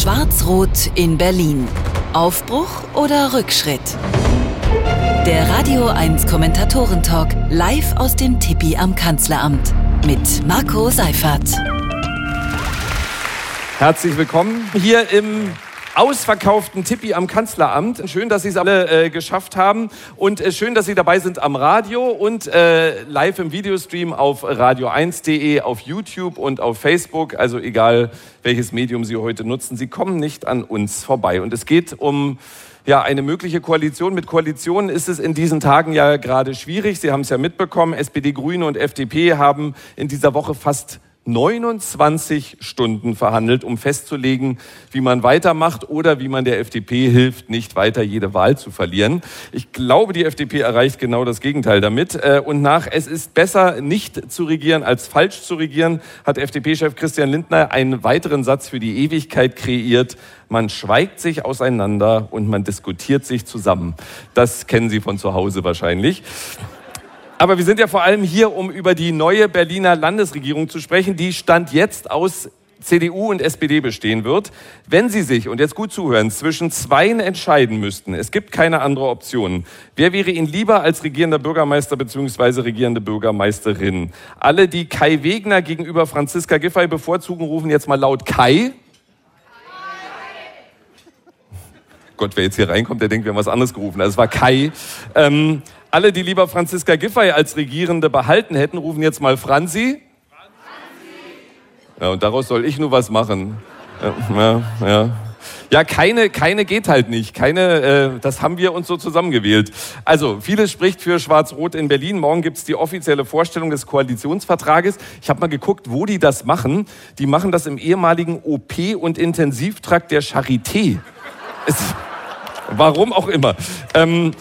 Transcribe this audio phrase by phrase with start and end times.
[0.00, 1.68] Schwarz-Rot in Berlin.
[2.14, 3.82] Aufbruch oder Rückschritt?
[5.26, 9.74] Der Radio 1 Kommentatoren-Talk live aus dem Tippi am Kanzleramt
[10.06, 11.50] mit Marco Seifert.
[13.78, 15.50] Herzlich willkommen hier im
[15.94, 18.02] ausverkauften Tippi am Kanzleramt.
[18.06, 21.42] Schön, dass Sie es alle äh, geschafft haben und äh, schön, dass Sie dabei sind
[21.42, 27.34] am Radio und äh, live im Videostream auf radio1.de, auf YouTube und auf Facebook.
[27.34, 28.10] Also egal,
[28.42, 31.42] welches Medium Sie heute nutzen, Sie kommen nicht an uns vorbei.
[31.42, 32.38] Und es geht um
[32.86, 34.14] ja, eine mögliche Koalition.
[34.14, 37.00] Mit Koalitionen ist es in diesen Tagen ja gerade schwierig.
[37.00, 37.94] Sie haben es ja mitbekommen.
[37.94, 41.00] SPD, Grüne und FDP haben in dieser Woche fast
[41.32, 44.58] 29 Stunden verhandelt, um festzulegen,
[44.90, 49.22] wie man weitermacht oder wie man der FDP hilft, nicht weiter jede Wahl zu verlieren.
[49.52, 52.14] Ich glaube, die FDP erreicht genau das Gegenteil damit.
[52.14, 56.94] Äh, und nach Es ist besser, nicht zu regieren, als falsch zu regieren, hat FDP-Chef
[56.94, 60.16] Christian Lindner einen weiteren Satz für die Ewigkeit kreiert.
[60.48, 63.94] Man schweigt sich auseinander und man diskutiert sich zusammen.
[64.34, 66.22] Das kennen Sie von zu Hause wahrscheinlich.
[67.40, 71.16] Aber wir sind ja vor allem hier, um über die neue Berliner Landesregierung zu sprechen,
[71.16, 72.50] die Stand jetzt aus
[72.82, 74.52] CDU und SPD bestehen wird.
[74.86, 79.08] Wenn Sie sich, und jetzt gut zuhören, zwischen zweien entscheiden müssten, es gibt keine andere
[79.08, 79.64] Option,
[79.96, 82.60] wer wäre Ihnen lieber als regierender Bürgermeister bzw.
[82.60, 84.12] regierende Bürgermeisterin?
[84.38, 88.72] Alle, die Kai Wegner gegenüber Franziska Giffey bevorzugen, rufen jetzt mal laut Kai.
[92.18, 93.98] Gott, wer jetzt hier reinkommt, der denkt, wir haben was anderes gerufen.
[93.98, 94.72] Also es war Kai.
[95.14, 100.00] Ähm, alle, die lieber Franziska Giffey als Regierende behalten hätten, rufen jetzt mal Franzi.
[102.00, 103.58] Ja, und daraus soll ich nur was machen.
[104.02, 104.86] Ja, ja.
[104.86, 105.10] ja.
[105.72, 107.32] Ja, keine, keine geht halt nicht.
[107.32, 109.70] Keine, äh, das haben wir uns so zusammengewählt.
[110.04, 112.18] Also, vieles spricht für Schwarz-Rot in Berlin.
[112.18, 114.98] Morgen gibt's die offizielle Vorstellung des Koalitionsvertrages.
[115.22, 116.86] Ich habe mal geguckt, wo die das machen.
[117.18, 120.98] Die machen das im ehemaligen OP- und Intensivtrakt der Charité.
[121.66, 121.76] Es,
[122.70, 123.54] warum auch immer.
[123.94, 124.32] Ähm,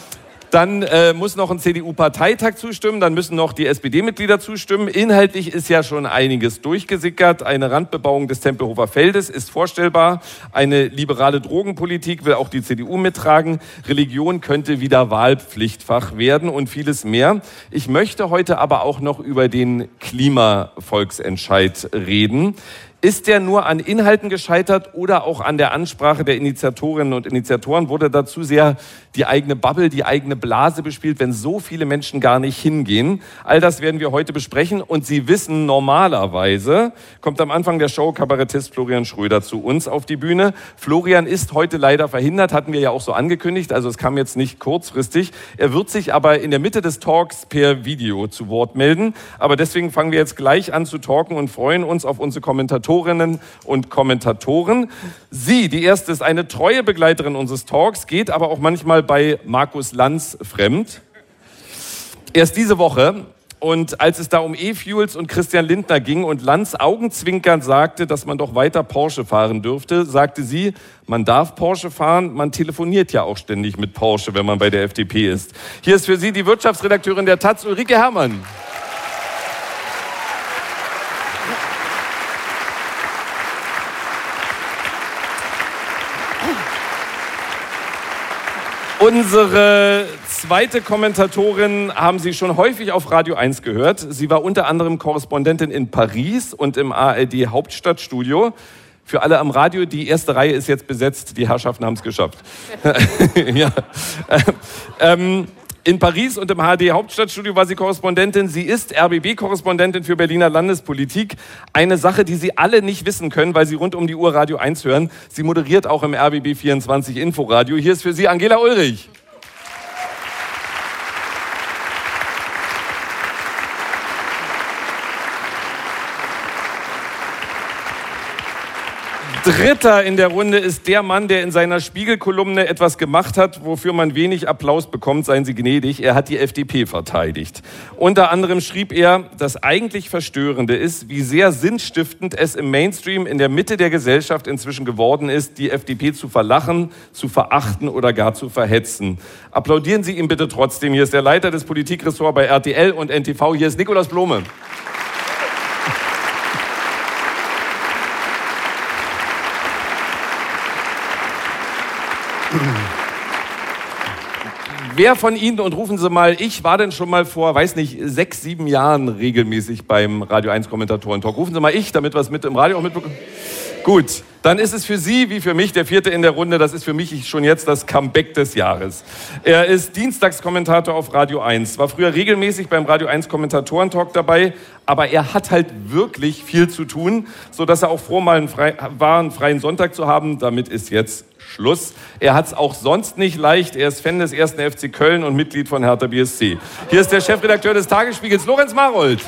[0.51, 4.87] dann äh, muss noch ein CDU-Parteitag zustimmen, dann müssen noch die SPD-Mitglieder zustimmen.
[4.87, 7.43] Inhaltlich ist ja schon einiges durchgesickert.
[7.43, 10.21] Eine Randbebauung des Tempelhofer Feldes ist vorstellbar.
[10.51, 13.59] Eine liberale Drogenpolitik will auch die CDU mittragen.
[13.87, 17.41] Religion könnte wieder Wahlpflichtfach werden und vieles mehr.
[17.71, 22.55] Ich möchte heute aber auch noch über den Klimavolksentscheid reden.
[23.01, 27.87] Ist der nur an Inhalten gescheitert oder auch an der Ansprache der Initiatorinnen und Initiatoren?
[27.87, 28.75] Wurde dazu sehr
[29.15, 33.21] die eigene Bubble, die eigene Blase bespielt, wenn so viele Menschen gar nicht hingehen?
[33.45, 34.81] All das werden wir heute besprechen.
[34.81, 40.05] Und Sie wissen, normalerweise kommt am Anfang der Show Kabarettist Florian Schröder zu uns auf
[40.05, 40.53] die Bühne.
[40.75, 43.71] Florian ist heute leider verhindert, hatten wir ja auch so angekündigt.
[43.71, 45.31] Also es kam jetzt nicht kurzfristig.
[45.55, 49.13] Er wird sich aber in der Mitte des Talks per Video zu Wort melden.
[49.37, 52.88] Aber deswegen fangen wir jetzt gleich an zu talken und freuen uns auf unsere Kommentatoren
[52.89, 54.89] Kommentatorinnen und Kommentatoren.
[55.29, 59.93] Sie, die erste, ist eine treue Begleiterin unseres Talks, geht aber auch manchmal bei Markus
[59.93, 61.01] Lanz fremd.
[62.33, 63.25] Erst diese Woche
[63.59, 68.25] und als es da um E-Fuels und Christian Lindner ging und Lanz augenzwinkernd sagte, dass
[68.25, 70.73] man doch weiter Porsche fahren dürfte, sagte sie,
[71.05, 74.83] man darf Porsche fahren, man telefoniert ja auch ständig mit Porsche, wenn man bei der
[74.83, 75.53] FDP ist.
[75.81, 78.39] Hier ist für Sie die Wirtschaftsredakteurin der Taz, Ulrike Herrmann.
[88.99, 94.05] Unsere zweite Kommentatorin haben Sie schon häufig auf Radio 1 gehört.
[94.09, 98.51] Sie war unter anderem Korrespondentin in Paris und im ARD Hauptstadtstudio.
[99.05, 102.39] Für alle am Radio, die erste Reihe ist jetzt besetzt, die Herrschaften haben es geschafft.
[103.53, 103.71] ja.
[104.99, 105.47] Ähm,
[105.83, 108.47] in Paris und im HD Hauptstadtstudio war sie Korrespondentin.
[108.47, 111.35] Sie ist RBB-Korrespondentin für Berliner Landespolitik.
[111.73, 114.57] Eine Sache, die Sie alle nicht wissen können, weil Sie rund um die Uhr Radio
[114.57, 115.09] 1 hören.
[115.29, 117.77] Sie moderiert auch im RBB 24 Inforadio.
[117.77, 119.09] Hier ist für Sie Angela Ulrich.
[129.49, 133.93] Dritter in der Runde ist der Mann, der in seiner Spiegelkolumne etwas gemacht hat, wofür
[133.93, 136.03] man wenig Applaus bekommt, seien Sie gnädig.
[136.03, 137.63] Er hat die FDP verteidigt.
[137.97, 143.39] Unter anderem schrieb er, das eigentlich Verstörende ist, wie sehr sinnstiftend es im Mainstream in
[143.39, 148.35] der Mitte der Gesellschaft inzwischen geworden ist, die FDP zu verlachen, zu verachten oder gar
[148.35, 149.17] zu verhetzen.
[149.49, 150.93] Applaudieren Sie ihm bitte trotzdem.
[150.93, 153.55] Hier ist der Leiter des Politikressorts bei RTL und NTV.
[153.55, 154.43] Hier ist Nikolaus Blome.
[164.99, 167.99] Wer von Ihnen, und rufen Sie mal, ich war denn schon mal vor, weiß nicht,
[168.01, 171.37] sechs, sieben Jahren regelmäßig beim Radio 1 Kommentatoren-Talk.
[171.37, 173.15] Rufen Sie mal ich, damit wir es mit im Radio auch mitbekommen.
[173.85, 176.57] Gut, dann ist es für Sie wie für mich der vierte in der Runde.
[176.57, 179.05] Das ist für mich schon jetzt das Comeback des Jahres.
[179.45, 184.51] Er ist Dienstagskommentator auf Radio 1, war früher regelmäßig beim Radio 1 Kommentatorentalk dabei,
[184.85, 188.75] aber er hat halt wirklich viel zu tun, sodass er auch froh mal einen frei,
[188.97, 190.39] war, einen freien Sonntag zu haben.
[190.39, 191.93] Damit ist jetzt Schluss.
[192.19, 193.75] Er hat es auch sonst nicht leicht.
[193.75, 196.57] Er ist Fan des ersten FC Köln und Mitglied von Hertha BSC.
[196.89, 199.21] Hier ist der Chefredakteur des Tagesspiegels, Lorenz Marold.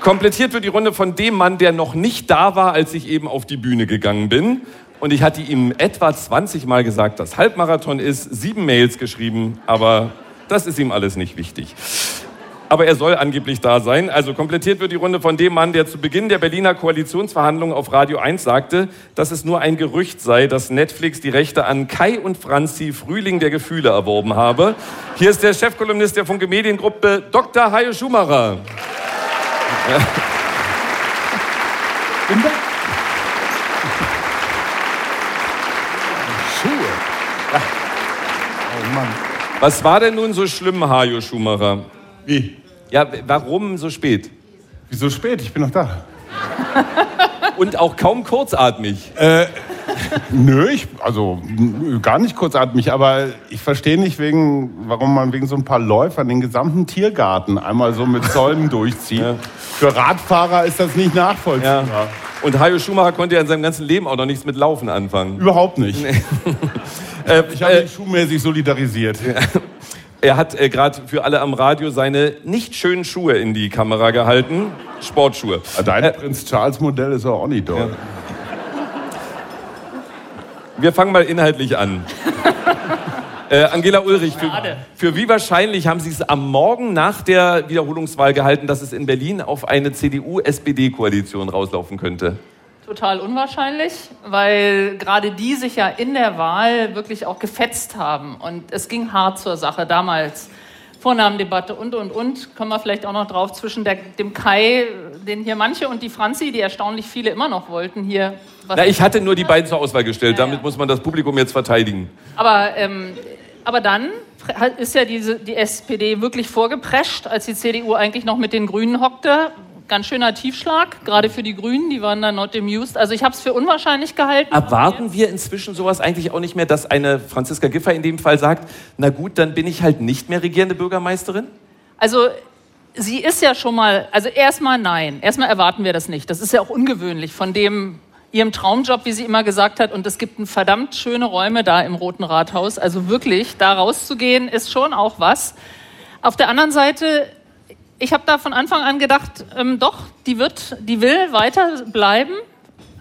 [0.00, 3.28] Komplettiert wird die Runde von dem Mann, der noch nicht da war, als ich eben
[3.28, 4.62] auf die Bühne gegangen bin.
[5.02, 10.12] Und ich hatte ihm etwa 20 Mal gesagt, dass Halbmarathon ist, sieben Mails geschrieben, aber
[10.46, 11.74] das ist ihm alles nicht wichtig.
[12.68, 14.10] Aber er soll angeblich da sein.
[14.10, 17.90] Also komplettiert wird die Runde von dem Mann, der zu Beginn der Berliner Koalitionsverhandlungen auf
[17.92, 22.20] Radio 1 sagte, dass es nur ein Gerücht sei, dass Netflix die Rechte an Kai
[22.20, 24.76] und Franzi Frühling der Gefühle erworben habe.
[25.16, 27.72] Hier ist der Chefkolumnist der Funke Mediengruppe, Dr.
[27.72, 28.58] Hajo Schumacher.
[32.28, 32.50] Kinder?
[36.62, 36.92] Schuhe.
[37.52, 39.08] Oh Mann.
[39.62, 41.84] Was war denn nun so schlimm, Hajo Schumacher?
[42.26, 42.56] Wie?
[42.90, 44.28] Ja, warum so spät?
[44.90, 45.40] Wieso spät?
[45.40, 46.04] Ich bin noch da.
[47.56, 49.12] Und auch kaum kurzatmig.
[49.14, 49.46] Äh,
[50.30, 51.40] nö, ich, also
[52.00, 56.28] gar nicht kurzatmig, aber ich verstehe nicht, wegen, warum man wegen so ein paar Läufern
[56.28, 59.20] den gesamten Tiergarten einmal so mit Zäunen durchzieht.
[59.20, 59.34] Ja.
[59.58, 61.84] Für Radfahrer ist das nicht nachvollziehbar.
[61.84, 62.08] Ja.
[62.42, 65.38] Und Hajo Schumacher konnte ja in seinem ganzen Leben auch noch nichts mit Laufen anfangen.
[65.38, 66.04] Überhaupt nicht.
[67.24, 69.16] Äh, Ich habe äh, mich schuhmäßig solidarisiert.
[70.20, 74.10] er hat äh, gerade für alle am Radio seine nicht schönen Schuhe in die Kamera
[74.10, 74.72] gehalten.
[75.00, 75.60] Sportschuhe.
[75.84, 77.90] Dein Prinz Charles Modell ist auch nicht doll.
[80.82, 82.04] Wir fangen mal inhaltlich an.
[83.50, 84.50] Äh, Angela Ulrich, für,
[84.94, 89.04] für wie wahrscheinlich haben Sie es am Morgen nach der Wiederholungswahl gehalten, dass es in
[89.04, 92.38] Berlin auf eine CDU-SPD-Koalition rauslaufen könnte?
[92.86, 93.92] Total unwahrscheinlich,
[94.24, 98.36] weil gerade die sich ja in der Wahl wirklich auch gefetzt haben.
[98.36, 100.48] Und es ging hart zur Sache damals.
[100.98, 102.56] Vornamendebatte und, und, und.
[102.56, 104.86] Kommen wir vielleicht auch noch drauf zwischen der, dem Kai,
[105.24, 108.34] den hier manche, und die Franzi, die erstaunlich viele immer noch wollten, hier.
[108.68, 110.38] Na, ich hatte nur die beiden zur Auswahl gestellt.
[110.38, 110.62] Ja, Damit ja.
[110.62, 112.10] muss man das Publikum jetzt verteidigen.
[112.36, 113.12] Aber, ähm,
[113.64, 114.08] aber dann
[114.78, 119.00] ist ja diese, die SPD wirklich vorgeprescht, als die CDU eigentlich noch mit den Grünen
[119.00, 119.52] hockte.
[119.88, 122.96] Ganz schöner Tiefschlag, gerade für die Grünen, die waren dann not amused.
[122.96, 124.52] Also ich habe es für unwahrscheinlich gehalten.
[124.54, 128.38] Erwarten wir inzwischen sowas eigentlich auch nicht mehr, dass eine Franziska Giffey in dem Fall
[128.38, 131.46] sagt, na gut, dann bin ich halt nicht mehr regierende Bürgermeisterin?
[131.98, 132.28] Also
[132.94, 136.30] sie ist ja schon mal, also erstmal nein, erstmal erwarten wir das nicht.
[136.30, 138.00] Das ist ja auch ungewöhnlich von dem
[138.32, 139.92] ihrem Traumjob, wie sie immer gesagt hat.
[139.92, 142.78] Und es gibt ein verdammt schöne Räume da im Roten Rathaus.
[142.78, 145.54] Also wirklich, da rauszugehen, ist schon auch was.
[146.22, 147.30] Auf der anderen Seite,
[147.98, 152.32] ich habe da von Anfang an gedacht, ähm, doch, die wird, die will weiter bleiben.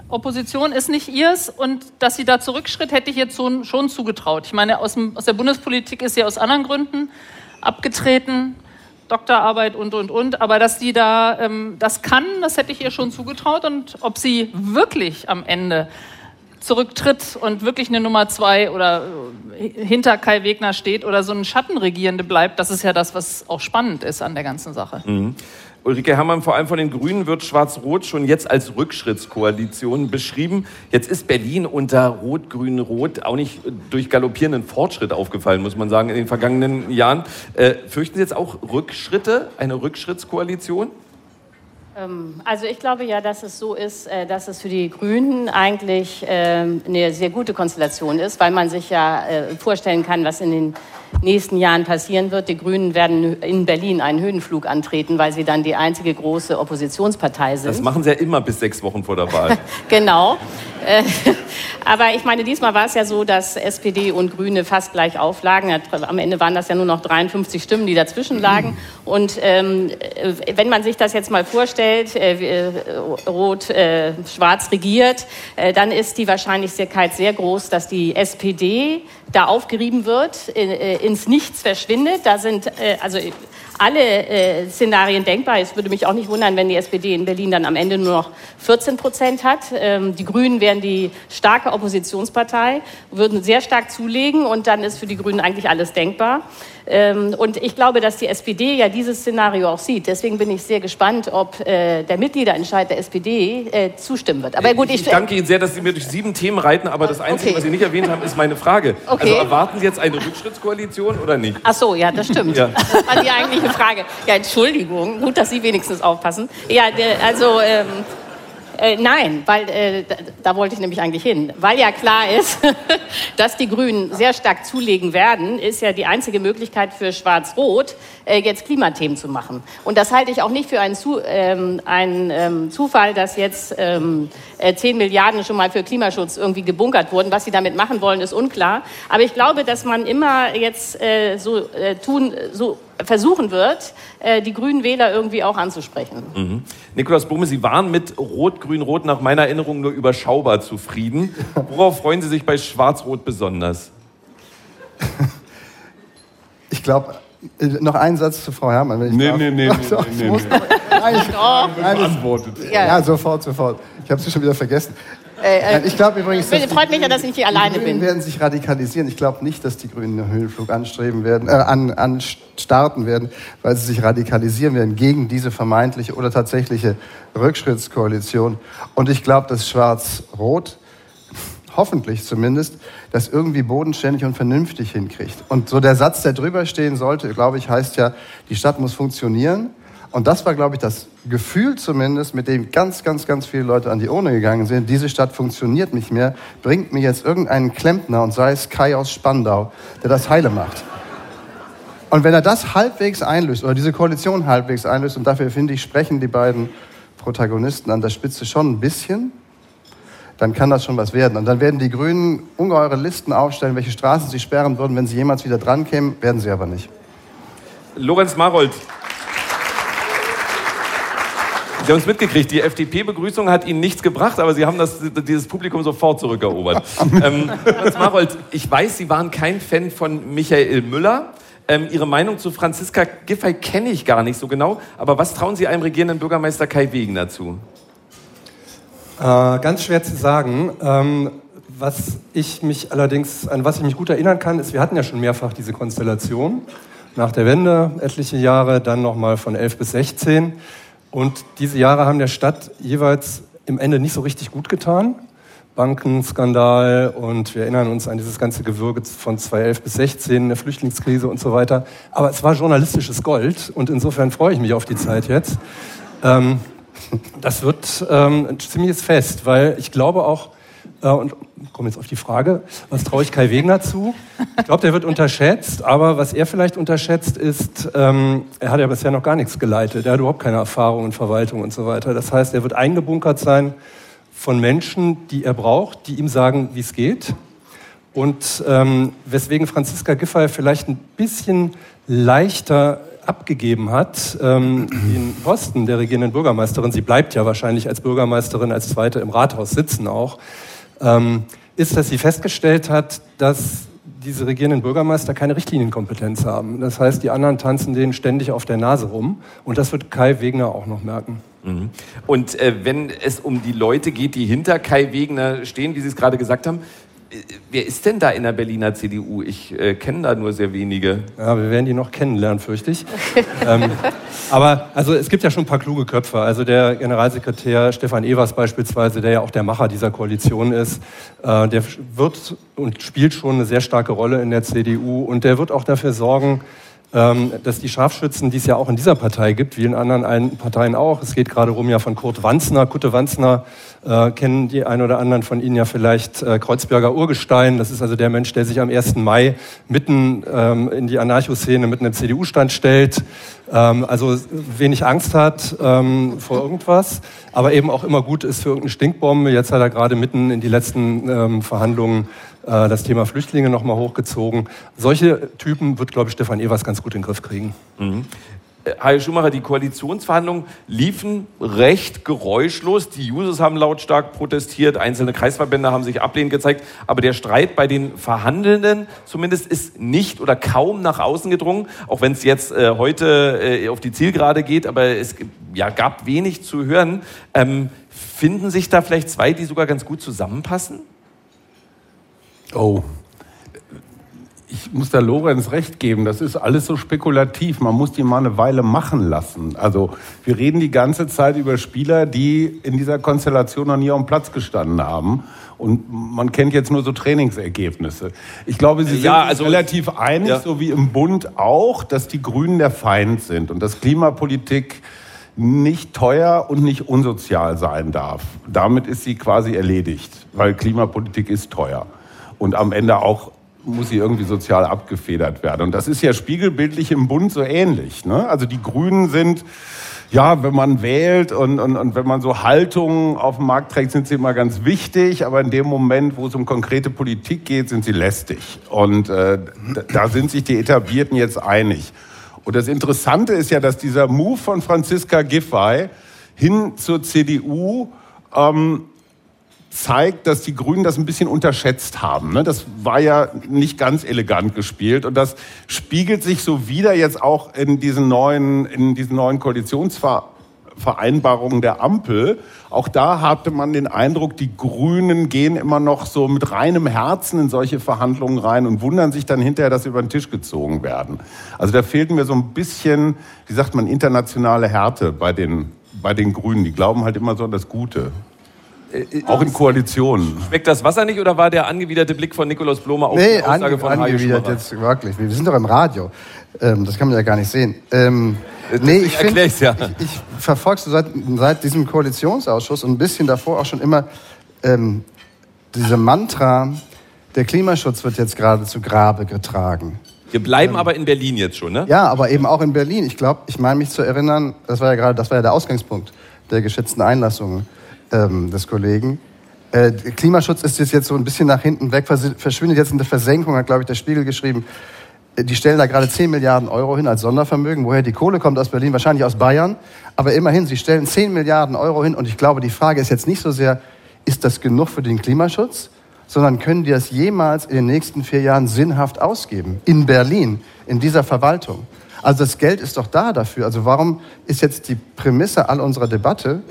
[0.10, 4.46] Opposition ist nicht ihrs und dass sie da zurückschritt, hätte ich jetzt schon, schon zugetraut.
[4.46, 7.10] Ich meine, aus, dem, aus der Bundespolitik ist sie aus anderen Gründen
[7.62, 8.56] abgetreten,
[9.12, 10.42] Doktorarbeit und, und, und.
[10.42, 13.66] Aber dass die da ähm, das kann, das hätte ich ihr schon zugetraut.
[13.66, 15.88] Und ob sie wirklich am Ende
[16.60, 19.04] zurücktritt und wirklich eine Nummer zwei oder
[19.60, 23.50] äh, hinter Kai Wegner steht oder so ein Schattenregierende bleibt, das ist ja das, was
[23.50, 25.02] auch spannend ist an der ganzen Sache.
[25.84, 30.68] Ulrike Herrmann, vor allem von den Grünen wird Schwarz-Rot schon jetzt als Rückschrittskoalition beschrieben.
[30.92, 36.16] Jetzt ist Berlin unter Rot-Grün-Rot auch nicht durch galoppierenden Fortschritt aufgefallen, muss man sagen, in
[36.16, 37.24] den vergangenen Jahren.
[37.56, 40.92] Äh, fürchten Sie jetzt auch Rückschritte, eine Rückschrittskoalition?
[41.98, 45.50] Ähm, Also ich glaube ja, dass es so ist, äh, dass es für die Grünen
[45.50, 50.42] eigentlich ähm, eine sehr gute Konstellation ist, weil man sich ja äh, vorstellen kann, was
[50.42, 50.74] in den
[51.22, 52.50] nächsten Jahren passieren wird.
[52.50, 57.58] Die Grünen werden in Berlin einen Höhenflug antreten, weil sie dann die einzige große Oppositionspartei
[57.58, 57.70] sind.
[57.70, 59.58] Das machen Sie ja immer bis sechs Wochen vor der Wahl.
[59.90, 60.38] Genau.
[60.86, 61.04] Äh,
[61.86, 65.82] Aber ich meine, diesmal war es ja so, dass SPD und Grüne fast gleich auflagen.
[65.92, 68.78] Am Ende waren das ja nur noch 53 Stimmen, die dazwischen lagen.
[69.04, 75.26] Und ähm, äh, wenn man sich das jetzt mal vorstellt, äh, wie, äh, Rot-Schwarz regiert,
[75.56, 81.28] äh, dann ist die Wahrscheinlichkeit sehr groß, dass die SPD da aufgerieben wird, äh, ins
[81.28, 82.22] Nichts verschwindet.
[82.26, 83.18] Da sind äh, also
[83.82, 85.60] alle äh, Szenarien denkbar.
[85.60, 88.14] Es würde mich auch nicht wundern, wenn die SPD in Berlin dann am Ende nur
[88.14, 89.60] noch 14 Prozent hat.
[89.74, 95.08] Ähm, die Grünen wären die starke Oppositionspartei, würden sehr stark zulegen und dann ist für
[95.08, 96.44] die Grünen eigentlich alles denkbar.
[96.88, 100.08] Ähm, und ich glaube, dass die SPD ja dieses Szenario auch sieht.
[100.08, 104.58] Deswegen bin ich sehr gespannt, ob äh, der Mitgliederentscheid der SPD äh, zustimmen wird.
[104.58, 107.08] Aber gut, ich, ich danke Ihnen sehr, dass Sie mir durch sieben Themen reiten, aber
[107.08, 107.58] das Einzige, okay.
[107.58, 108.96] was Sie nicht erwähnt haben, ist meine Frage.
[109.08, 109.30] Okay.
[109.30, 111.58] Also erwarten Sie jetzt eine Rückschrittskoalition oder nicht?
[111.64, 112.58] Ach so, ja, das stimmt.
[112.58, 112.70] Ja.
[112.92, 114.06] Das war die eigentliche Frage.
[114.28, 116.50] Ja, Entschuldigung, gut, dass Sie wenigstens aufpassen.
[116.70, 116.86] Ja,
[117.24, 117.88] also ähm,
[118.82, 120.04] äh, nein, weil äh,
[120.42, 121.54] da, wollte ich nämlich eigentlich hin.
[121.58, 122.58] Weil ja klar ist,
[123.38, 128.40] dass die Grünen sehr stark zulegen werden, ist ja die einzige Möglichkeit für Schwarz-Rot, äh,
[128.40, 129.62] jetzt Klimathemen zu machen.
[129.84, 133.76] Und das halte ich auch nicht für einen, zu, ähm, einen ähm, Zufall, dass jetzt
[133.78, 137.32] ähm, 10 äh, Milliarden schon mal für Klimaschutz irgendwie gebunkert wurden.
[137.32, 138.82] Was sie damit machen wollen, ist unklar.
[139.10, 144.42] Aber ich glaube, dass man immer jetzt äh, so äh, tun, so versuchen wird, äh,
[144.42, 146.24] die grünen Wähler irgendwie auch anzusprechen.
[146.36, 146.64] Mhm.
[146.96, 151.36] Nikolaus Bumme, Sie waren mit Rot-Grün-Rot nach meiner Erinnerung nur überschaubar zufrieden.
[151.70, 153.92] Worauf freuen Sie sich bei Schwarz-Rot besonders?
[156.74, 157.16] Ich glaube,
[157.60, 159.00] äh, noch einen Satz zu Frau Herrmann.
[159.00, 159.38] Wenn ich nee, darf.
[159.38, 159.76] nee, nee, nee,
[160.18, 160.60] nee, nee, nee.
[160.90, 161.28] Nein, ich,
[161.82, 161.98] nein,
[162.72, 162.88] ja.
[162.88, 163.80] ja, sofort, sofort.
[164.06, 164.94] Ich habe sie schon wieder vergessen.
[165.44, 168.00] Äh, äh, ich glaube übrigens, dass freut mich ja, dass ich nicht alleine die Grünen
[168.00, 168.08] bin.
[168.08, 169.08] werden sich radikalisieren.
[169.08, 172.22] Ich glaube nicht, dass die Grünen einen Höhenflug anstreben werden, äh, an, an
[172.58, 173.30] starten werden,
[173.62, 176.96] weil sie sich radikalisieren werden gegen diese vermeintliche oder tatsächliche
[177.36, 178.58] Rückschrittskoalition.
[178.96, 180.78] Und ich glaube, dass Schwarz-Rot
[181.76, 182.76] hoffentlich zumindest,
[183.12, 185.44] das irgendwie bodenständig und vernünftig hinkriegt.
[185.48, 188.14] Und so der Satz, der drüber stehen sollte, glaube ich, heißt ja,
[188.50, 189.70] die Stadt muss funktionieren.
[190.12, 193.90] Und das war, glaube ich, das Gefühl zumindest, mit dem ganz, ganz, ganz viele Leute
[193.90, 194.90] an die Urne gegangen sind.
[194.90, 196.36] Diese Stadt funktioniert nicht mehr.
[196.62, 199.72] Bringt mir jetzt irgendeinen Klempner und sei es Kai aus Spandau,
[200.04, 200.84] der das heile macht.
[202.10, 205.82] Und wenn er das halbwegs einlöst, oder diese Koalition halbwegs einlöst, und dafür finde ich,
[205.82, 206.70] sprechen die beiden
[207.18, 209.32] Protagonisten an der Spitze schon ein bisschen,
[210.38, 211.38] dann kann das schon was werden.
[211.38, 215.16] Und dann werden die Grünen ungeheure Listen aufstellen, welche Straßen sie sperren würden, wenn sie
[215.16, 216.90] jemals wieder dran kämen, werden sie aber nicht.
[217.96, 218.72] Lorenz Marold,
[221.84, 225.48] Sie haben es mitgekriegt, die FDP-Begrüßung hat Ihnen nichts gebracht, aber Sie haben das, dieses
[225.48, 226.84] Publikum sofort zurückerobert.
[227.24, 227.50] ähm,
[227.98, 231.34] Marold, ich weiß, Sie waren kein Fan von Michael Müller.
[231.68, 234.80] Ähm, Ihre Meinung zu Franziska Giffey kenne ich gar nicht so genau.
[234.98, 237.58] Aber was trauen Sie einem regierenden Bürgermeister Kai Wegener zu?
[239.20, 240.72] Äh, ganz schwer zu sagen.
[240.82, 241.32] Ähm,
[241.68, 245.02] was ich mich allerdings, an was ich mich gut erinnern kann, ist, wir hatten ja
[245.04, 246.62] schon mehrfach diese Konstellation.
[247.16, 250.54] Nach der Wende etliche Jahre, dann nochmal von 11 bis 16.
[251.12, 255.16] Und diese Jahre haben der Stadt jeweils im Ende nicht so richtig gut getan.
[255.76, 261.28] Bankenskandal und wir erinnern uns an dieses ganze Gewürge von 2011 bis 16, der Flüchtlingskrise
[261.28, 261.86] und so weiter.
[262.12, 265.58] Aber es war journalistisches Gold und insofern freue ich mich auf die Zeit jetzt.
[266.24, 266.60] Ähm,
[267.42, 270.50] das wird ähm, ein ziemliches Fest, weil ich glaube auch,
[271.10, 271.34] und
[271.74, 274.14] komme jetzt auf die Frage, was traue ich Kai Wegner zu?
[274.58, 278.88] Ich glaube, der wird unterschätzt, aber was er vielleicht unterschätzt ist, ähm, er hat ja
[278.88, 282.14] bisher noch gar nichts geleitet, er hat überhaupt keine Erfahrung in Verwaltung und so weiter.
[282.14, 283.74] Das heißt, er wird eingebunkert sein
[284.34, 287.34] von Menschen, die er braucht, die ihm sagen, wie es geht.
[288.14, 291.72] Und ähm, weswegen Franziska Giffey vielleicht ein bisschen
[292.08, 298.72] leichter abgegeben hat, ähm, den Posten der regierenden Bürgermeisterin, sie bleibt ja wahrscheinlich als Bürgermeisterin
[298.72, 300.40] als Zweite im Rathaus sitzen auch,
[301.02, 301.44] ähm,
[301.76, 303.88] ist, dass sie festgestellt hat, dass
[304.24, 306.80] diese regierenden Bürgermeister keine Richtlinienkompetenz haben.
[306.80, 309.42] Das heißt, die anderen tanzen denen ständig auf der Nase rum.
[309.66, 311.42] Und das wird Kai Wegner auch noch merken.
[311.64, 311.90] Mhm.
[312.28, 316.08] Und äh, wenn es um die Leute geht, die hinter Kai Wegner stehen, wie Sie
[316.08, 316.80] es gerade gesagt haben,
[317.72, 319.42] Wer ist denn da in der Berliner CDU?
[319.42, 321.20] Ich äh, kenne da nur sehr wenige.
[321.38, 323.06] Ja, wir werden die noch kennenlernen, fürchte ich.
[323.66, 323.90] ähm,
[324.50, 326.40] aber also es gibt ja schon ein paar kluge Köpfe.
[326.40, 331.02] Also der Generalsekretär Stefan Evers beispielsweise, der ja auch der Macher dieser Koalition ist,
[331.42, 331.84] äh, der
[332.16, 335.86] wird und spielt schon eine sehr starke Rolle in der CDU und der wird auch
[335.86, 336.62] dafür sorgen,
[337.12, 340.96] dass die Scharfschützen, die es ja auch in dieser Partei gibt, wie in anderen Parteien
[340.96, 343.66] auch, es geht gerade rum ja von Kurt Wanzner, Kutte Wanzner,
[344.04, 347.78] äh, kennen die ein oder anderen von Ihnen ja vielleicht äh, Kreuzberger Urgestein.
[347.78, 349.16] Das ist also der Mensch, der sich am 1.
[349.16, 349.56] Mai
[349.88, 353.24] mitten ähm, in die Anarchoszene mit einem CDU-Stand stellt.
[353.72, 358.70] Ähm, also wenig Angst hat ähm, vor irgendwas, aber eben auch immer gut ist für
[358.70, 359.52] irgendeine Stinkbombe.
[359.52, 362.28] Jetzt hat er gerade mitten in die letzten ähm, Verhandlungen
[362.64, 364.70] äh, das Thema Flüchtlinge nochmal hochgezogen.
[364.98, 367.74] Solche Typen wird, glaube ich, Stefan Evers ganz gut in den Griff kriegen.
[367.98, 368.26] Mhm.
[368.84, 373.10] Herr Schumacher, die Koalitionsverhandlungen liefen recht geräuschlos.
[373.10, 376.84] Die Users haben lautstark protestiert, einzelne Kreisverbände haben sich ablehnend gezeigt.
[377.06, 382.22] Aber der Streit bei den Verhandelnden zumindest ist nicht oder kaum nach außen gedrungen, auch
[382.22, 384.88] wenn es jetzt äh, heute äh, auf die Zielgerade geht.
[384.88, 385.36] Aber es
[385.76, 387.22] ja, gab wenig zu hören.
[387.54, 391.02] Ähm, finden sich da vielleicht zwei, die sogar ganz gut zusammenpassen?
[392.74, 393.04] Oh,
[394.72, 397.82] ich muss der Lorenz recht geben, das ist alles so spekulativ.
[397.82, 399.76] Man muss die mal eine Weile machen lassen.
[399.76, 400.12] Also
[400.46, 404.26] wir reden die ganze Zeit über Spieler, die in dieser Konstellation noch nie auf dem
[404.26, 405.44] Platz gestanden haben.
[405.78, 408.32] Und man kennt jetzt nur so Trainingsergebnisse.
[408.66, 410.60] Ich glaube, Sie sind ja, also, relativ einig, ja.
[410.60, 415.02] so wie im Bund auch, dass die Grünen der Feind sind und dass Klimapolitik
[415.58, 418.44] nicht teuer und nicht unsozial sein darf.
[418.72, 422.06] Damit ist sie quasi erledigt, weil Klimapolitik ist teuer
[422.62, 423.52] und am Ende auch
[423.84, 425.82] muss sie irgendwie sozial abgefedert werden.
[425.82, 428.24] Und das ist ja spiegelbildlich im Bund so ähnlich.
[428.24, 428.48] Ne?
[428.48, 429.66] Also die Grünen sind,
[430.30, 434.12] ja, wenn man wählt und, und, und wenn man so Haltungen auf den Markt trägt,
[434.12, 435.44] sind sie immer ganz wichtig.
[435.44, 438.80] Aber in dem Moment, wo es um konkrete Politik geht, sind sie lästig.
[438.92, 439.58] Und äh,
[440.14, 442.14] da sind sich die Etablierten jetzt einig.
[442.64, 446.10] Und das Interessante ist ja, dass dieser Move von Franziska Giffey
[446.54, 448.10] hin zur CDU
[448.56, 449.06] ähm,
[449.92, 452.54] zeigt, dass die Grünen das ein bisschen unterschätzt haben.
[452.54, 452.64] Ne?
[452.64, 455.58] Das war ja nicht ganz elegant gespielt und das
[455.88, 462.60] spiegelt sich so wieder jetzt auch in diesen neuen, in diesen neuen Koalitionsvereinbarungen der Ampel.
[462.90, 467.60] Auch da hatte man den Eindruck, die Grünen gehen immer noch so mit reinem Herzen
[467.60, 471.04] in solche Verhandlungen rein und wundern sich dann hinterher, dass sie über den Tisch gezogen
[471.04, 471.42] werden.
[471.78, 473.36] Also da fehlt mir so ein bisschen,
[473.68, 476.86] wie sagt man, internationale Härte bei den, bei den Grünen.
[476.86, 478.32] Die glauben halt immer so an das Gute.
[479.46, 480.58] Auch in Koalitionen.
[480.68, 483.64] Schmeckt das Wasser nicht oder war der angewiderte Blick von Nikolaus Blomer auf nee, die
[483.64, 485.38] Aussage ange von angewidert jetzt wirklich.
[485.38, 486.32] Wir sind doch im Radio.
[486.80, 487.96] Ähm, das kann man ja gar nicht sehen.
[488.12, 488.58] Ähm,
[489.02, 489.96] nee, ich, find, ja.
[490.20, 491.26] ich, ich verfolge seit,
[491.58, 494.26] seit diesem Koalitionsausschuss und ein bisschen davor auch schon immer
[494.84, 495.26] ähm,
[495.94, 496.94] diese Mantra,
[497.56, 500.20] der Klimaschutz wird jetzt gerade zu Grabe getragen.
[500.52, 502.06] Wir bleiben ähm, aber in Berlin jetzt schon, ne?
[502.08, 503.26] Ja, aber eben auch in Berlin.
[503.26, 505.74] Ich glaube, ich meine mich zu erinnern, das war ja gerade, das war ja der
[505.74, 506.32] Ausgangspunkt
[506.70, 507.86] der geschätzten Einlassungen
[508.32, 509.40] ähm, des Kollegen.
[509.92, 513.76] Äh, Klimaschutz ist jetzt, so ein bisschen nach hinten weg, verschwindet jetzt in der Versenkung,
[513.76, 514.86] hat, glaube ich, der Spiegel geschrieben.
[515.56, 518.06] Äh, die stellen da gerade 10 Milliarden Euro hin als Sondervermögen.
[518.06, 519.98] Woher die Kohle kommt aus Berlin, wahrscheinlich aus Bayern.
[520.36, 522.36] Aber immerhin, sie stellen 10 Milliarden Euro hin.
[522.36, 524.02] Und ich glaube, die Frage ist jetzt nicht so sehr,
[524.46, 526.10] ist das genug für den Klimaschutz?
[526.48, 530.02] Sondern können die das jemals in den nächsten vier Jahren sinnhaft ausgeben?
[530.06, 532.08] In Berlin, in dieser Verwaltung.
[532.42, 533.86] Also das Geld ist doch da dafür.
[533.86, 536.82] Also warum ist jetzt die Prämisse all unserer Debatte,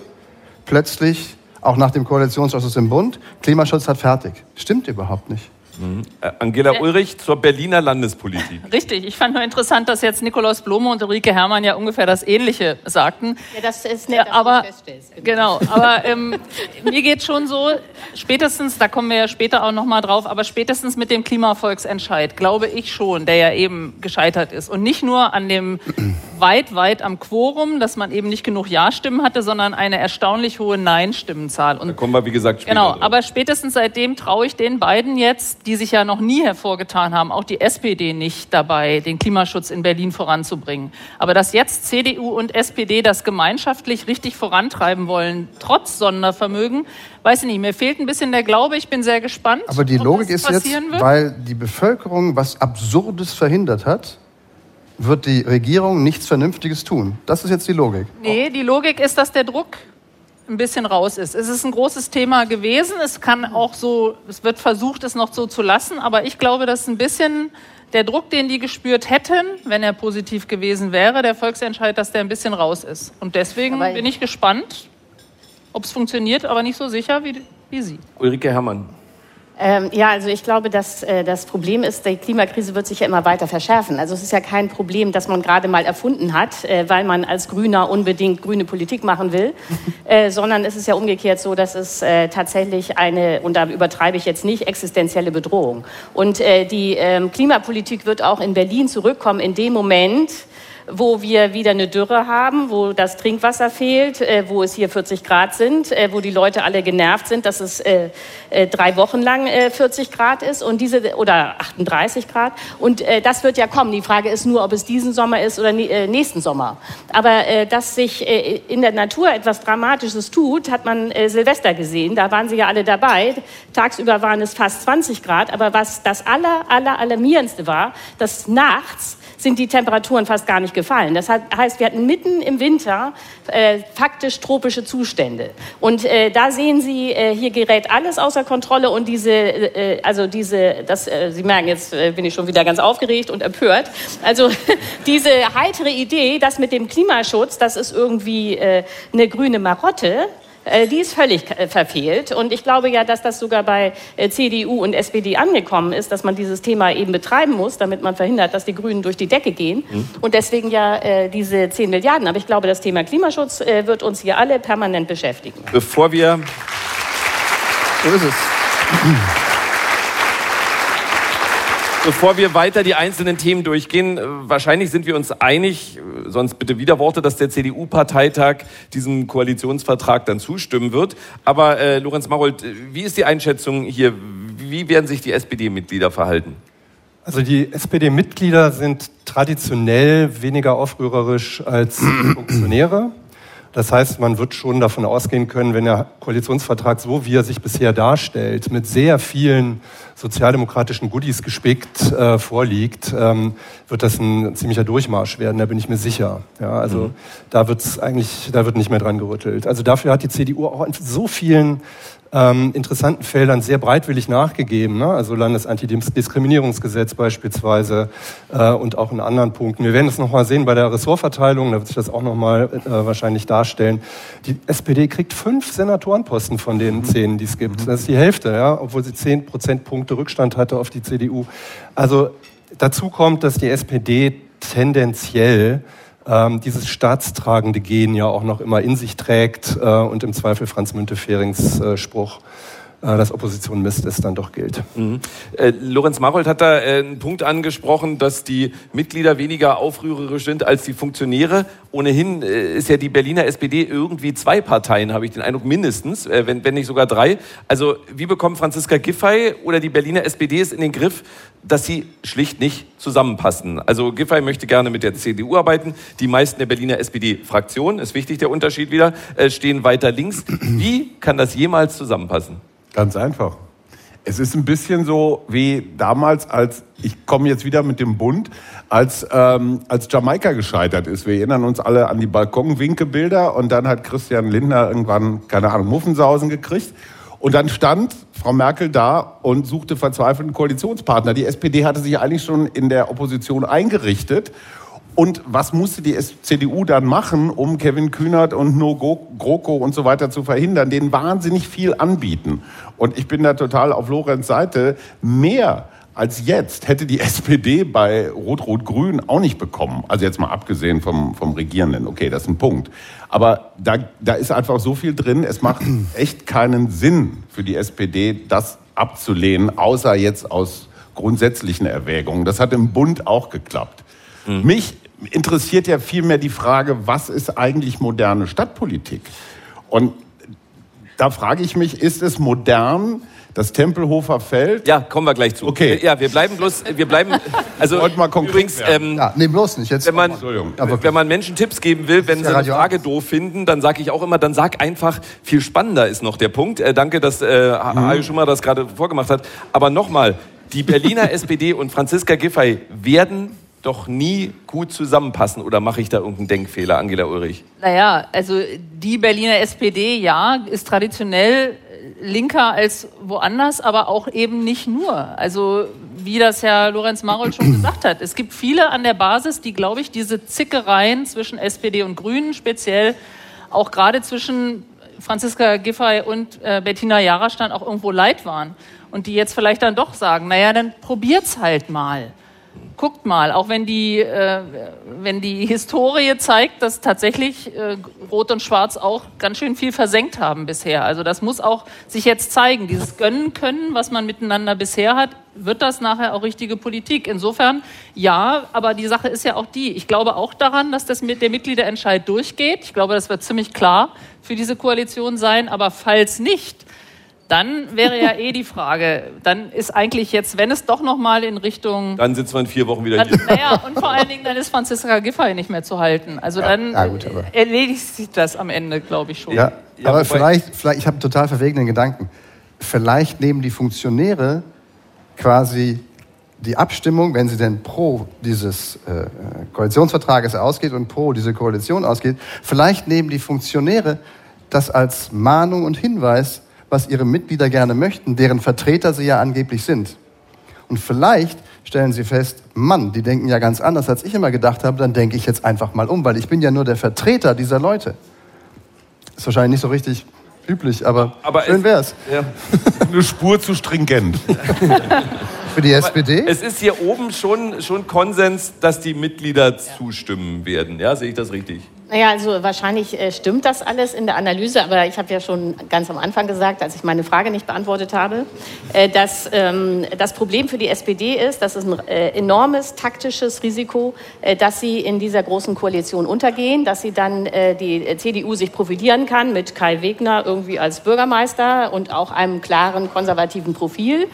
[0.64, 4.32] plötzlich, auch nach dem Koalitionsausschuss im Bund, Klimaschutz hat fertig.
[4.54, 5.50] Stimmt überhaupt nicht.
[5.80, 6.02] Mhm.
[6.38, 8.60] Angela Ulrich zur Berliner Landespolitik.
[8.72, 12.26] Richtig, ich fand nur interessant, dass jetzt Nikolaus Blome und Ulrike Herrmann ja ungefähr das
[12.26, 13.36] Ähnliche sagten.
[13.54, 15.12] Ja, das ist nett, dass aber, du feststellst.
[15.24, 16.36] Genau, genau aber ähm,
[16.84, 17.70] mir geht schon so,
[18.14, 22.66] spätestens, da kommen wir ja später auch nochmal drauf, aber spätestens mit dem Klimavolksentscheid, glaube
[22.66, 24.68] ich schon, der ja eben gescheitert ist.
[24.68, 25.80] Und nicht nur an dem
[26.38, 30.78] weit, weit am Quorum, dass man eben nicht genug Ja-Stimmen hatte, sondern eine erstaunlich hohe
[30.78, 31.78] Nein-Stimmenzahl.
[31.78, 33.02] da kommen wir, wie gesagt, später Genau, drauf.
[33.02, 37.32] aber spätestens seitdem traue ich den beiden jetzt, die sich ja noch nie hervorgetan haben,
[37.32, 40.92] auch die SPD nicht dabei, den Klimaschutz in Berlin voranzubringen.
[41.18, 46.86] Aber dass jetzt CDU und SPD das gemeinschaftlich richtig vorantreiben wollen, trotz Sondervermögen,
[47.22, 47.58] weiß ich nicht.
[47.58, 48.76] Mir fehlt ein bisschen der Glaube.
[48.76, 49.62] Ich bin sehr gespannt.
[49.66, 51.00] Aber die Logik ist jetzt, wird.
[51.00, 54.18] weil die Bevölkerung was Absurdes verhindert hat,
[54.98, 57.18] wird die Regierung nichts Vernünftiges tun.
[57.26, 58.06] Das ist jetzt die Logik.
[58.22, 59.78] Nee, die Logik ist, dass der Druck
[60.50, 61.34] ein bisschen raus ist.
[61.34, 62.96] Es ist ein großes Thema gewesen.
[63.02, 65.98] Es kann auch so, es wird versucht, es noch so zu lassen.
[65.98, 67.50] Aber ich glaube, dass ein bisschen
[67.92, 72.20] der Druck, den die gespürt hätten, wenn er positiv gewesen wäre, der Volksentscheid, dass der
[72.20, 73.14] ein bisschen raus ist.
[73.20, 74.88] Und deswegen aber bin ich gespannt,
[75.72, 77.98] ob es funktioniert, aber nicht so sicher wie, wie Sie.
[78.18, 78.88] Ulrike Herrmann.
[79.62, 83.06] Ähm, ja, also ich glaube, dass äh, das Problem ist, die Klimakrise wird sich ja
[83.06, 83.98] immer weiter verschärfen.
[83.98, 87.26] Also es ist ja kein Problem, das man gerade mal erfunden hat, äh, weil man
[87.26, 89.52] als Grüner unbedingt grüne Politik machen will,
[90.04, 94.16] äh, sondern es ist ja umgekehrt so, dass es äh, tatsächlich eine, und da übertreibe
[94.16, 95.84] ich jetzt nicht, existenzielle Bedrohung.
[96.14, 100.30] Und äh, die ähm, Klimapolitik wird auch in Berlin zurückkommen in dem Moment,
[100.92, 105.24] wo wir wieder eine Dürre haben, wo das Trinkwasser fehlt, äh, wo es hier 40
[105.24, 108.10] Grad sind, äh, wo die Leute alle genervt sind, dass es äh,
[108.50, 113.20] äh drei Wochen lang 40 äh, Grad ist und diese oder 38 Grad und äh,
[113.20, 113.92] das wird ja kommen.
[113.92, 116.76] Die Frage ist nur, ob es diesen Sommer ist oder nächsten Sommer.
[117.12, 118.26] Aber dass sich
[118.68, 122.14] in der Natur etwas Dramatisches tut, hat man Silvester gesehen.
[122.14, 123.34] Da waren Sie ja alle dabei.
[123.72, 129.16] Tagsüber waren es fast 20 Grad, aber was das aller aller alarmierendste war, dass nachts
[129.42, 131.14] sind die Temperaturen fast gar nicht gefallen.
[131.14, 133.12] Das heißt, wir hatten mitten im Winter
[133.48, 135.50] äh, faktisch tropische Zustände.
[135.80, 140.26] Und äh, da sehen Sie, äh, hier gerät alles außer Kontrolle und diese, äh, also
[140.26, 143.90] diese, das, äh, Sie merken, jetzt äh, bin ich schon wieder ganz aufgeregt und empört.
[144.22, 144.50] Also
[145.06, 150.39] diese heitere Idee, dass mit dem Klimaschutz, das ist irgendwie äh, eine grüne Marotte, äh,
[150.86, 152.32] die ist völlig äh, verfehlt.
[152.32, 156.24] Und ich glaube ja, dass das sogar bei äh, CDU und SPD angekommen ist, dass
[156.24, 159.52] man dieses Thema eben betreiben muss, damit man verhindert, dass die Grünen durch die Decke
[159.52, 159.84] gehen.
[159.90, 160.08] Mhm.
[160.20, 162.28] Und deswegen ja äh, diese 10 Milliarden.
[162.28, 165.62] Aber ich glaube, das Thema Klimaschutz äh, wird uns hier alle permanent beschäftigen.
[165.72, 166.40] Bevor wir.
[168.04, 168.34] So ist es.
[172.02, 176.54] Bevor wir weiter die einzelnen Themen durchgehen, äh, wahrscheinlich sind wir uns einig, äh, sonst
[176.54, 181.14] bitte wieder Worte, dass der CDU-Parteitag diesem Koalitionsvertrag dann zustimmen wird.
[181.44, 184.14] Aber äh, Lorenz Marold, äh, wie ist die Einschätzung hier?
[184.56, 186.56] Wie werden sich die SPD-Mitglieder verhalten?
[187.24, 191.98] Also die SPD-Mitglieder sind traditionell weniger aufrührerisch als
[192.34, 193.10] Funktionäre.
[193.72, 197.60] Das heißt, man wird schon davon ausgehen können, wenn der Koalitionsvertrag so, wie er sich
[197.60, 199.80] bisher darstellt, mit sehr vielen
[200.20, 203.54] sozialdemokratischen Goodies gespickt äh, vorliegt, ähm,
[203.88, 206.42] wird das ein ziemlicher Durchmarsch werden, da bin ich mir sicher.
[206.60, 207.14] Ja, also mhm.
[207.48, 209.66] da wird's eigentlich, da wird nicht mehr dran gerüttelt.
[209.66, 211.80] Also dafür hat die CDU auch in so vielen
[212.32, 214.98] ähm, interessanten Feldern sehr breitwillig nachgegeben.
[214.98, 215.06] Ne?
[215.06, 218.08] Also Landesantidiskriminierungsgesetz beispielsweise
[218.52, 219.84] äh, und auch in anderen Punkten.
[219.84, 222.90] Wir werden es nochmal sehen bei der Ressortverteilung, da wird sich das auch nochmal äh,
[222.90, 224.00] wahrscheinlich darstellen.
[224.46, 227.04] Die SPD kriegt fünf Senatorenposten von den mhm.
[227.04, 227.80] zehn, die es gibt.
[227.80, 227.86] Mhm.
[227.86, 228.80] Das ist die Hälfte, ja?
[228.80, 231.46] obwohl sie zehn Prozentpunkte Rückstand hatte auf die CDU.
[231.96, 232.30] Also
[232.78, 235.82] dazu kommt, dass die SPD tendenziell
[236.30, 240.66] ähm, dieses staatstragende Gen ja auch noch immer in sich trägt äh, und im Zweifel
[240.66, 242.38] Franz Münteferings äh, Spruch
[243.00, 244.82] dass Opposition Mist ist, dann doch gilt.
[244.94, 245.20] Mhm.
[245.56, 250.66] Äh, Lorenz Marold hat da äh, einen Punkt angesprochen, dass die Mitglieder weniger aufrührerisch sind
[250.66, 251.64] als die Funktionäre.
[251.92, 256.26] Ohnehin äh, ist ja die Berliner SPD irgendwie zwei Parteien, habe ich den Eindruck, mindestens,
[256.26, 257.38] äh, wenn, wenn nicht sogar drei.
[257.68, 261.22] Also wie bekommt Franziska Giffey oder die Berliner SPD es in den Griff,
[261.62, 263.80] dass sie schlicht nicht zusammenpassen?
[263.80, 265.94] Also Giffey möchte gerne mit der CDU arbeiten.
[266.20, 270.44] Die meisten der Berliner SPD-Fraktionen, ist wichtig der Unterschied wieder, äh, stehen weiter links.
[270.60, 272.69] Wie kann das jemals zusammenpassen?
[272.92, 273.56] Ganz einfach.
[274.24, 278.50] Es ist ein bisschen so wie damals, als ich komme jetzt wieder mit dem Bund,
[278.90, 281.26] als, ähm, als Jamaika gescheitert ist.
[281.26, 285.86] Wir erinnern uns alle an die Balkonwinkebilder und dann hat Christian Lindner irgendwann, keine Ahnung,
[285.86, 286.92] Muffensausen gekriegt.
[287.38, 291.32] Und dann stand Frau Merkel da und suchte verzweifelt einen Koalitionspartner.
[291.32, 294.52] Die SPD hatte sich eigentlich schon in der Opposition eingerichtet
[295.14, 300.04] und was musste die CDU dann machen, um Kevin Kühnert und No GroKo und so
[300.04, 300.90] weiter zu verhindern?
[300.90, 302.62] Denen wahnsinnig viel anbieten.
[302.96, 304.96] Und ich bin da total auf Lorenz Seite.
[305.22, 310.04] Mehr als jetzt hätte die SPD bei Rot-Rot-Grün auch nicht bekommen.
[310.08, 312.06] Also jetzt mal abgesehen vom, vom Regierenden.
[312.06, 312.90] Okay, das ist ein Punkt.
[313.28, 315.44] Aber da, da ist einfach so viel drin.
[315.44, 315.82] Es macht
[316.14, 322.44] echt keinen Sinn für die SPD, das abzulehnen, außer jetzt aus grundsätzlichen Erwägungen.
[322.44, 324.04] Das hat im Bund auch geklappt.
[324.50, 324.66] Mhm.
[324.66, 324.94] Mich
[325.30, 329.22] interessiert ja vielmehr die Frage, was ist eigentlich moderne Stadtpolitik?
[329.88, 330.12] Und
[331.16, 333.22] da frage ich mich, ist es modern,
[333.54, 334.86] das Tempelhofer Feld.
[334.86, 335.66] Ja, kommen wir gleich zu.
[335.66, 335.98] Okay.
[336.02, 337.32] Ja, wir bleiben bloß, wir bleiben,
[337.78, 339.90] also mal übrigens, ähm, ja, nee, bloß nicht.
[339.90, 343.66] Jetzt wenn man, wenn man Menschen Tipps geben will, wenn sie eine Frage doof finden,
[343.66, 346.80] dann sage ich auch immer, dann sag einfach, viel spannender ist noch der Punkt.
[346.80, 348.00] Äh, danke, dass äh, mhm.
[348.00, 349.46] Hajo Schumer das gerade vorgemacht hat.
[349.72, 350.36] Aber nochmal,
[350.72, 353.50] die Berliner SPD und Franziska Giffey werden
[353.82, 357.64] doch nie gut zusammenpassen oder mache ich da irgendeinen Denkfehler, Angela Ulrich?
[357.80, 358.60] Naja, also
[358.92, 361.76] die Berliner SPD, ja, ist traditionell
[362.20, 365.14] linker als woanders, aber auch eben nicht nur.
[365.38, 369.60] Also wie das Herr Lorenz Marold schon gesagt hat, es gibt viele an der Basis,
[369.60, 373.14] die, glaube ich, diese Zickereien zwischen SPD und Grünen, speziell
[373.70, 374.84] auch gerade zwischen
[375.20, 378.74] Franziska Giffey und äh, Bettina Jarastand auch irgendwo leid waren.
[379.10, 382.32] Und die jetzt vielleicht dann doch sagen, naja, dann probiert's halt mal
[382.96, 384.60] guckt mal, auch wenn die, äh,
[385.20, 387.96] wenn die Historie zeigt, dass tatsächlich äh,
[388.30, 391.04] Rot und Schwarz auch ganz schön viel versenkt haben bisher.
[391.04, 392.88] Also das muss auch sich jetzt zeigen.
[392.88, 397.26] Dieses Gönnen können, was man miteinander bisher hat, wird das nachher auch richtige Politik.
[397.26, 397.82] Insofern
[398.14, 399.92] ja, aber die Sache ist ja auch die.
[399.92, 402.80] Ich glaube auch daran, dass das mit der Mitgliederentscheid durchgeht.
[402.82, 405.68] Ich glaube, das wird ziemlich klar für diese Koalition sein.
[405.70, 406.84] Aber falls nicht,
[407.50, 411.42] dann wäre ja eh die Frage, dann ist eigentlich jetzt, wenn es doch noch mal
[411.42, 412.16] in Richtung...
[412.16, 413.38] Dann sitzen wir in vier Wochen wieder dann, hier.
[413.44, 416.38] Naja, und vor allen Dingen, dann ist Franziska Giffey nicht mehr zu halten.
[416.38, 419.54] Also ja, dann ja gut, erledigt sich das am Ende, glaube ich schon.
[419.54, 422.30] Ja, ja aber vielleicht, vielleicht, ich habe einen total verwegenen Gedanken.
[422.78, 424.62] Vielleicht nehmen die Funktionäre
[425.36, 425.98] quasi
[426.60, 429.26] die Abstimmung, wenn sie denn pro dieses äh,
[429.72, 434.18] Koalitionsvertrages ausgeht und pro diese Koalition ausgeht, vielleicht nehmen die Funktionäre
[434.68, 439.84] das als Mahnung und Hinweis, was ihre Mitglieder gerne möchten, deren Vertreter sie ja angeblich
[439.84, 440.16] sind.
[440.88, 444.82] Und vielleicht stellen sie fest, Mann, die denken ja ganz anders, als ich immer gedacht
[444.84, 447.54] habe, dann denke ich jetzt einfach mal um, weil ich bin ja nur der Vertreter
[447.54, 448.14] dieser Leute.
[449.36, 450.26] Ist wahrscheinlich nicht so richtig
[450.68, 452.14] üblich, aber, Aber schön es- wär's.
[452.30, 452.42] Ja.
[453.10, 454.38] Eine Spur zu stringent.
[455.74, 456.44] Für die SPD?
[456.46, 460.98] Es ist hier oben schon, schon Konsens, dass die Mitglieder zustimmen werden.
[460.98, 461.82] Ja, sehe ich das richtig?
[462.10, 465.76] Naja, also wahrscheinlich äh, stimmt das alles in der Analyse, aber ich habe ja schon
[465.88, 468.46] ganz am Anfang gesagt, als ich meine Frage nicht beantwortet habe,
[468.92, 473.62] äh, dass ähm, das Problem für die SPD ist, dass es ein äh, enormes taktisches
[473.62, 474.14] Risiko,
[474.58, 479.52] dass sie in dieser großen Koalition untergehen, dass sie dann die CDU sich profilieren kann
[479.52, 484.28] mit Kai Wegner irgendwie als Bürgermeister und auch einem klaren konservativen Profil.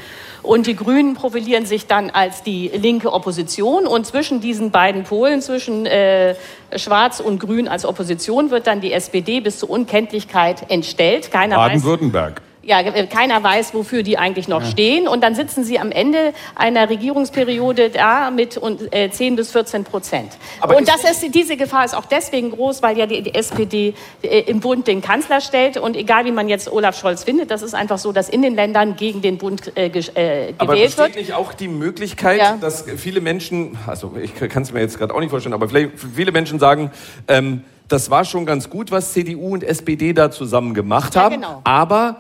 [0.47, 3.87] Und die Grünen profilieren sich dann als die linke Opposition.
[3.87, 6.37] Und zwischen diesen beiden Polen, zwischen äh,
[6.77, 11.33] Schwarz und Grün als Opposition, wird dann die SPD bis zur Unkenntlichkeit entstellt.
[11.57, 12.43] Baden-Württemberg.
[12.67, 15.07] Ja, äh, keiner weiß, wofür die eigentlich noch stehen.
[15.09, 19.85] Und dann sitzen sie am Ende einer Regierungsperiode da mit und, äh, 10 bis 14
[19.85, 20.33] Prozent.
[20.61, 23.95] Aber und das ist, diese Gefahr ist auch deswegen groß, weil ja die, die SPD
[24.23, 25.77] äh, im Bund den Kanzler stellt.
[25.77, 28.55] Und egal, wie man jetzt Olaf Scholz findet, das ist einfach so, dass in den
[28.57, 31.17] Ländern gegen den Bund äh, gesch- äh, Aber gewählt besteht wird.
[31.17, 32.57] nicht auch die Möglichkeit, Ja.
[32.61, 35.91] dass viele Menschen, also ich kann es mir jetzt gerade auch nicht vorstellen, aber vielleicht
[36.15, 36.91] viele Menschen sagen,
[37.29, 41.37] ähm, das war schon ganz gut, was CDU und SPD da zusammen gemacht Ja, haben,
[41.37, 41.61] genau.
[41.63, 42.17] aber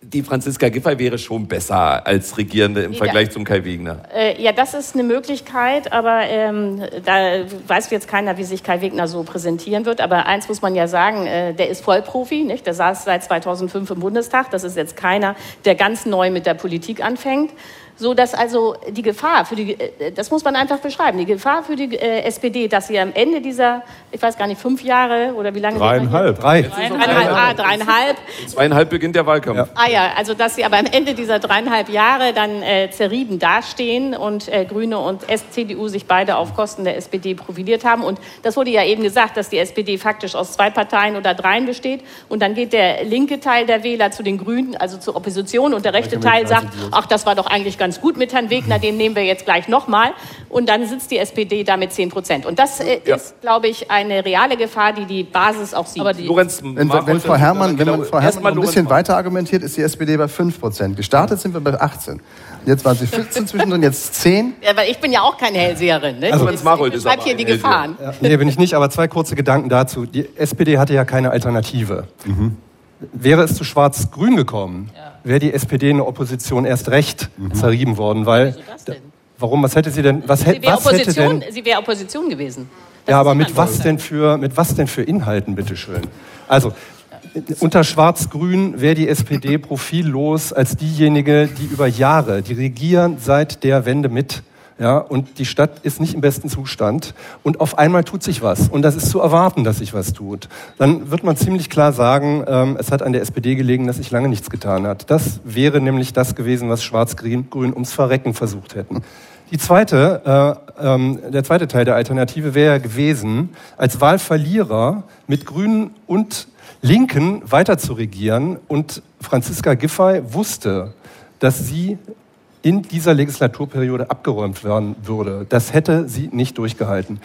[0.00, 2.94] die Franziska Giffey wäre schon besser als Regierende im.
[2.94, 4.02] Vergleich zum Kai Wegner.
[4.14, 8.80] Äh, ja, das ist eine Möglichkeit, aber ähm, da weiß jetzt keiner, wie sich Kai
[8.80, 10.00] Wegner so präsentieren wird.
[10.00, 12.66] Aber eins muss man ja sagen, äh, der ist Vollprofi, nicht?
[12.66, 14.50] der saß seit 2005 im Bundestag.
[14.50, 17.50] Das ist jetzt keiner, der ganz neu mit der Politik anfängt.
[17.98, 21.64] So dass also die Gefahr für die, äh, das muss man einfach beschreiben, die Gefahr
[21.64, 23.82] für die äh, SPD, dass sie am Ende dieser,
[24.12, 25.78] ich weiß gar nicht, fünf Jahre oder wie lange?
[25.78, 26.38] Dreieinhalb.
[26.38, 26.62] Drei.
[26.62, 28.16] Dreieinhalb, ah, dreieinhalb.
[28.46, 29.68] Zweieinhalb beginnt der Wahlkampf.
[29.74, 34.14] Ah ja, also dass sie aber am Ende dieser dreieinhalb Jahre dann äh, zerrieben dastehen
[34.14, 38.04] und äh, Grüne und S CDU sich beide auf Kosten der SPD profiliert haben.
[38.04, 41.66] Und das wurde ja eben gesagt, dass die SPD faktisch aus zwei Parteien oder dreien
[41.66, 42.02] besteht.
[42.28, 45.74] Und dann geht der linke Teil der Wähler zu den Grünen, also zur Opposition.
[45.74, 48.78] Und der rechte Teil sagt, ach, das war doch eigentlich ganz gut mit Herrn Wegner,
[48.78, 50.10] den nehmen wir jetzt gleich nochmal.
[50.48, 52.46] Und dann sitzt die SPD da mit 10 Prozent.
[52.46, 53.16] Und das äh, Ja.
[53.16, 56.00] ist, glaube ich, eine reale Gefahr, die die Basis auch sieht.
[56.00, 58.90] Aber die- Lorenz, Wenn, wenn, Frau Herrmann, wenn man Frau Herrmann noch ein bisschen Lorenz-
[59.08, 60.96] weiter argumentiert, ist die SPD bei 5 Prozent.
[60.96, 62.20] Gestartet sind wir bei 18.
[62.66, 64.54] Jetzt waren sie 14 zwischendrin, jetzt 10.
[64.62, 66.18] Ja, weil ich bin ja auch keine Hellseherin.
[66.18, 66.26] Ne?
[66.26, 67.96] Also- ich Lorenz Marold ich ist beschreibe aber hier die Gefahren.
[68.00, 70.06] Ja, nee, bin ich nicht, aber zwei kurze Gedanken dazu.
[70.06, 72.08] Die SPD hatte ja keine Alternative.
[73.12, 74.90] Wäre es zu Schwarz-Grün gekommen,
[75.22, 78.48] wäre die SPD in der Opposition erst recht zerrieben worden, weil.
[78.48, 78.96] Wieso das denn?
[79.38, 79.62] Warum?
[79.62, 80.22] Was hätte sie denn?
[80.26, 81.52] Was, Sie was hätte Opposition, denn?
[81.52, 82.68] sie wäre Opposition gewesen.
[83.06, 86.02] Das Ja, aber mit was denn für mit was denn für Inhalten, bitteschön?
[86.48, 86.72] Also
[87.60, 93.86] unter Schwarz-Grün wäre die SPD profillos als diejenige, die über Jahre, die regieren seit der
[93.86, 94.42] Wende mit.
[94.78, 97.14] Ja, und die Stadt ist nicht im besten Zustand.
[97.42, 98.68] Und auf einmal tut sich was.
[98.68, 100.48] Und das ist zu erwarten, dass sich was tut.
[100.78, 104.12] Dann wird man ziemlich klar sagen, ähm, es hat an der SPD gelegen, dass sich
[104.12, 105.10] lange nichts getan hat.
[105.10, 109.02] Das wäre nämlich das gewesen, was Schwarz-Grün Grün ums Verrecken versucht hätten.
[109.50, 115.90] Die zweite, äh, ähm, der zweite Teil der Alternative wäre gewesen, als Wahlverlierer mit Grünen
[116.06, 116.46] und
[116.82, 118.58] Linken weiter zu regieren.
[118.68, 120.92] Und Franziska Giffey wusste,
[121.40, 121.98] dass sie
[122.68, 125.46] in dieser Legislaturperiode abgeräumt werden würde.
[125.48, 127.18] Das hätte sie nicht durchgehalten.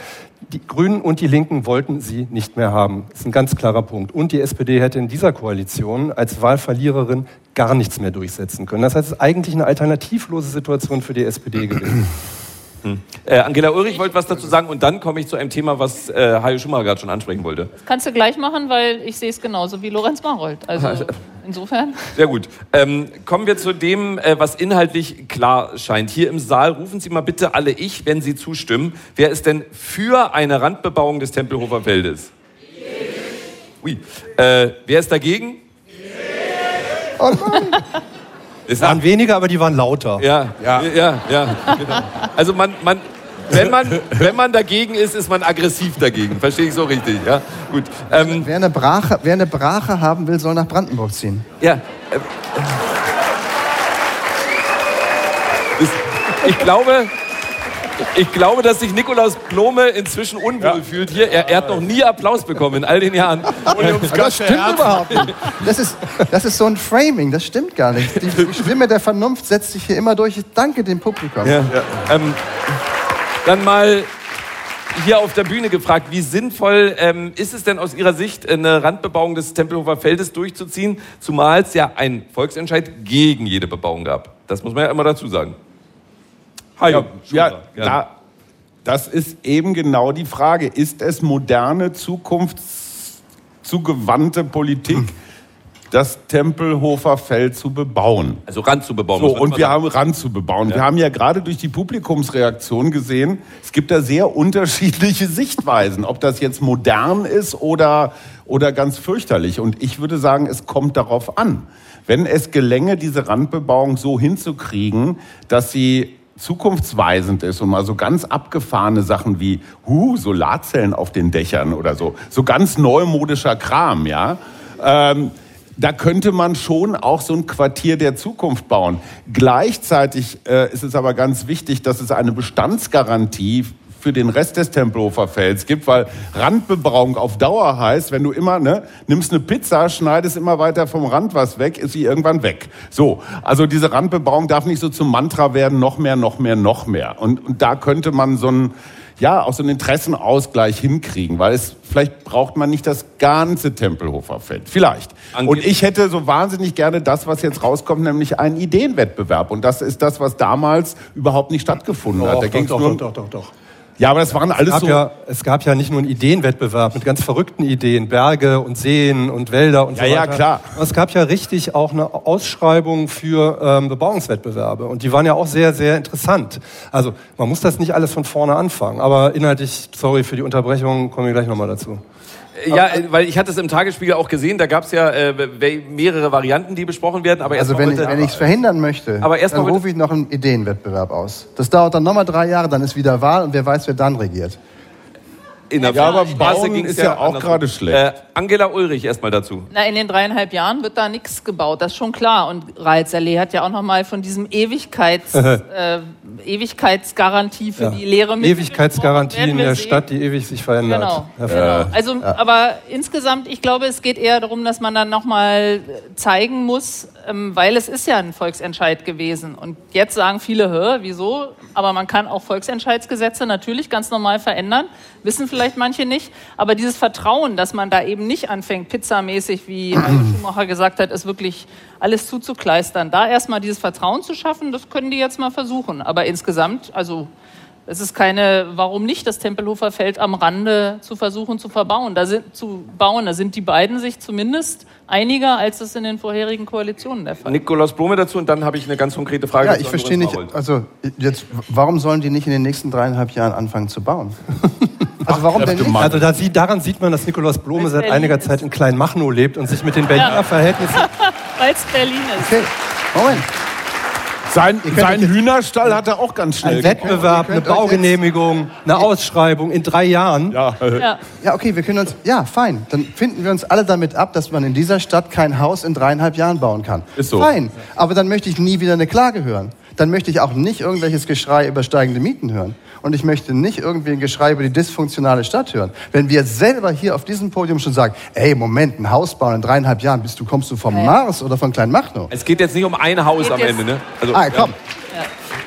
[0.53, 3.07] Die Grünen und die Linken wollten sie nicht mehr haben.
[3.09, 4.13] Das ist ein ganz klarer Punkt.
[4.13, 8.83] Und die SPD hätte in dieser Koalition als Wahlverliererin gar nichts mehr durchsetzen können.
[8.83, 12.07] Das heißt, es ist eigentlich eine alternativlose Situation für die SPD gewesen.
[13.25, 16.09] Äh, Angela Ulrich wollte was dazu sagen und dann komme ich zu einem Thema, was
[16.09, 17.69] äh, Hajo Schumacher gerade schon ansprechen wollte.
[17.85, 20.59] Kannst du gleich machen, weil ich sehe es genauso wie Lorenz Marold.
[20.67, 21.05] Also
[21.45, 21.93] insofern.
[22.15, 22.49] Sehr gut.
[22.71, 26.09] Ähm, kommen wir zu dem, äh, was inhaltlich klar scheint.
[26.09, 28.93] Hier im Saal rufen Sie mal bitte alle ich, wenn Sie zustimmen.
[29.15, 32.31] Wer ist denn für eine Randbebauung des Tempelhofer Feldes?
[33.83, 33.97] Ui.
[34.37, 35.57] Äh, wer ist dagegen?
[37.19, 37.81] Oh nein.
[38.67, 40.19] Es Waren weniger, aber die waren lauter.
[40.21, 41.99] Ja, ja, ja, ja genau.
[42.35, 42.99] Also man, man,
[43.49, 46.39] wenn man, wenn man dagegen ist, ist man aggressiv dagegen.
[46.39, 47.41] Verstehe ich so richtig, ja?
[47.71, 47.83] Gut.
[48.11, 51.43] Ähm, Wer eine, Brache, wer eine Brache haben will, soll nach Brandenburg ziehen.
[51.61, 51.73] ja.
[51.73, 51.79] Äh,
[56.45, 57.07] ich glaube,
[58.15, 61.31] Ich glaube, dass sich Nikolaus Blome inzwischen unwohl fühlt hier.
[61.31, 63.41] Er, er, hat noch nie Applaus bekommen in all den Jahren.
[64.15, 65.33] Das stimmt überhaupt nicht.
[65.65, 65.95] Das ist,
[66.31, 68.09] das ist so ein Framing, das stimmt gar nicht.
[68.21, 70.37] Die Stimme der Vernunft setzt sich hier immer durch.
[70.37, 71.45] Ich danke dem Publikum.
[71.45, 71.63] Ja.
[72.11, 72.33] Ähm,
[73.45, 74.03] dann mal
[75.05, 78.81] hier auf der Bühne gefragt, wie sinnvoll ähm, ist es denn aus Ihrer Sicht, eine
[78.83, 84.29] Randbebauung des Tempelhofer Feldes durchzuziehen, zumal es ja einen Volksentscheid gegen jede Bebauung gab.
[84.47, 85.55] Das muss man ja immer dazu sagen.
[86.79, 88.15] Hajo, ja, ja, da,
[88.83, 90.67] das ist eben genau die Frage.
[90.67, 95.07] Ist es moderne, zukunftszugewandte Politik, hm.
[95.93, 98.37] das Tempelhofer Feld zu bebauen?
[98.47, 99.19] Also Rand zu bebauen.
[99.19, 100.69] So, und wir haben Rand zu bebauen.
[100.69, 100.75] Ja.
[100.75, 106.19] Wir haben ja gerade durch die Publikumsreaktion gesehen, es gibt da sehr unterschiedliche Sichtweisen, ob
[106.19, 108.13] das jetzt modern ist oder,
[108.45, 109.59] oder ganz fürchterlich.
[109.59, 111.67] Und ich würde sagen, es kommt darauf an.
[112.07, 118.25] Wenn es gelänge, diese Randbebauung so hinzukriegen, dass sie zukunftsweisend ist und mal so ganz
[118.25, 124.37] abgefahrene Sachen wie huh, Solarzellen auf den Dächern oder so, so ganz neumodischer Kram, ja.
[124.83, 125.29] Ähm,
[125.77, 128.99] da könnte man schon auch so ein Quartier der Zukunft bauen.
[129.31, 133.65] Gleichzeitig äh, ist es aber ganz wichtig, dass es eine Bestandsgarantie
[134.03, 138.59] für den Rest des Tempelhofer Felds gibt, weil Randbebauung auf Dauer heißt, wenn du immer,
[138.59, 142.67] ne, nimmst eine Pizza, schneidest immer weiter vom Rand was weg, ist sie irgendwann weg.
[142.89, 146.85] So, also diese Randbebauung darf nicht so zum Mantra werden, noch mehr, noch mehr, noch
[146.85, 147.21] mehr.
[147.21, 148.73] Und, und da könnte man so ein,
[149.19, 154.39] ja, auch so einen Interessenausgleich hinkriegen, weil es vielleicht braucht man nicht das ganze Tempelhofer
[154.39, 155.11] Feld, vielleicht.
[155.45, 159.51] Und ich hätte so wahnsinnig gerne das, was jetzt rauskommt, nämlich einen Ideenwettbewerb.
[159.51, 162.43] Und das ist das, was damals überhaupt nicht stattgefunden doch, hat.
[162.43, 163.51] Da doch, doch, nur, doch, doch, doch.
[163.97, 164.87] Ja, aber das waren es alles gab so.
[164.87, 169.29] Ja, es gab ja nicht nur einen Ideenwettbewerb mit ganz verrückten Ideen, Berge und Seen
[169.29, 170.15] und Wälder und ja, so weiter.
[170.15, 170.59] Ja, klar.
[170.81, 175.47] Es gab ja richtig auch eine Ausschreibung für ähm, Bebauungswettbewerbe und die waren ja auch
[175.47, 176.59] sehr, sehr interessant.
[176.91, 181.11] Also man muss das nicht alles von vorne anfangen, aber inhaltlich, sorry für die Unterbrechung,
[181.11, 181.99] kommen wir gleich nochmal dazu.
[182.65, 185.33] Ja, weil ich hatte es im Tagesspiegel auch gesehen, da gab es ja äh,
[185.89, 187.41] mehrere Varianten, die besprochen werden.
[187.41, 191.11] Aber also wenn ich es verhindern möchte, aber erst dann rufe ich noch einen Ideenwettbewerb
[191.11, 191.47] aus.
[191.55, 194.15] Das dauert dann nochmal drei Jahre, dann ist wieder Wahl und wer weiß, wer dann
[194.15, 194.57] regiert
[195.73, 197.97] in der ja, aber Bauen ist ja, auch gerade schlecht.
[197.97, 199.63] Äh, Angela Ulrich erstmal dazu.
[199.71, 202.47] Na, in den dreieinhalb Jahren wird da nichts gebaut, das ist schon klar.
[202.47, 205.99] Und Reitsallee hat ja auch nochmal von diesem Ewigkeits, äh,
[206.45, 207.89] Ewigkeitsgarantie für ja.
[207.89, 209.87] die Lehre mit Ewigkeitsgarantie in der sehen.
[209.87, 211.01] Stadt, die ewig sich verändert.
[211.01, 211.47] Genau.
[211.47, 211.85] genau.
[211.91, 212.37] Also, ja.
[212.37, 215.81] aber insgesamt, ich glaube, es geht eher darum, dass man dann nochmal
[216.15, 219.55] zeigen muss, ähm, weil es ist ja ein Volksentscheid gewesen.
[219.55, 221.53] Und jetzt sagen viele, hör, wieso?
[221.73, 224.85] Aber man kann auch Volksentscheidsgesetze natürlich ganz normal verändern.
[225.23, 226.31] Wissen vielleicht manche nicht.
[226.57, 231.11] Aber dieses Vertrauen, dass man da eben nicht anfängt, pizzamäßig, wie Heiko Schumacher gesagt hat,
[231.11, 231.67] ist wirklich
[231.99, 233.11] alles zuzukleistern.
[233.11, 236.01] Da erstmal dieses Vertrauen zu schaffen, das können die jetzt mal versuchen.
[236.01, 237.27] Aber insgesamt, also
[237.85, 242.25] es ist keine, warum nicht das Tempelhofer Feld am Rande zu versuchen zu verbauen, da
[242.25, 243.25] sind, zu bauen.
[243.25, 247.45] Da sind die beiden sich zumindest einiger, als es in den vorherigen Koalitionen der Fall
[247.45, 247.51] war.
[247.51, 249.67] Nikolaus Blume dazu und dann habe ich eine ganz konkrete Frage.
[249.67, 250.85] Ja, ich verstehe nicht, also
[251.17, 254.33] jetzt, warum sollen die nicht in den nächsten dreieinhalb Jahren anfangen zu bauen?
[255.25, 255.95] Also warum denn nicht?
[255.95, 259.55] Also da sieht, daran sieht man, dass Nikolaus Blome seit einiger Zeit in Kleinmachnow lebt
[259.57, 260.43] und sich mit den Berliner ja.
[260.43, 260.93] Verhältnissen...
[261.59, 262.51] Weil es Berlin ist.
[262.51, 262.63] Okay,
[263.15, 263.41] Moment.
[264.53, 266.77] Sein, sein Hühnerstall hat er auch ganz schnell.
[266.77, 270.51] Ein Wettbewerb, eine Baugenehmigung, eine Ausschreibung in drei Jahren.
[270.51, 270.75] Ja.
[270.79, 271.19] ja.
[271.43, 272.15] ja, okay, wir können uns.
[272.23, 272.85] Ja, fein.
[272.91, 275.95] Dann finden wir uns alle damit ab, dass man in dieser Stadt kein Haus in
[275.95, 277.01] dreieinhalb Jahren bauen kann.
[277.17, 277.39] Ist so.
[277.39, 277.71] Fein.
[277.95, 279.71] Aber dann möchte ich nie wieder eine Klage hören.
[279.95, 283.77] Dann möchte ich auch nicht irgendwelches Geschrei über steigende Mieten hören und ich möchte nicht
[283.77, 285.91] irgendwie ein Geschrei über die dysfunktionale Stadt hören.
[286.11, 289.61] Wenn wir selber hier auf diesem Podium schon sagen, ey, Moment, ein Haus bauen in
[289.61, 290.93] dreieinhalb Jahren, bist du, kommst du vom.
[291.03, 292.27] Mars oder von Kleinmachnow?
[292.29, 293.99] Es geht jetzt nicht um ein Haus am Ende, ne?
[294.21, 294.73] Also, ah, komm.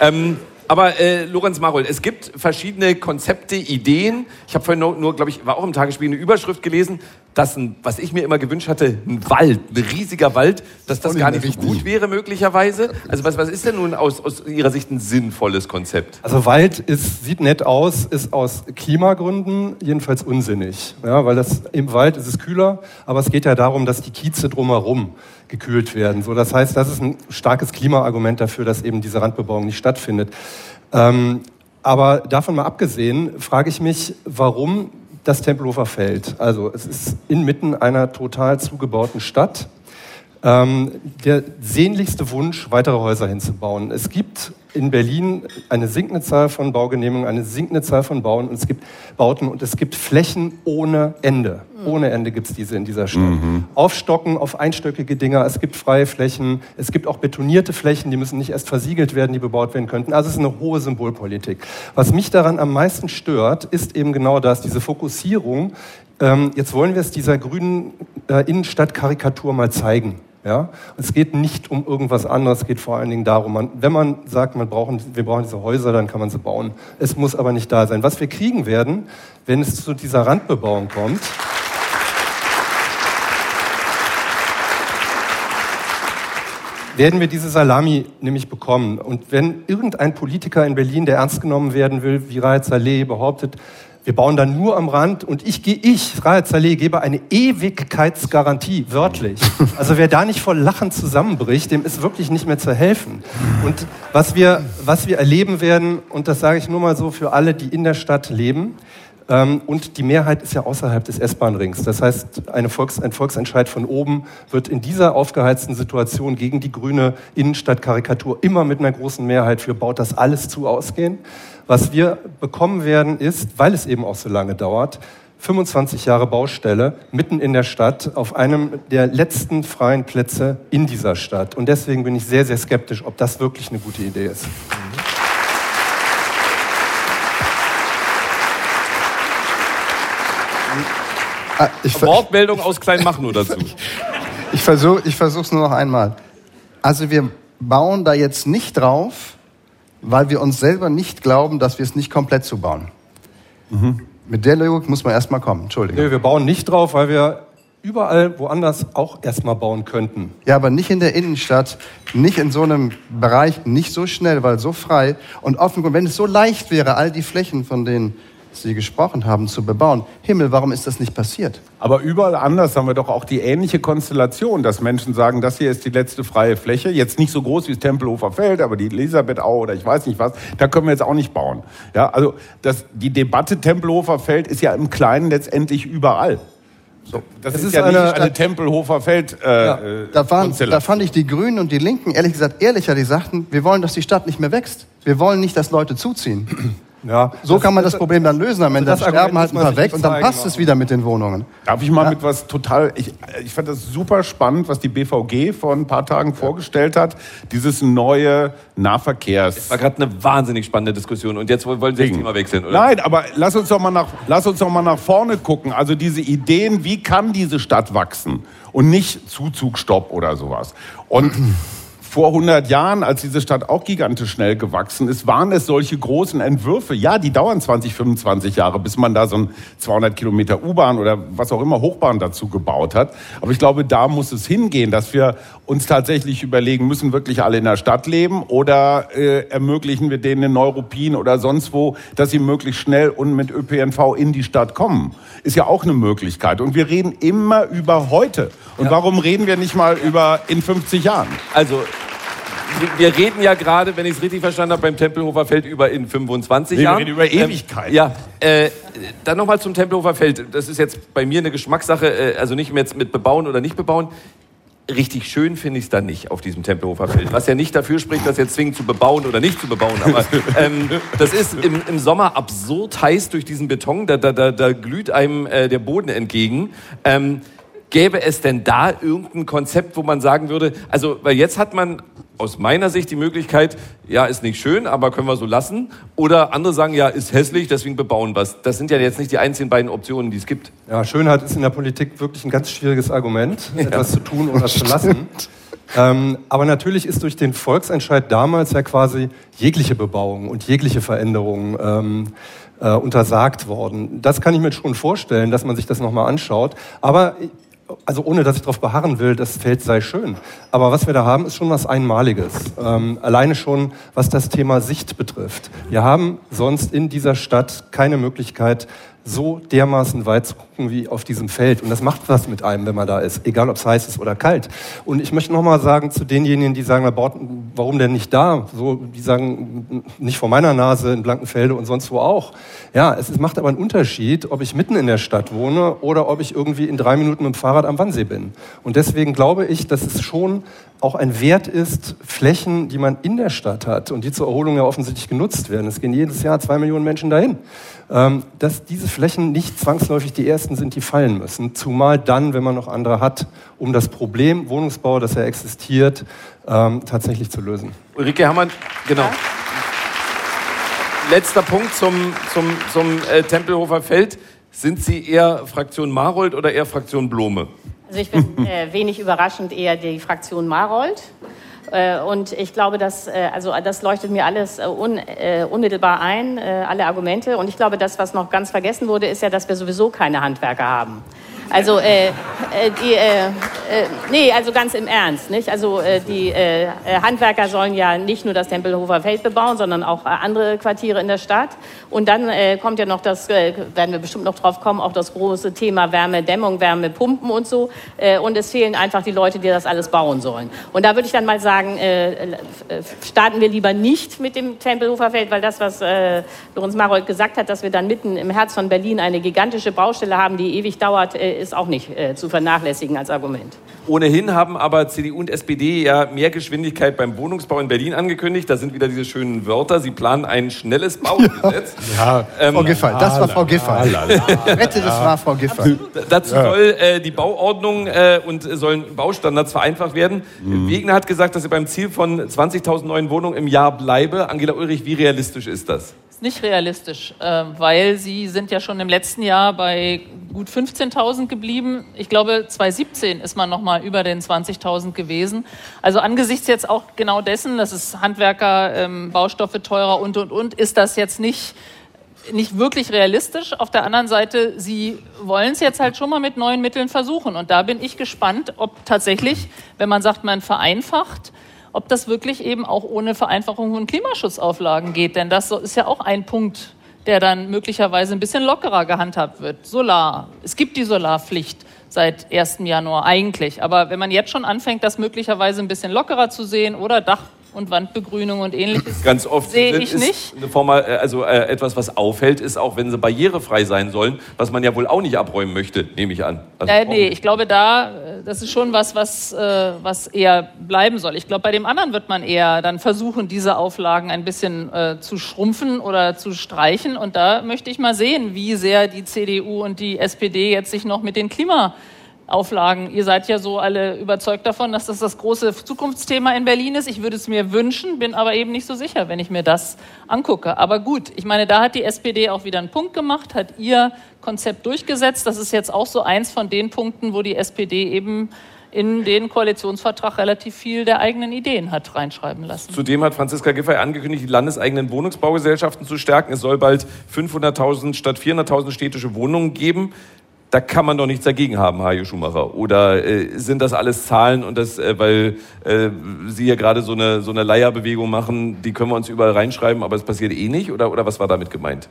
[0.00, 0.08] Ja.
[0.08, 0.38] Ähm,
[0.68, 4.26] aber äh, Lorenz Marold, es gibt verschiedene Konzepte, Ideen.
[4.48, 7.00] Ich habe vorhin nur, nur glaube ich, war auch im Tagesspiel eine Überschrift gelesen,
[7.34, 11.14] dass ein, was ich mir immer gewünscht hatte, ein Wald, ein riesiger Wald, dass das
[11.16, 12.90] gar nicht so gut wäre möglicherweise.
[13.08, 16.18] Also was, was ist denn nun aus, aus Ihrer Sicht ein sinnvolles Konzept?
[16.22, 20.94] Also Wald ist, sieht nett aus, ist aus Klimagründen jedenfalls unsinnig.
[21.04, 24.10] Ja, weil das, im Wald ist es kühler, aber es geht ja darum, dass die
[24.10, 25.14] Kieze drumherum
[25.48, 26.22] gekühlt werden.
[26.22, 30.30] So, das heißt, das ist ein starkes Klimaargument dafür, dass eben diese Randbebauung nicht stattfindet.
[30.92, 31.42] Ähm,
[31.82, 34.90] aber davon mal abgesehen, frage ich mich, warum
[35.22, 36.34] das Tempelhofer Feld?
[36.38, 39.68] Also es ist inmitten einer total zugebauten Stadt.
[40.46, 40.92] Ähm,
[41.24, 43.90] der sehnlichste Wunsch, weitere Häuser hinzubauen.
[43.90, 48.54] Es gibt in Berlin eine sinkende Zahl von Baugenehmigungen, eine sinkende Zahl von Bauen und
[48.54, 48.84] es gibt
[49.16, 51.62] Bauten und es gibt Flächen ohne Ende.
[51.84, 53.22] Ohne Ende gibt es diese in dieser Stadt.
[53.22, 53.64] Mhm.
[53.74, 58.38] Aufstocken auf einstöckige Dinger, es gibt freie Flächen, es gibt auch betonierte Flächen, die müssen
[58.38, 60.12] nicht erst versiegelt werden, die bebaut werden könnten.
[60.12, 61.58] Also es ist eine hohe Symbolpolitik.
[61.96, 65.72] Was mich daran am meisten stört, ist eben genau das, diese Fokussierung.
[66.20, 67.94] Ähm, jetzt wollen wir es dieser grünen
[68.28, 70.20] äh, Innenstadtkarikatur mal zeigen.
[70.46, 70.68] Ja?
[70.96, 74.18] Es geht nicht um irgendwas anderes, es geht vor allen Dingen darum, man, wenn man
[74.26, 76.70] sagt, man brauchen, wir brauchen diese Häuser, dann kann man sie bauen.
[77.00, 78.04] Es muss aber nicht da sein.
[78.04, 79.08] Was wir kriegen werden,
[79.44, 81.20] wenn es zu dieser Randbebauung kommt,
[86.96, 88.98] werden wir diese Salami nämlich bekommen.
[88.98, 93.56] Und wenn irgendein Politiker in Berlin, der ernst genommen werden will, wie Raed Saleh behauptet,
[94.06, 99.40] wir bauen dann nur am Rand und ich, ich Raed Saleh, gebe eine Ewigkeitsgarantie, wörtlich.
[99.76, 103.22] Also wer da nicht vor Lachen zusammenbricht, dem ist wirklich nicht mehr zu helfen.
[103.64, 107.32] Und was wir, was wir erleben werden, und das sage ich nur mal so für
[107.32, 108.76] alle, die in der Stadt leben,
[109.28, 111.82] ähm, und die Mehrheit ist ja außerhalb des S-Bahn-Rings.
[111.82, 116.70] Das heißt, eine Volks-, ein Volksentscheid von oben wird in dieser aufgeheizten Situation gegen die
[116.70, 121.18] grüne Innenstadtkarikatur immer mit einer großen Mehrheit für baut das alles zu ausgehen.
[121.68, 125.00] Was wir bekommen werden, ist, weil es eben auch so lange dauert,
[125.40, 131.16] 25 Jahre Baustelle mitten in der Stadt auf einem der letzten freien Plätze in dieser
[131.16, 131.56] Stadt.
[131.56, 134.46] Und deswegen bin ich sehr, sehr skeptisch, ob das wirklich eine gute Idee ist.
[141.58, 141.68] Ah,
[142.00, 143.56] Wortmeldung aus Kleinmachnow dazu.
[144.52, 146.14] ich versuche es nur noch einmal.
[146.80, 149.35] Also wir bauen da jetzt nicht drauf,
[150.06, 152.88] weil wir uns selber nicht glauben, dass wir es nicht komplett zubauen.
[153.70, 154.00] Mhm.
[154.28, 155.64] Mit der Logik muss man erstmal kommen.
[155.64, 156.04] Entschuldigung.
[156.04, 157.46] Nee, wir bauen nicht drauf, weil wir
[157.82, 160.32] überall woanders auch erstmal bauen könnten.
[160.44, 161.78] Ja, aber nicht in der Innenstadt,
[162.14, 165.84] nicht in so einem Bereich, nicht so schnell, weil so frei und offen.
[165.84, 168.14] Und wenn es so leicht wäre, all die Flächen, von denen
[168.62, 170.04] Sie gesprochen haben, zu bebauen.
[170.22, 171.60] Himmel, warum ist das nicht passiert?
[171.78, 175.70] Aber überall anders haben wir doch auch die ähnliche Konstellation, dass Menschen sagen, das hier
[175.70, 178.86] ist die letzte freie Fläche, jetzt nicht so groß wie das Tempelhofer Feld, aber die
[178.86, 181.62] Elisabethau oder ich weiß nicht was, da können wir jetzt auch nicht bauen.
[181.94, 186.40] Ja, also das, die Debatte Tempelhofer Feld ist ja im Kleinen letztendlich überall.
[187.10, 189.36] So, das, das ist, ist, ja eine, nicht eine Tempelhofer Feld.
[189.42, 189.78] Äh, ja.
[189.78, 193.04] Äh, da, waren, da fand ich die Grünen und die Linken ehrlich gesagt ehrlicher, die
[193.04, 194.86] sagten, wir wollen, dass die Stadt nicht mehr wächst.
[195.04, 196.48] Wir wollen nicht, dass Leute zuziehen.
[197.06, 198.62] Ja, so das, kann man das Problem dann lösen.
[198.64, 201.04] Am Ende also sterben halt ein paar weg und dann passt es wieder mit den
[201.04, 201.44] Wohnungen.
[201.64, 202.10] Darf ich mal ja.
[202.10, 202.92] mit was total.
[202.96, 203.12] Ich,
[203.44, 206.36] ich fand das super spannend, was die BVG vor ein paar Tagen ja.
[206.36, 207.16] vorgestellt hat.
[207.52, 209.54] Dieses neue Nahverkehrs.
[209.54, 212.72] Das war gerade eine wahnsinnig spannende Diskussion und jetzt wollen Sie das Thema wechseln, oder?
[212.72, 215.72] Nein, aber lass uns, doch mal nach, lass uns doch mal nach vorne gucken.
[215.72, 218.44] Also diese Ideen, wie kann diese Stadt wachsen?
[218.72, 220.74] Und nicht Zuzugstopp oder sowas.
[221.08, 221.32] Und
[222.16, 226.40] vor 100 Jahren, als diese Stadt auch gigantisch schnell gewachsen ist, waren es solche großen
[226.40, 226.94] Entwürfe.
[226.94, 231.18] Ja, die dauern 20, 25 Jahre, bis man da so ein 200 Kilometer U-Bahn oder
[231.32, 233.12] was auch immer Hochbahn dazu gebaut hat.
[233.42, 235.36] Aber ich glaube, da muss es hingehen, dass wir
[235.66, 240.44] uns tatsächlich überlegen, müssen wirklich alle in der Stadt leben oder äh, ermöglichen wir denen
[240.44, 244.74] in Neuruppin oder sonst wo, dass sie möglichst schnell und mit ÖPNV in die Stadt
[244.74, 245.14] kommen.
[245.42, 246.62] Ist ja auch eine Möglichkeit.
[246.62, 248.50] Und wir reden immer über heute.
[248.78, 248.90] Und ja.
[248.90, 251.28] warum reden wir nicht mal über in 50 Jahren?
[251.52, 251.82] Also
[252.98, 256.06] wir reden ja gerade, wenn ich es richtig verstanden habe, beim Tempelhofer Feld über in
[256.06, 256.98] 25 nee, Jahren.
[256.98, 257.88] Wir reden über Ewigkeit.
[257.88, 258.70] Ähm, ja, äh,
[259.24, 260.46] dann nochmal zum Tempelhofer Feld.
[260.52, 263.60] Das ist jetzt bei mir eine Geschmackssache, äh, also nicht mehr jetzt mit bebauen oder
[263.60, 264.08] nicht bebauen.
[264.88, 267.32] Richtig schön finde ich es dann nicht auf diesem Tempelhofer Feld.
[267.32, 270.00] Was ja nicht dafür spricht, das jetzt zwingend zu bebauen oder nicht zu bebauen.
[270.04, 270.24] Aber
[270.58, 270.88] ähm,
[271.18, 274.06] das ist im, im, Sommer absurd heiß durch diesen Beton.
[274.06, 276.70] Da, da, da, da glüht einem äh, der Boden entgegen.
[277.02, 277.40] Ähm,
[277.90, 282.02] gäbe es denn da irgendein Konzept, wo man sagen würde, also, weil jetzt hat man
[282.38, 283.76] aus meiner Sicht die Möglichkeit,
[284.08, 285.90] ja, ist nicht schön, aber können wir so lassen.
[286.16, 288.56] Oder andere sagen, ja, ist hässlich, deswegen bebauen wir es.
[288.62, 290.72] Das sind ja jetzt nicht die einzigen beiden Optionen, die es gibt.
[290.88, 293.82] Ja, Schönheit ist in der Politik wirklich ein ganz schwieriges Argument, ja.
[293.82, 295.28] etwas zu tun oder zu lassen.
[295.96, 301.78] Ähm, aber natürlich ist durch den Volksentscheid damals ja quasi jegliche Bebauung und jegliche Veränderung
[301.80, 302.26] ähm,
[302.80, 304.20] äh, untersagt worden.
[304.20, 306.74] Das kann ich mir schon vorstellen, dass man sich das nochmal anschaut.
[307.00, 307.36] Aber
[308.04, 310.36] also ohne dass ich darauf beharren will, das Feld sei schön.
[310.70, 312.52] Aber was wir da haben, ist schon was Einmaliges.
[312.78, 315.70] Ähm, alleine schon, was das Thema Sicht betrifft.
[315.88, 318.86] Wir haben sonst in dieser Stadt keine Möglichkeit,
[319.24, 321.82] so dermaßen weit zu gucken wie auf diesem Feld.
[321.82, 324.18] Und das macht was mit einem, wenn man da ist, egal ob es heiß ist
[324.18, 324.68] oder kalt.
[325.06, 327.10] Und ich möchte nochmal sagen zu denjenigen, die sagen,
[327.74, 328.66] warum denn nicht da?
[328.76, 332.52] So, die sagen, nicht vor meiner Nase in Blankenfelde und sonst wo auch.
[332.92, 336.40] Ja, es macht aber einen Unterschied, ob ich mitten in der Stadt wohne oder ob
[336.40, 338.52] ich irgendwie in drei Minuten mit dem Fahrrad am Wannsee bin.
[338.82, 340.62] Und deswegen glaube ich, dass es schon
[341.00, 344.76] auch ein Wert ist, Flächen, die man in der Stadt hat und die zur Erholung
[344.76, 345.86] ja offensichtlich genutzt werden.
[345.86, 347.58] Es gehen jedes Jahr zwei Millionen Menschen dahin.
[348.08, 351.74] Ähm, dass diese Flächen nicht zwangsläufig die ersten sind, die fallen müssen.
[351.74, 353.46] Zumal dann, wenn man noch andere hat,
[353.78, 356.24] um das Problem Wohnungsbau, das ja existiert,
[356.66, 357.92] ähm, tatsächlich zu lösen.
[358.16, 358.70] Ulrike Hammann,
[359.06, 359.22] genau.
[359.22, 359.32] Ja.
[361.30, 364.38] Letzter Punkt zum, zum, zum äh, Tempelhofer Feld.
[364.70, 367.68] Sind Sie eher Fraktion Marold oder eher Fraktion Blome?
[368.08, 371.22] Also ich bin äh, wenig überraschend eher die Fraktion Marold.
[371.92, 375.20] Äh, und ich glaube, dass, äh, also das leuchtet mir alles äh, un,
[375.70, 377.58] unmittelbar ein, alle Argumente.
[377.58, 380.40] Und ich glaube, das, was noch ganz vergessen wurde, ist ja, dass wir sowieso keine
[380.40, 381.22] Handwerker haben.
[381.70, 382.32] Also, äh, äh,
[383.02, 383.50] die, äh, äh,
[384.30, 385.68] nee, also ganz im Ernst, nicht?
[385.68, 386.88] Also, äh, die äh,
[387.22, 391.38] Handwerker sollen ja nicht nur das Tempelhofer Feld bebauen, sondern auch andere Quartiere in der
[391.38, 391.70] Stadt.
[392.10, 392.50] Und dann
[392.80, 396.80] kommt ja noch das, werden wir bestimmt noch drauf kommen, auch das große Thema Wärmedämmung,
[396.80, 397.90] Wärmepumpen und so.
[398.42, 400.70] und es fehlen einfach die Leute, die das alles bauen sollen.
[400.92, 401.98] Und da würde ich dann mal sagen,
[403.24, 406.00] starten wir lieber nicht mit dem Tempelhofer Feld, weil das, was
[406.74, 410.36] Lorenz Marold gesagt hat, dass wir dann mitten im Herz von Berlin eine gigantische Baustelle
[410.36, 413.76] haben, die ewig dauert, ist auch nicht äh, zu vernachlässigen als Argument.
[414.06, 418.70] Ohnehin haben aber CDU und SPD ja mehr Geschwindigkeit beim Wohnungsbau in Berlin angekündigt.
[418.70, 420.00] Da sind wieder diese schönen Wörter.
[420.00, 421.94] Sie planen ein schnelles Baugesetz.
[422.16, 423.90] Ja, ähm, Frau Giffey, das war Frau Giffey.
[424.66, 425.98] Rette, das war Frau Giffey.
[426.28, 430.42] Dazu soll äh, die Bauordnung äh, und sollen Baustandards vereinfacht werden.
[430.62, 430.88] Mhm.
[430.88, 434.48] Wegner hat gesagt, dass er beim Ziel von 20.000 neuen Wohnungen im Jahr bleibe.
[434.50, 436.14] Angela Ulrich, wie realistisch ist das?
[436.36, 440.20] Ist nicht realistisch, äh, weil sie sind ja schon im letzten Jahr bei
[440.52, 442.04] gut 15.000 geblieben.
[442.14, 445.64] Ich glaube, 2017 ist man noch mal über den 20.000 gewesen.
[446.02, 450.74] Also angesichts jetzt auch genau dessen, dass es Handwerker, ähm, Baustoffe teurer und und und,
[450.74, 451.74] ist das jetzt nicht
[452.52, 453.72] nicht wirklich realistisch.
[453.72, 457.56] Auf der anderen Seite, sie wollen es jetzt halt schon mal mit neuen Mitteln versuchen.
[457.56, 461.50] Und da bin ich gespannt, ob tatsächlich, wenn man sagt, man vereinfacht,
[461.96, 465.34] ob das wirklich eben auch ohne Vereinfachung von Klimaschutzauflagen geht.
[465.34, 466.94] Denn das ist ja auch ein Punkt,
[467.24, 469.86] der dann möglicherweise ein bisschen lockerer gehandhabt wird.
[469.86, 470.48] Solar.
[470.62, 472.80] Es gibt die Solarpflicht seit 1.
[472.80, 473.82] Januar eigentlich.
[473.82, 477.44] Aber wenn man jetzt schon anfängt, das möglicherweise ein bisschen lockerer zu sehen oder Dach
[477.76, 479.22] und Wandbegrünung und ähnliches.
[479.22, 480.54] Ganz oft sehe ich nicht.
[480.56, 484.40] Eine Form, äh, also äh, etwas, was auffällt, ist auch, wenn sie barrierefrei sein sollen,
[484.56, 486.60] was man ja wohl auch nicht abräumen möchte, nehme ich an.
[486.78, 490.70] Also äh, nee, ich glaube da, äh, das ist schon was, was, äh, was eher
[490.80, 491.36] bleiben soll.
[491.36, 495.20] Ich glaube, bei dem anderen wird man eher dann versuchen, diese Auflagen ein bisschen äh,
[495.20, 497.16] zu schrumpfen oder zu streichen.
[497.16, 501.04] Und da möchte ich mal sehen, wie sehr die CDU und die SPD jetzt sich
[501.04, 501.94] noch mit den Klima
[502.46, 503.10] Auflagen.
[503.10, 507.08] Ihr seid ja so alle überzeugt davon, dass das das große Zukunftsthema in Berlin ist.
[507.08, 509.96] Ich würde es mir wünschen, bin aber eben nicht so sicher, wenn ich mir das
[510.28, 510.78] angucke.
[510.78, 514.12] Aber gut, ich meine, da hat die SPD auch wieder einen Punkt gemacht, hat ihr
[514.40, 515.46] Konzept durchgesetzt.
[515.46, 518.50] Das ist jetzt auch so eins von den Punkten, wo die SPD eben
[518.92, 522.94] in den Koalitionsvertrag relativ viel der eigenen Ideen hat reinschreiben lassen.
[522.94, 526.52] Zudem hat Franziska Giffey angekündigt, die landeseigenen Wohnungsbaugesellschaften zu stärken.
[526.52, 530.14] Es soll bald 500.000 statt 400.000 städtische Wohnungen geben
[530.70, 532.74] da kann man doch nichts dagegen haben, Hajo Schumacher.
[532.74, 536.10] Oder äh, sind das alles Zahlen und das, äh, weil äh,
[536.48, 540.02] Sie hier gerade so eine, so eine Leierbewegung machen, die können wir uns überall reinschreiben,
[540.02, 540.90] aber es passiert eh nicht?
[540.90, 542.08] Oder, oder was war damit gemeint?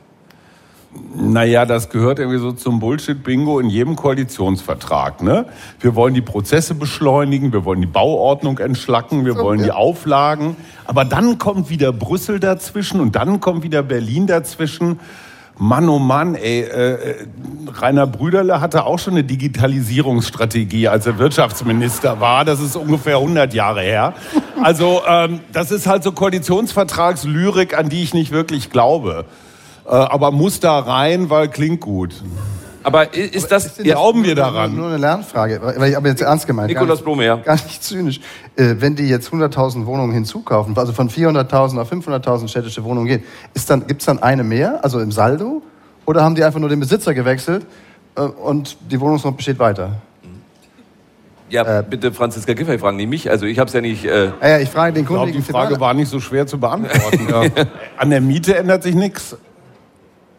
[1.14, 5.22] Naja, das gehört irgendwie so zum Bullshit-Bingo in jedem Koalitionsvertrag.
[5.22, 5.46] Ne?
[5.80, 10.56] Wir wollen die Prozesse beschleunigen, wir wollen die Bauordnung entschlacken, wir wollen die Auflagen.
[10.84, 15.00] Aber dann kommt wieder Brüssel dazwischen und dann kommt wieder Berlin dazwischen.
[15.58, 17.26] Mann, oh Mann, ey, äh,
[17.80, 22.44] Rainer Brüderle hatte auch schon eine Digitalisierungsstrategie, als er Wirtschaftsminister war.
[22.44, 24.12] Das ist ungefähr 100 Jahre her.
[24.62, 29.24] Also ähm, das ist halt so Koalitionsvertragslyrik, an die ich nicht wirklich glaube.
[29.86, 32.22] Äh, aber muss da rein, weil klingt gut.
[32.86, 34.76] Aber ist das, ist glauben wir daran?
[34.76, 36.68] Nur eine Lernfrage, weil ich aber jetzt ernst gemeint.
[36.68, 37.34] Nikolaus Blome, ja.
[37.34, 38.20] Gar nicht zynisch.
[38.54, 43.24] Äh, wenn die jetzt 100.000 Wohnungen hinzukaufen, also von 400.000 auf 500.000 städtische Wohnungen gehen,
[43.54, 45.62] ist dann, gibt's dann eine mehr, also im Saldo?
[46.04, 47.66] Oder haben die einfach nur den Besitzer gewechselt
[48.14, 49.96] äh, und die Wohnungsnot besteht weiter?
[51.48, 53.28] Ja, äh, bitte Franziska Giffey fragen, nicht mich.
[53.28, 54.04] Also ich habe es ja nicht.
[54.04, 55.32] Äh ja, ich frage den Kunden.
[55.32, 57.26] die Frage war nicht so schwer zu beantworten.
[57.56, 57.64] ja.
[57.96, 59.36] An der Miete ändert sich nichts.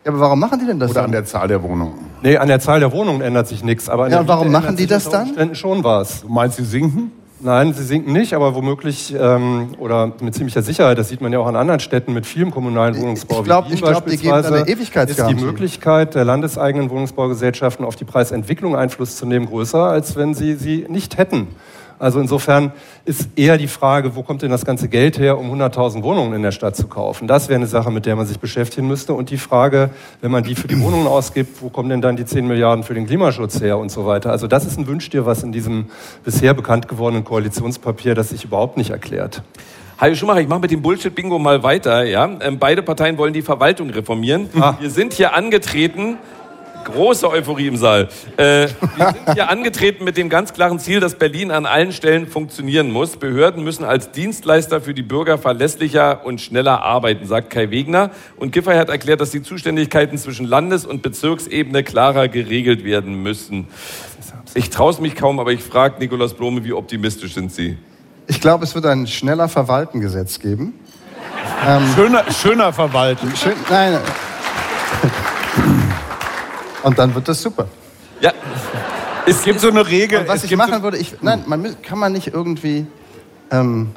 [0.07, 1.05] Ja, aber warum machen die denn das Oder dann?
[1.07, 1.91] an der Zahl der Wohnungen?
[2.23, 3.89] Nee, an der Zahl der Wohnungen ändert sich nichts.
[3.89, 5.53] Aber ja, und warum machen die das dann?
[5.53, 6.21] Schon was.
[6.21, 7.11] Du meinst, sie sinken?
[7.41, 11.39] Nein, sie sinken nicht, aber womöglich ähm, oder mit ziemlicher Sicherheit, das sieht man ja
[11.39, 13.39] auch an anderen Städten mit vielem kommunalen Wohnungsbau.
[13.39, 15.35] Ich glaube, wie glaub, die geben eine Ewigkeitsgarantie.
[15.35, 20.33] Ist die Möglichkeit der landeseigenen Wohnungsbaugesellschaften auf die Preisentwicklung Einfluss zu nehmen größer, als wenn
[20.35, 21.47] sie sie nicht hätten.
[21.99, 22.71] Also insofern
[23.05, 26.43] ist eher die Frage, wo kommt denn das ganze Geld her, um 100.000 Wohnungen in
[26.43, 27.27] der Stadt zu kaufen?
[27.27, 29.13] Das wäre eine Sache, mit der man sich beschäftigen müsste.
[29.13, 29.89] Und die Frage,
[30.21, 32.93] wenn man die für die Wohnungen ausgibt, wo kommen denn dann die 10 Milliarden für
[32.93, 34.31] den Klimaschutz her und so weiter?
[34.31, 35.87] Also das ist ein Wünschtier, was in diesem
[36.23, 39.41] bisher bekannt gewordenen Koalitionspapier das sich überhaupt nicht erklärt.
[39.99, 42.03] Hajo Schumacher, ich mache mit dem Bullshit-Bingo mal weiter.
[42.03, 42.29] Ja?
[42.41, 44.47] Ähm, beide Parteien wollen die Verwaltung reformieren.
[44.59, 44.75] Ah.
[44.79, 46.17] Wir sind hier angetreten
[46.87, 48.07] Große Euphorie im Saal.
[48.37, 52.27] Äh, wir sind hier angetreten mit dem ganz klaren Ziel, dass Berlin an allen Stellen
[52.27, 53.17] funktionieren muss.
[53.17, 58.11] Behörden müssen als Dienstleister für die Bürger verlässlicher und schneller arbeiten, sagt Kai Wegner.
[58.37, 63.67] Und Giffey hat erklärt, dass die Zuständigkeiten zwischen Landes- und Bezirksebene klarer geregelt werden müssen.
[64.53, 67.77] Ich traue es mich kaum, aber ich frage Nikolaus Blome, wie optimistisch sind Sie?
[68.27, 70.73] Ich glaube, es wird ein schneller Verwalten-Gesetz geben.
[71.67, 73.33] Ähm, schöner, schöner Verwalten.
[73.35, 73.99] Schön, nein.
[76.83, 77.67] Und dann wird das super.
[78.21, 78.31] Ja.
[79.25, 80.21] Es gibt so eine Regel.
[80.21, 82.87] Und was ich machen so würde, ich, nein, man, kann man nicht irgendwie,
[83.51, 83.91] ähm,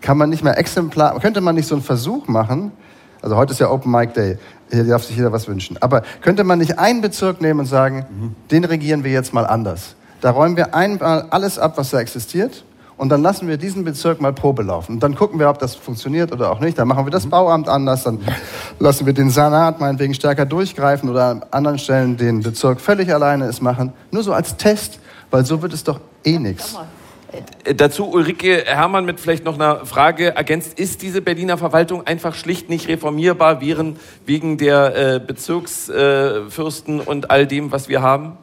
[0.00, 2.72] kann man nicht mehr exemplar, könnte man nicht so einen Versuch machen,
[3.20, 4.38] also heute ist ja Open Mic Day,
[4.70, 8.06] hier darf sich jeder was wünschen, aber könnte man nicht einen Bezirk nehmen und sagen,
[8.10, 8.34] mhm.
[8.50, 9.96] den regieren wir jetzt mal anders.
[10.20, 12.64] Da räumen wir einmal alles ab, was da existiert
[12.96, 14.94] und dann lassen wir diesen Bezirk mal Probe laufen.
[14.94, 16.78] Und dann gucken wir, ob das funktioniert oder auch nicht.
[16.78, 17.30] Dann machen wir das mhm.
[17.30, 18.20] Bauamt anders, dann
[18.78, 23.46] lassen wir den Senat meinetwegen stärker durchgreifen oder an anderen Stellen den Bezirk völlig alleine
[23.46, 23.92] es machen.
[24.10, 26.76] Nur so als Test, weil so wird es doch eh nichts.
[27.64, 30.78] Äh, dazu Ulrike Hermann mit vielleicht noch einer Frage ergänzt.
[30.78, 37.72] Ist diese Berliner Verwaltung einfach schlicht nicht reformierbar wegen der äh, Bezirksfürsten und all dem,
[37.72, 38.38] was wir haben?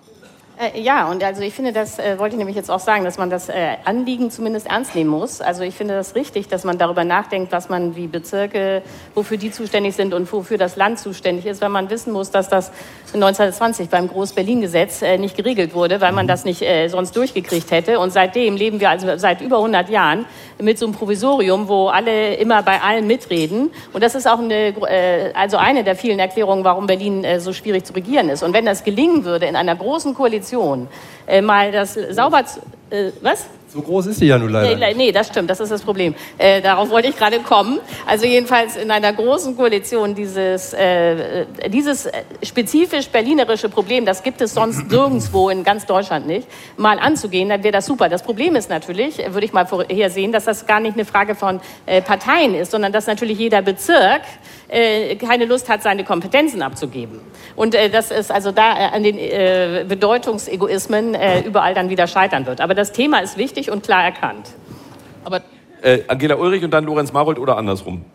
[0.61, 3.17] Äh, ja, und also ich finde, das äh, wollte ich nämlich jetzt auch sagen, dass
[3.17, 5.41] man das äh, Anliegen zumindest ernst nehmen muss.
[5.41, 8.83] Also ich finde das richtig, dass man darüber nachdenkt, was man wie Bezirke,
[9.15, 12.47] wofür die zuständig sind und wofür das Land zuständig ist, wenn man wissen muss, dass
[12.47, 12.71] das
[13.13, 17.99] 1920 beim Groß-Berlin-Gesetz äh, nicht geregelt wurde, weil man das nicht äh, sonst durchgekriegt hätte.
[17.99, 20.25] Und seitdem leben wir also seit über 100 Jahren
[20.59, 23.71] mit so einem Provisorium, wo alle immer bei allen mitreden.
[23.93, 27.85] Und das ist auch eine, äh, also eine der vielen Erklärungen, warum Berlin so schwierig
[27.85, 28.43] zu regieren ist.
[28.43, 30.87] Und wenn das gelingen würde in einer großen Koalition, Koalition
[31.27, 33.45] äh, mal das sauber zu, äh, was?
[33.73, 34.75] So groß ist sie ja nun leider.
[34.75, 36.13] Nee, nee das stimmt, das ist das Problem.
[36.37, 37.79] Äh, darauf wollte ich gerade kommen.
[38.05, 42.09] Also jedenfalls in einer großen Koalition dieses, äh, dieses
[42.43, 47.63] spezifisch berlinerische Problem, das gibt es sonst nirgendwo in ganz Deutschland nicht, mal anzugehen, dann
[47.63, 48.09] wäre das super.
[48.09, 51.35] Das Problem ist natürlich, würde ich mal vorher sehen, dass das gar nicht eine Frage
[51.35, 54.23] von äh, Parteien ist, sondern dass natürlich jeder Bezirk
[54.71, 57.19] äh, keine Lust hat, seine Kompetenzen abzugeben.
[57.57, 59.17] Und äh, das ist also da äh, an den
[59.87, 61.15] Bedeutungsegoismen
[61.45, 62.61] überall dann wieder scheitern wird.
[62.61, 64.49] Aber das Thema ist wichtig und klar erkannt.
[65.23, 65.41] Aber
[65.81, 68.05] äh, Angela Ulrich und dann Lorenz Marold oder andersrum?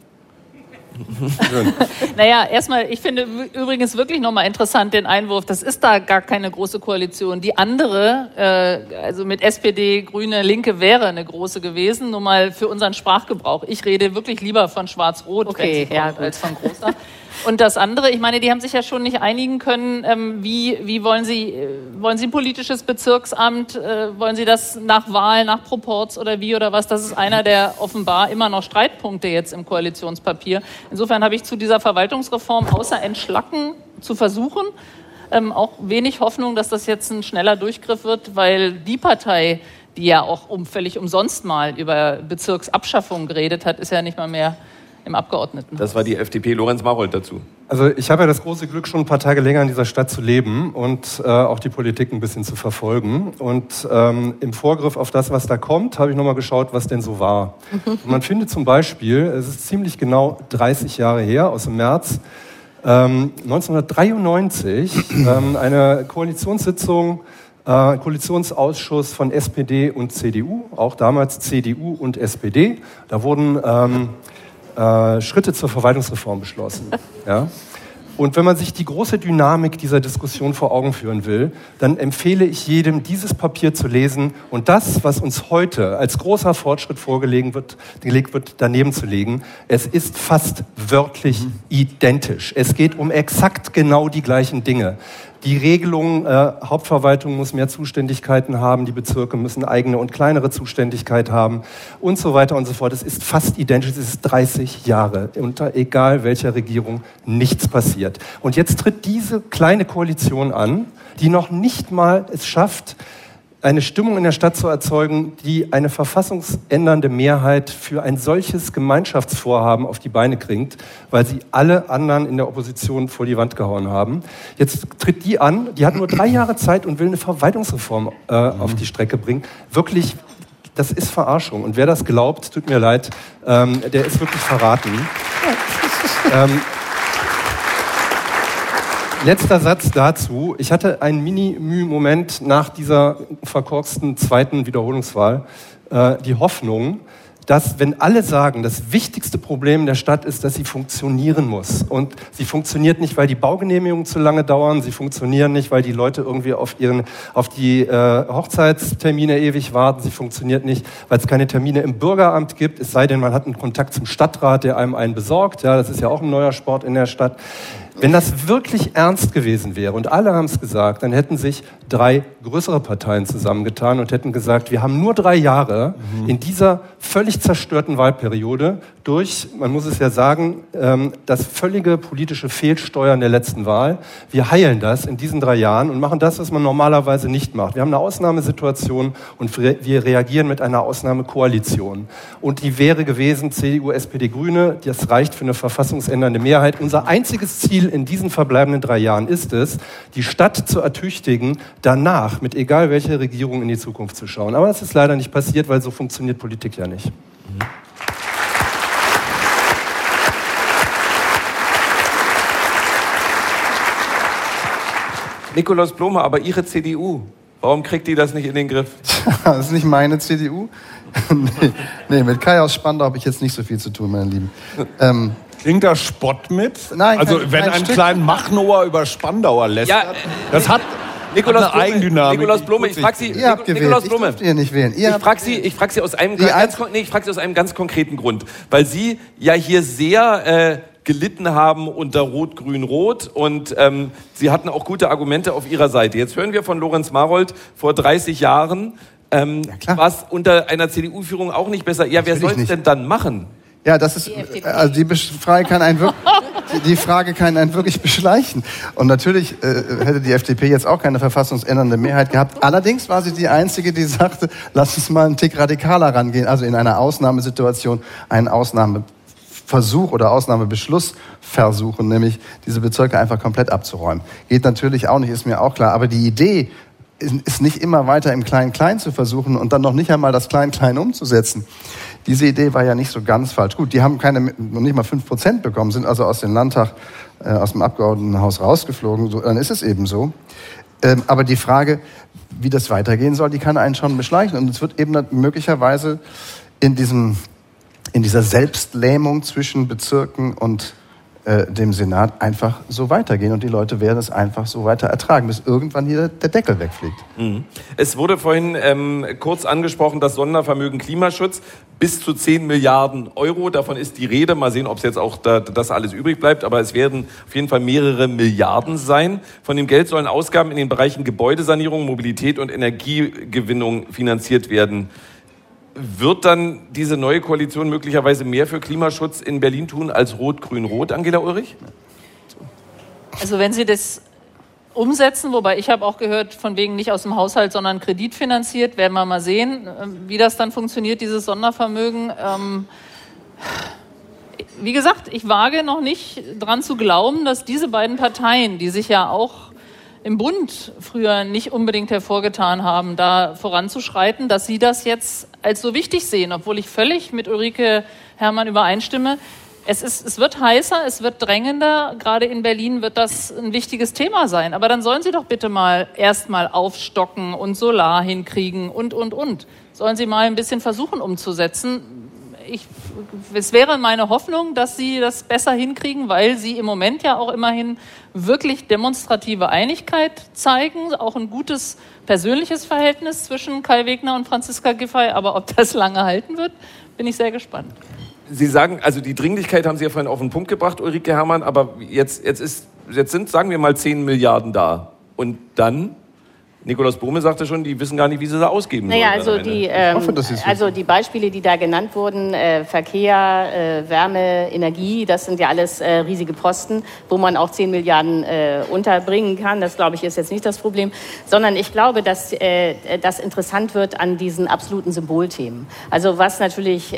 [2.16, 6.50] naja, erstmal, ich finde übrigens wirklich nochmal interessant den Einwurf, das ist da gar keine
[6.50, 7.40] große Koalition.
[7.40, 12.68] Die andere, äh, also mit SPD, Grüne, Linke wäre eine große gewesen, nur mal für
[12.68, 13.64] unseren Sprachgebrauch.
[13.64, 16.94] Ich rede wirklich lieber von Schwarz-Rot okay, ja, als von großer.
[17.44, 20.78] Und das andere, ich meine, die haben sich ja schon nicht einigen können, ähm, wie,
[20.82, 21.68] wie wollen Sie, äh,
[21.98, 26.56] wollen Sie ein politisches Bezirksamt, äh, wollen Sie das nach Wahl, nach Proports oder wie
[26.56, 26.86] oder was?
[26.86, 30.62] Das ist einer der offenbar immer noch Streitpunkte jetzt im Koalitionspapier.
[30.90, 34.66] Insofern habe ich zu dieser Verwaltungsreform außer Entschlacken zu versuchen,
[35.30, 39.60] ähm, auch wenig Hoffnung, dass das jetzt ein schneller Durchgriff wird, weil die Partei,
[39.96, 44.28] die ja auch um, völlig umsonst mal über Bezirksabschaffung geredet hat, ist ja nicht mal
[44.28, 44.56] mehr
[45.06, 45.76] im Abgeordneten.
[45.76, 46.52] Das war die FDP.
[46.52, 47.40] Lorenz Marold dazu.
[47.68, 50.10] Also ich habe ja das große Glück, schon ein paar Tage länger in dieser Stadt
[50.10, 53.32] zu leben und äh, auch die Politik ein bisschen zu verfolgen.
[53.38, 57.02] Und ähm, im Vorgriff auf das, was da kommt, habe ich nochmal geschaut, was denn
[57.02, 57.54] so war.
[57.84, 62.20] Und man findet zum Beispiel, es ist ziemlich genau 30 Jahre her, aus dem März,
[62.84, 64.92] ähm, 1993,
[65.26, 67.20] ähm, eine Koalitionssitzung
[67.66, 72.78] äh, Koalitionsausschuss von SPD und CDU, auch damals CDU und SPD.
[73.08, 74.10] Da wurden ähm,
[74.76, 76.90] äh, Schritte zur Verwaltungsreform beschlossen.
[77.26, 77.48] Ja?
[78.16, 82.44] Und wenn man sich die große Dynamik dieser Diskussion vor Augen führen will, dann empfehle
[82.46, 87.54] ich jedem, dieses Papier zu lesen und das, was uns heute als großer Fortschritt vorgelegt
[87.54, 89.42] wird, gelegt wird daneben zu legen.
[89.68, 91.52] Es ist fast wörtlich mhm.
[91.68, 92.54] identisch.
[92.56, 94.96] Es geht um exakt genau die gleichen Dinge.
[95.46, 101.30] Die Regelung, äh, Hauptverwaltung muss mehr Zuständigkeiten haben, die Bezirke müssen eigene und kleinere Zuständigkeit
[101.30, 101.62] haben
[102.00, 102.92] und so weiter und so fort.
[102.92, 108.18] Es ist fast identisch, es ist 30 Jahre unter egal welcher Regierung nichts passiert.
[108.40, 110.86] Und jetzt tritt diese kleine Koalition an,
[111.20, 112.96] die noch nicht mal es schafft,
[113.66, 119.86] eine Stimmung in der Stadt zu erzeugen, die eine verfassungsändernde Mehrheit für ein solches Gemeinschaftsvorhaben
[119.86, 120.76] auf die Beine bringt,
[121.10, 124.22] weil sie alle anderen in der Opposition vor die Wand gehauen haben.
[124.56, 128.34] Jetzt tritt die an, die hat nur drei Jahre Zeit und will eine Verwaltungsreform äh,
[128.34, 129.42] auf die Strecke bringen.
[129.72, 130.14] Wirklich,
[130.76, 131.64] das ist Verarschung.
[131.64, 133.10] Und wer das glaubt, tut mir leid,
[133.44, 134.90] ähm, der ist wirklich verraten.
[136.32, 136.60] ähm,
[139.26, 140.54] Letzter Satz dazu.
[140.56, 145.46] Ich hatte einen Mini-Müh-Moment nach dieser verkorksten zweiten Wiederholungswahl.
[145.90, 147.00] Äh, die Hoffnung,
[147.46, 151.82] dass wenn alle sagen, das wichtigste Problem der Stadt ist, dass sie funktionieren muss.
[151.82, 155.90] Und sie funktioniert nicht, weil die Baugenehmigungen zu lange dauern, sie funktionieren nicht, weil die
[155.90, 157.02] Leute irgendwie auf, ihren,
[157.34, 162.54] auf die äh, Hochzeitstermine ewig warten, sie funktioniert nicht, weil es keine Termine im Bürgeramt
[162.54, 165.64] gibt, es sei denn, man hat einen Kontakt zum Stadtrat, der einem einen besorgt.
[165.64, 167.38] Ja, das ist ja auch ein neuer Sport in der Stadt.
[167.98, 172.22] Wenn das wirklich ernst gewesen wäre, und alle haben es gesagt, dann hätten sich drei
[172.42, 176.28] größere Parteien zusammengetan und hätten gesagt, wir haben nur drei Jahre mhm.
[176.28, 182.48] in dieser völlig zerstörten Wahlperiode durch, man muss es ja sagen, ähm, das völlige politische
[182.48, 183.98] Fehlsteuern der letzten Wahl.
[184.30, 187.76] Wir heilen das in diesen drei Jahren und machen das, was man normalerweise nicht macht.
[187.76, 192.08] Wir haben eine Ausnahmesituation und wir reagieren mit einer Ausnahmekoalition.
[192.40, 194.76] Und die wäre gewesen CDU, SPD, Grüne.
[194.84, 196.80] Das reicht für eine verfassungsändernde Mehrheit.
[196.80, 199.78] Unser einziges Ziel in diesen verbleibenden drei Jahren ist es,
[200.14, 204.54] die Stadt zu ertüchtigen, danach mit egal welcher Regierung in die Zukunft zu schauen.
[204.54, 207.06] Aber das ist leider nicht passiert, weil so funktioniert Politik ja nicht.
[207.06, 207.86] Mhm.
[215.56, 217.22] Nikolaus Blome, aber Ihre CDU,
[217.62, 218.90] warum kriegt die das nicht in den Griff?
[219.44, 220.68] das ist nicht meine CDU.
[221.30, 221.72] nee,
[222.10, 224.50] nee, mit Kai aus Spandau habe ich jetzt nicht so viel zu tun, meine Lieben.
[225.00, 225.32] Ähm,
[225.66, 226.78] Klingt da Spott mit?
[226.94, 227.94] Nein, Also kein, wenn kein ein Stück.
[227.94, 230.04] kleiner Machnauer über Spandauer lässt, Ja,
[230.52, 230.80] das hat
[231.34, 232.38] Nikolaus Blume, Eigendynamik.
[232.38, 234.94] Nikolaus Blume, ich frage Sie, Ihr habt Nikolaus ich Blume, durfte ihr nicht wählen.
[234.96, 237.38] Ihr ich frage Sie, ich frage Sie aus einem ganz, nee, ich frage Sie aus
[237.38, 243.74] einem ganz konkreten Grund, weil Sie ja hier sehr äh, gelitten haben unter Rot-Grün-Rot und
[243.76, 246.16] ähm, Sie hatten auch gute Argumente auf Ihrer Seite.
[246.16, 249.00] Jetzt hören wir von Lorenz Marold vor 30 Jahren,
[249.32, 249.96] ähm, klar.
[249.96, 252.06] was unter einer CDU-Führung auch nicht besser.
[252.06, 253.48] Ja, wer Natürlich soll es denn dann machen?
[253.86, 256.24] Ja, das ist, Die also die Frage kann einen wirklich,
[256.84, 258.64] die Frage kann einen wirklich beschleichen.
[258.96, 262.64] Und natürlich äh, hätte die FDP jetzt auch keine verfassungsändernde Mehrheit gehabt.
[262.64, 266.48] Allerdings war sie die einzige, die sagte, lass uns mal einen Tick radikaler rangehen.
[266.48, 274.24] Also in einer Ausnahmesituation einen Ausnahmeversuch oder Ausnahmebeschluss versuchen, nämlich diese Bezirke einfach komplett abzuräumen.
[274.48, 275.92] Geht natürlich auch nicht, ist mir auch klar.
[275.92, 276.72] Aber die Idee,
[277.18, 280.98] ist nicht immer weiter im Klein-Klein zu versuchen und dann noch nicht einmal das Klein-Klein
[280.98, 281.64] umzusetzen.
[282.26, 283.76] Diese Idee war ja nicht so ganz falsch.
[283.76, 286.92] Gut, die haben keine, noch nicht mal fünf Prozent bekommen, sind also aus dem Landtag,
[287.42, 289.30] äh, aus dem Abgeordnetenhaus rausgeflogen.
[289.30, 290.32] So, dann ist es eben so.
[291.02, 292.00] Ähm, aber die Frage,
[292.60, 294.58] wie das weitergehen soll, die kann einen schon beschleichen.
[294.58, 296.18] Und es wird eben möglicherweise
[296.80, 297.36] in, diesem,
[298.12, 300.94] in dieser Selbstlähmung zwischen Bezirken und
[301.46, 303.52] äh, dem Senat einfach so weitergehen.
[303.52, 307.14] Und die Leute werden es einfach so weiter ertragen, bis irgendwann hier der Deckel wegfliegt.
[307.96, 311.62] Es wurde vorhin ähm, kurz angesprochen, das Sondervermögen Klimaschutz
[312.00, 313.70] bis zu 10 Milliarden Euro.
[313.70, 314.56] Davon ist die Rede.
[314.56, 316.64] Mal sehen, ob es jetzt auch da, das alles übrig bleibt.
[316.64, 319.38] Aber es werden auf jeden Fall mehrere Milliarden sein.
[319.62, 325.10] Von dem Geld sollen Ausgaben in den Bereichen Gebäudesanierung, Mobilität und Energiegewinnung finanziert werden.
[325.96, 331.38] Wird dann diese neue Koalition möglicherweise mehr für Klimaschutz in Berlin tun als Rot-Grün-Rot, Angela
[331.38, 331.74] Ulrich?
[333.40, 334.20] Also wenn Sie das
[334.92, 339.12] umsetzen, wobei ich habe auch gehört, von wegen nicht aus dem Haushalt, sondern kreditfinanziert, werden
[339.14, 342.32] wir mal sehen, ähm, wie das dann funktioniert, dieses Sondervermögen.
[342.42, 342.86] Ähm,
[344.80, 349.08] wie gesagt, ich wage noch nicht dran zu glauben, dass diese beiden Parteien, die sich
[349.08, 349.72] ja auch
[350.26, 355.94] im Bund früher nicht unbedingt hervorgetan haben, da voranzuschreiten, dass sie das jetzt als so
[355.94, 358.02] wichtig sehen, obwohl ich völlig mit Ulrike
[358.34, 359.38] Herrmann übereinstimme.
[359.86, 362.16] Es, ist, es wird heißer, es wird drängender.
[362.18, 364.74] Gerade in Berlin wird das ein wichtiges Thema sein.
[364.74, 369.68] Aber dann sollen Sie doch bitte mal erstmal aufstocken und Solar hinkriegen und, und, und.
[369.92, 372.25] Sollen Sie mal ein bisschen versuchen umzusetzen.
[372.68, 372.86] Ich,
[373.54, 377.52] es wäre meine Hoffnung, dass Sie das besser hinkriegen, weil Sie im Moment ja auch
[377.52, 377.98] immerhin
[378.34, 381.96] wirklich demonstrative Einigkeit zeigen, auch ein gutes
[382.26, 385.28] persönliches Verhältnis zwischen Kai Wegner und Franziska Giffey.
[385.30, 386.72] Aber ob das lange halten wird,
[387.16, 387.92] bin ich sehr gespannt.
[388.50, 391.62] Sie sagen, also die Dringlichkeit haben Sie ja vorhin auf den Punkt gebracht, Ulrike Herrmann,
[391.62, 395.12] aber jetzt, jetzt, ist, jetzt sind, sagen wir mal, 10 Milliarden da.
[395.34, 396.14] Und dann,
[396.86, 399.70] Nikolaus Bohme sagte schon, die wissen gar nicht, wie sie da ausgeben Naja, sollen also
[399.70, 404.70] die, ähm, hoffe, Sie also die Beispiele, die da genannt wurden, äh, Verkehr, äh, Wärme,
[404.70, 409.60] Energie, das sind ja alles äh, riesige Posten, wo man auch 10 Milliarden äh, unterbringen
[409.60, 409.80] kann.
[409.80, 411.10] Das, glaube ich, ist jetzt nicht das Problem.
[411.44, 415.88] Sondern ich glaube, dass äh, das interessant wird an diesen absoluten Symbolthemen.
[416.08, 417.12] Also was natürlich...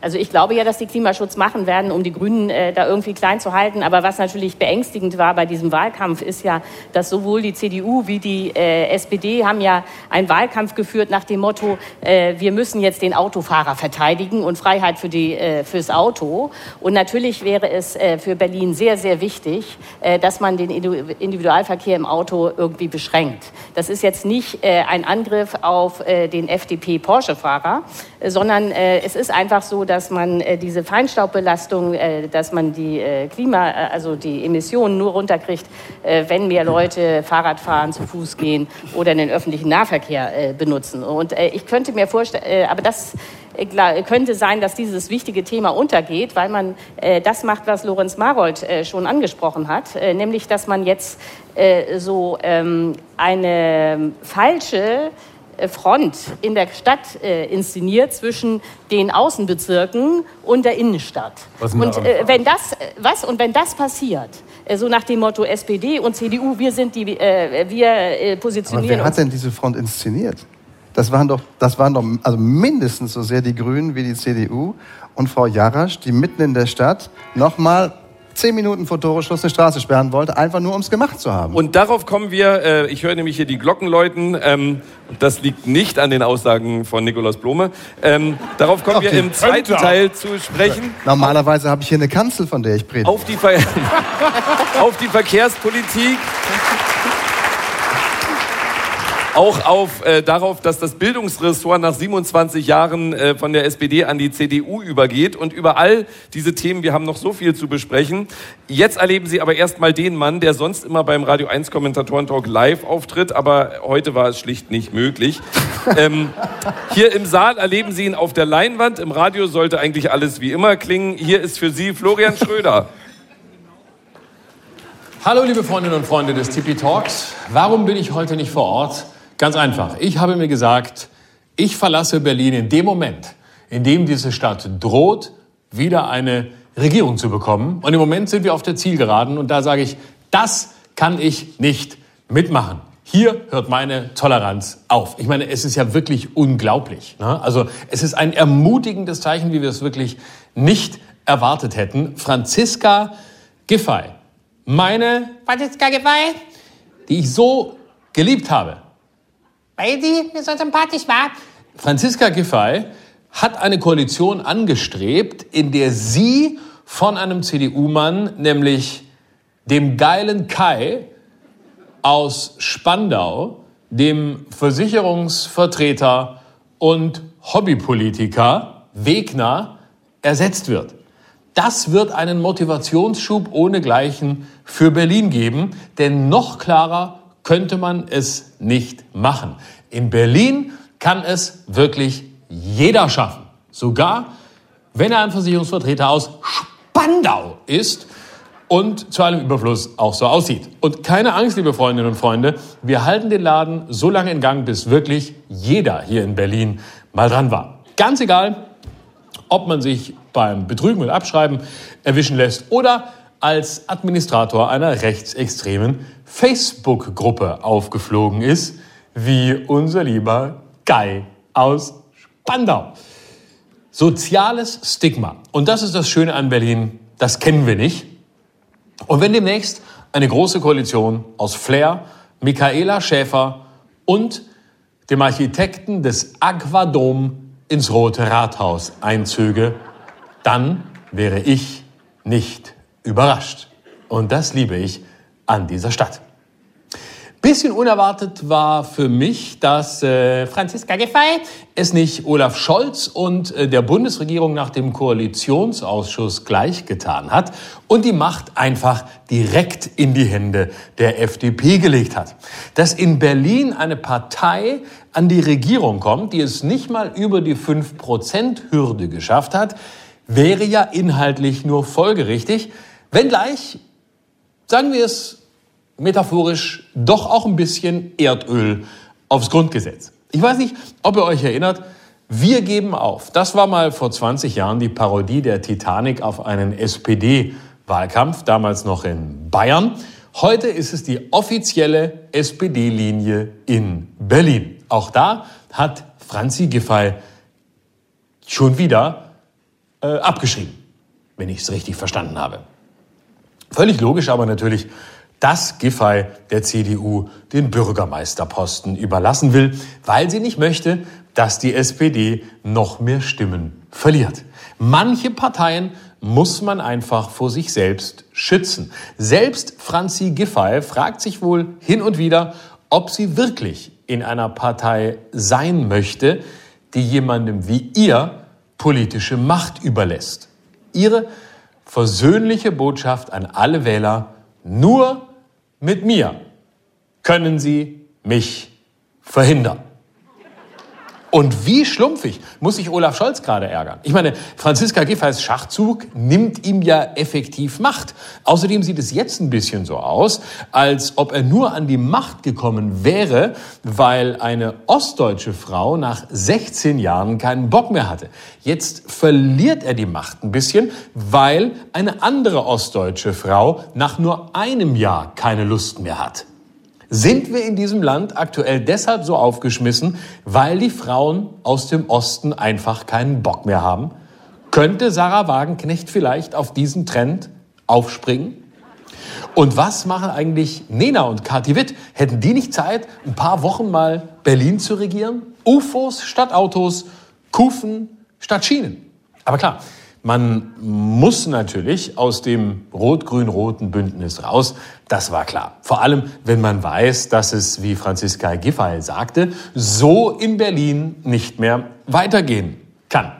[0.00, 3.14] Also ich glaube ja, dass die Klimaschutz machen werden, um die Grünen äh, da irgendwie
[3.14, 3.82] klein zu halten.
[3.82, 8.18] Aber was natürlich beängstigend war bei diesem Wahlkampf, ist ja, dass sowohl die CDU wie
[8.18, 13.02] die äh, SPD haben ja einen Wahlkampf geführt nach dem Motto, äh, wir müssen jetzt
[13.02, 16.50] den Autofahrer verteidigen und Freiheit für die, äh, fürs Auto.
[16.80, 21.16] Und natürlich wäre es äh, für Berlin sehr, sehr wichtig, äh, dass man den Individu-
[21.18, 23.44] Individualverkehr im Auto irgendwie beschränkt.
[23.74, 27.82] Das ist jetzt nicht ein Angriff auf den FDP-Porsche-Fahrer,
[28.26, 33.28] sondern es ist einfach so, dass man äh, diese Feinstaubbelastung, äh, dass man die äh,
[33.28, 35.66] Klima, also die Emissionen nur runterkriegt,
[36.02, 41.02] wenn mehr Leute Fahrrad fahren, zu Fuß gehen oder den öffentlichen Nahverkehr benutzen.
[41.02, 43.14] Und ich könnte mir vorstellen, aber das
[44.06, 48.62] könnte sein, dass dieses wichtige Thema untergeht, weil man äh, das macht, was Lorenz Marold
[48.62, 51.20] äh, schon angesprochen hat, äh, nämlich dass man jetzt
[51.96, 55.10] so ähm, eine falsche
[55.66, 61.32] Front in der Stadt äh, inszeniert zwischen den Außenbezirken und der Innenstadt.
[61.60, 64.30] Und äh, wenn das äh, was und wenn das passiert,
[64.64, 68.40] äh, so nach dem Motto SPD und CDU, wir sind die, äh, wir äh, Aber
[68.40, 70.46] positionieren wer hat denn diese Front inszeniert?
[70.94, 74.74] Das waren doch, das waren doch also mindestens so sehr die Grünen wie die CDU
[75.14, 77.92] und Frau Jarasch, die mitten in der Stadt nochmal
[78.38, 81.54] zehn Minuten vor Toresschluss eine Straße sperren wollte, einfach nur um es gemacht zu haben.
[81.54, 84.80] Und darauf kommen wir, äh, ich höre nämlich hier die Glocken läuten, ähm,
[85.18, 87.70] das liegt nicht an den Aussagen von Nikolaus Blome.
[88.02, 90.94] Ähm, darauf kommen wir im zweiten Teil zu sprechen.
[91.04, 93.08] Normalerweise habe ich hier eine Kanzel, von der ich predige.
[93.08, 93.58] Auf die, Ver
[94.80, 96.18] auf die Verkehrspolitik.
[99.38, 104.18] Auch auf, äh, darauf, dass das Bildungsressort nach 27 Jahren äh, von der SPD an
[104.18, 105.36] die CDU übergeht.
[105.36, 108.26] Und über all diese Themen, wir haben noch so viel zu besprechen.
[108.66, 112.82] Jetzt erleben Sie aber erstmal den Mann, der sonst immer beim Radio 1 Kommentatoren-Talk live
[112.82, 115.38] auftritt, aber heute war es schlicht nicht möglich.
[115.96, 116.30] ähm,
[116.90, 118.98] hier im Saal erleben Sie ihn auf der Leinwand.
[118.98, 121.16] Im Radio sollte eigentlich alles wie immer klingen.
[121.16, 122.88] Hier ist für Sie Florian Schröder.
[125.24, 127.34] Hallo liebe Freundinnen und Freunde des Tipi Talks.
[127.50, 129.04] Warum bin ich heute nicht vor Ort?
[129.38, 129.96] Ganz einfach.
[130.00, 131.08] Ich habe mir gesagt,
[131.54, 133.34] ich verlasse Berlin in dem Moment,
[133.70, 135.32] in dem diese Stadt droht,
[135.70, 137.78] wieder eine Regierung zu bekommen.
[137.82, 139.96] Und im Moment sind wir auf der Zielgeraden und da sage ich,
[140.32, 142.80] das kann ich nicht mitmachen.
[143.04, 145.16] Hier hört meine Toleranz auf.
[145.18, 147.16] Ich meine, es ist ja wirklich unglaublich.
[147.20, 147.40] Ne?
[147.40, 150.18] Also es ist ein ermutigendes Zeichen, wie wir es wirklich
[150.54, 152.16] nicht erwartet hätten.
[152.16, 153.14] Franziska
[153.66, 154.02] Giffey,
[154.64, 156.34] meine Franziska Giffey,
[157.08, 157.76] die ich so
[158.12, 158.78] geliebt habe.
[159.78, 161.30] Weil sie mir so sympathisch war.
[161.76, 162.84] Franziska Giffey
[163.30, 169.04] hat eine Koalition angestrebt, in der sie von einem CDU-Mann, nämlich
[169.66, 171.04] dem geilen Kai
[172.02, 176.42] aus Spandau, dem Versicherungsvertreter
[176.78, 179.78] und Hobbypolitiker Wegner
[180.22, 180.94] ersetzt wird.
[181.54, 187.17] Das wird einen Motivationsschub ohnegleichen für Berlin geben, denn noch klarer
[187.48, 189.56] könnte man es nicht machen.
[189.88, 193.44] In Berlin kann es wirklich jeder schaffen.
[193.70, 194.32] Sogar
[194.92, 198.06] wenn er ein Versicherungsvertreter aus Spandau ist
[198.68, 200.68] und zu einem Überfluss auch so aussieht.
[200.80, 204.66] Und keine Angst, liebe Freundinnen und Freunde, wir halten den Laden so lange in Gang,
[204.66, 206.80] bis wirklich jeder hier in Berlin
[207.14, 207.78] mal dran war.
[207.96, 208.56] Ganz egal,
[209.48, 211.60] ob man sich beim Betrügen und Abschreiben
[212.04, 213.04] erwischen lässt oder
[213.40, 218.78] als Administrator einer rechtsextremen Facebook-Gruppe aufgeflogen ist,
[219.14, 221.24] wie unser lieber Guy
[221.54, 222.92] aus Spandau.
[223.90, 225.36] Soziales Stigma.
[225.50, 228.06] Und das ist das Schöne an Berlin, das kennen wir nicht.
[229.06, 232.04] Und wenn demnächst eine große Koalition aus Flair,
[232.40, 233.66] Michaela Schäfer
[234.04, 234.42] und
[235.10, 239.74] dem Architekten des Aquadom ins Rote Rathaus einzöge,
[240.42, 241.84] dann wäre ich
[242.24, 243.68] nicht überrascht.
[244.08, 245.02] Und das liebe ich
[245.48, 246.20] an dieser Stadt.
[247.40, 251.40] Bisschen unerwartet war für mich, dass äh, Franziska Giffey
[251.76, 257.52] es nicht Olaf Scholz und äh, der Bundesregierung nach dem Koalitionsausschuss gleichgetan hat
[257.86, 262.34] und die Macht einfach direkt in die Hände der FDP gelegt hat.
[262.74, 264.80] Dass in Berlin eine Partei
[265.12, 269.76] an die Regierung kommt, die es nicht mal über die 5%-Hürde geschafft hat,
[270.26, 272.72] wäre ja inhaltlich nur folgerichtig,
[273.12, 273.78] wenngleich,
[274.66, 275.37] sagen wir es
[275.98, 278.84] metaphorisch doch auch ein bisschen Erdöl
[279.28, 280.12] aufs Grundgesetz.
[280.30, 281.82] Ich weiß nicht, ob ihr euch erinnert,
[282.28, 283.30] wir geben auf.
[283.30, 289.04] Das war mal vor 20 Jahren die Parodie der Titanic auf einen SPD-Wahlkampf, damals noch
[289.04, 289.94] in Bayern.
[290.36, 294.76] Heute ist es die offizielle SPD-Linie in Berlin.
[294.88, 297.14] Auch da hat Franzi Giffey
[298.46, 299.32] schon wieder
[300.02, 300.74] äh, abgeschrieben,
[301.38, 302.60] wenn ich es richtig verstanden habe.
[303.70, 304.86] Völlig logisch aber natürlich,
[305.40, 311.00] dass Giffey der CDU den Bürgermeisterposten überlassen will, weil sie nicht möchte,
[311.34, 314.44] dass die SPD noch mehr Stimmen verliert.
[314.78, 318.92] Manche Parteien muss man einfach vor sich selbst schützen.
[319.16, 322.54] Selbst Franzi Giffey fragt sich wohl hin und wieder,
[322.90, 326.40] ob sie wirklich in einer Partei sein möchte,
[326.94, 328.40] die jemandem wie ihr
[328.78, 330.48] politische Macht überlässt.
[330.92, 331.26] Ihre
[331.84, 334.34] versöhnliche Botschaft an alle Wähler,
[334.64, 335.27] nur
[335.80, 336.40] mit mir
[337.22, 338.70] können Sie mich
[339.20, 339.87] verhindern.
[341.30, 343.98] Und wie schlumpfig muss sich Olaf Scholz gerade ärgern?
[344.02, 348.14] Ich meine, Franziska Giffey's Schachzug nimmt ihm ja effektiv Macht.
[348.44, 350.40] Außerdem sieht es jetzt ein bisschen so aus,
[350.72, 353.52] als ob er nur an die Macht gekommen wäre,
[353.82, 358.30] weil eine ostdeutsche Frau nach 16 Jahren keinen Bock mehr hatte.
[358.62, 364.96] Jetzt verliert er die Macht ein bisschen, weil eine andere ostdeutsche Frau nach nur einem
[364.96, 366.46] Jahr keine Lust mehr hat.
[367.10, 372.52] Sind wir in diesem Land aktuell deshalb so aufgeschmissen, weil die Frauen aus dem Osten
[372.52, 374.10] einfach keinen Bock mehr haben?
[374.70, 377.48] Könnte Sarah Wagenknecht vielleicht auf diesen Trend
[377.86, 378.62] aufspringen?
[379.54, 381.94] Und was machen eigentlich Nena und Kathi Witt?
[382.12, 385.42] Hätten die nicht Zeit, ein paar Wochen mal Berlin zu regieren?
[385.64, 387.06] UFOs statt Autos,
[387.52, 389.10] Kufen statt Schienen.
[389.46, 389.78] Aber klar,
[390.28, 394.74] man muss natürlich aus dem rot-grün-roten Bündnis raus.
[395.08, 395.78] Das war klar.
[395.80, 401.58] Vor allem, wenn man weiß, dass es, wie Franziska Giffey sagte, so in Berlin nicht
[401.58, 402.76] mehr weitergehen
[403.08, 403.37] kann.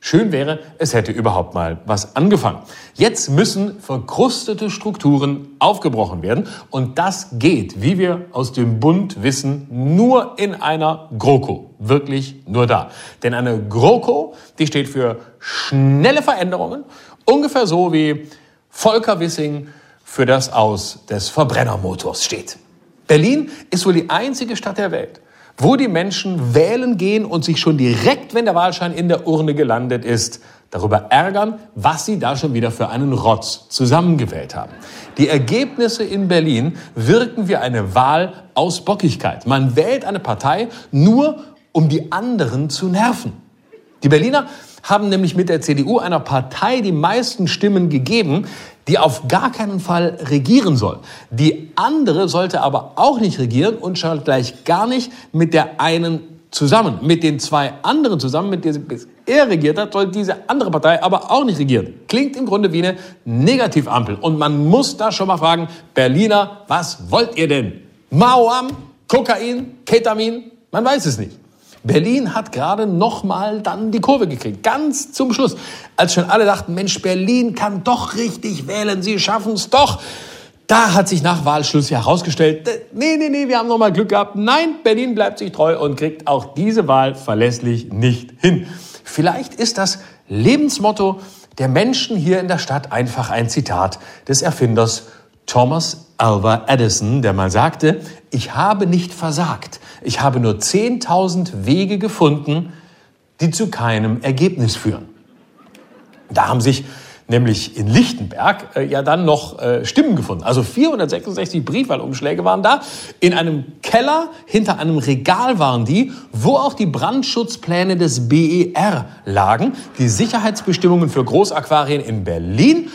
[0.00, 2.60] Schön wäre, es hätte überhaupt mal was angefangen.
[2.94, 9.66] Jetzt müssen verkrustete Strukturen aufgebrochen werden und das geht, wie wir aus dem Bund wissen,
[9.96, 11.74] nur in einer GroKo.
[11.80, 12.90] Wirklich nur da.
[13.24, 16.84] Denn eine GroKo, die steht für schnelle Veränderungen,
[17.24, 18.28] ungefähr so wie
[18.70, 19.66] Volker Wissing
[20.04, 22.56] für das Aus des Verbrennermotors steht.
[23.08, 25.20] Berlin ist wohl die einzige Stadt der Welt,
[25.58, 29.54] wo die Menschen wählen gehen und sich schon direkt, wenn der Wahlschein in der Urne
[29.54, 30.40] gelandet ist,
[30.70, 34.72] darüber ärgern, was sie da schon wieder für einen Rotz zusammengewählt haben.
[35.16, 39.46] Die Ergebnisse in Berlin wirken wie eine Wahl aus Bockigkeit.
[39.46, 41.42] Man wählt eine Partei nur,
[41.72, 43.32] um die anderen zu nerven.
[44.02, 44.46] Die Berliner
[44.88, 48.46] haben nämlich mit der CDU einer Partei die meisten Stimmen gegeben,
[48.88, 51.00] die auf gar keinen Fall regieren soll.
[51.30, 56.20] Die andere sollte aber auch nicht regieren und schon gleich gar nicht mit der einen
[56.50, 57.00] zusammen.
[57.02, 58.86] Mit den zwei anderen zusammen, mit denen
[59.26, 61.94] er regiert hat, soll diese andere Partei aber auch nicht regieren.
[62.08, 64.14] Klingt im Grunde wie eine Negativampel.
[64.16, 67.82] Und man muss da schon mal fragen, Berliner, was wollt ihr denn?
[68.10, 68.68] Mauam,
[69.06, 70.50] Kokain, Ketamin?
[70.70, 71.32] Man weiß es nicht.
[71.84, 75.56] Berlin hat gerade noch mal dann die Kurve gekriegt, ganz zum Schluss,
[75.96, 80.00] als schon alle dachten, Mensch, Berlin kann doch richtig wählen, sie schaffen es doch.
[80.66, 84.36] Da hat sich nach Wahlschluss herausgestellt, nee, nee, nee, wir haben noch mal Glück gehabt.
[84.36, 88.66] Nein, Berlin bleibt sich treu und kriegt auch diese Wahl verlässlich nicht hin.
[89.02, 91.20] Vielleicht ist das Lebensmotto
[91.56, 93.98] der Menschen hier in der Stadt einfach ein Zitat
[94.28, 95.04] des Erfinders
[95.46, 98.00] Thomas Alva Edison, der mal sagte,
[98.30, 99.80] ich habe nicht versagt.
[100.02, 102.72] Ich habe nur 10.000 Wege gefunden,
[103.40, 105.08] die zu keinem Ergebnis führen.
[106.30, 106.84] Da haben sich
[107.28, 110.44] nämlich in Lichtenberg äh, ja dann noch äh, Stimmen gefunden.
[110.44, 112.80] Also 466 Briefwahlumschläge waren da.
[113.20, 119.72] In einem Keller hinter einem Regal waren die, wo auch die Brandschutzpläne des BER lagen,
[119.98, 122.88] die Sicherheitsbestimmungen für Großaquarien in Berlin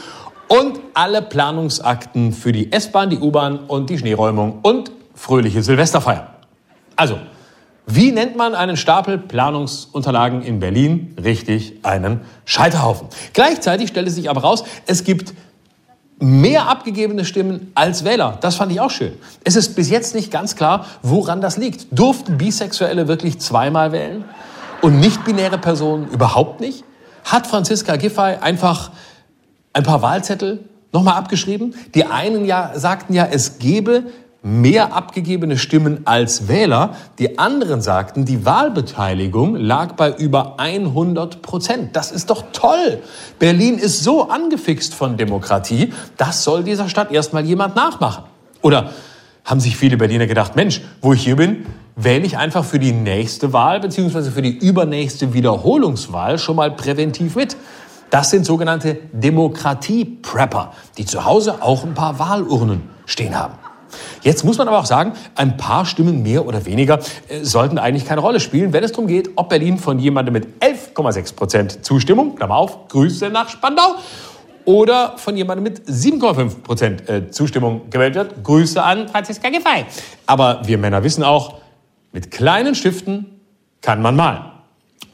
[0.48, 6.33] und alle Planungsakten für die S-Bahn, die U-Bahn und die Schneeräumung und fröhliche Silvesterfeier.
[6.96, 7.20] Also,
[7.86, 11.16] wie nennt man einen Stapel Planungsunterlagen in Berlin?
[11.22, 13.08] Richtig, einen Scheiterhaufen.
[13.34, 15.34] Gleichzeitig stellte sich aber raus, es gibt
[16.20, 18.38] mehr abgegebene Stimmen als Wähler.
[18.40, 19.14] Das fand ich auch schön.
[19.44, 21.88] Es ist bis jetzt nicht ganz klar, woran das liegt.
[21.92, 24.24] Durften Bisexuelle wirklich zweimal wählen
[24.82, 26.86] und nicht-binäre Personen überhaupt nicht?
[27.26, 28.92] Hat Franziska Giffey einfach
[29.74, 30.60] ein paar Wahlzettel
[30.94, 31.76] nochmal abgeschrieben?
[31.94, 34.04] Die einen ja sagten ja, es gebe
[34.44, 36.96] mehr abgegebene Stimmen als Wähler.
[37.18, 41.96] Die anderen sagten, die Wahlbeteiligung lag bei über 100 Prozent.
[41.96, 43.00] Das ist doch toll.
[43.40, 48.26] Berlin ist so angefixt von Demokratie, das soll dieser Stadt erstmal jemand nachmachen.
[48.62, 48.92] Oder
[49.46, 51.66] haben sich viele Berliner gedacht, Mensch, wo ich hier bin,
[51.96, 54.32] wähle ich einfach für die nächste Wahl bzw.
[54.32, 57.56] für die übernächste Wiederholungswahl schon mal präventiv mit.
[58.10, 63.63] Das sind sogenannte Demokratie-Prepper, die zu Hause auch ein paar Wahlurnen stehen haben.
[64.22, 68.06] Jetzt muss man aber auch sagen, ein paar Stimmen mehr oder weniger äh, sollten eigentlich
[68.06, 72.36] keine Rolle spielen, wenn es darum geht, ob Berlin von jemandem mit 11,6 Prozent Zustimmung,
[72.36, 73.96] Klammer auf, Grüße nach Spandau,
[74.66, 78.44] oder von jemandem mit 7,5 Prozent äh, Zustimmung gewählt wird.
[78.44, 79.86] Grüße an Franziska Giffey.
[80.26, 81.56] Aber wir Männer wissen auch,
[82.12, 83.42] mit kleinen Stiften
[83.82, 84.46] kann man malen.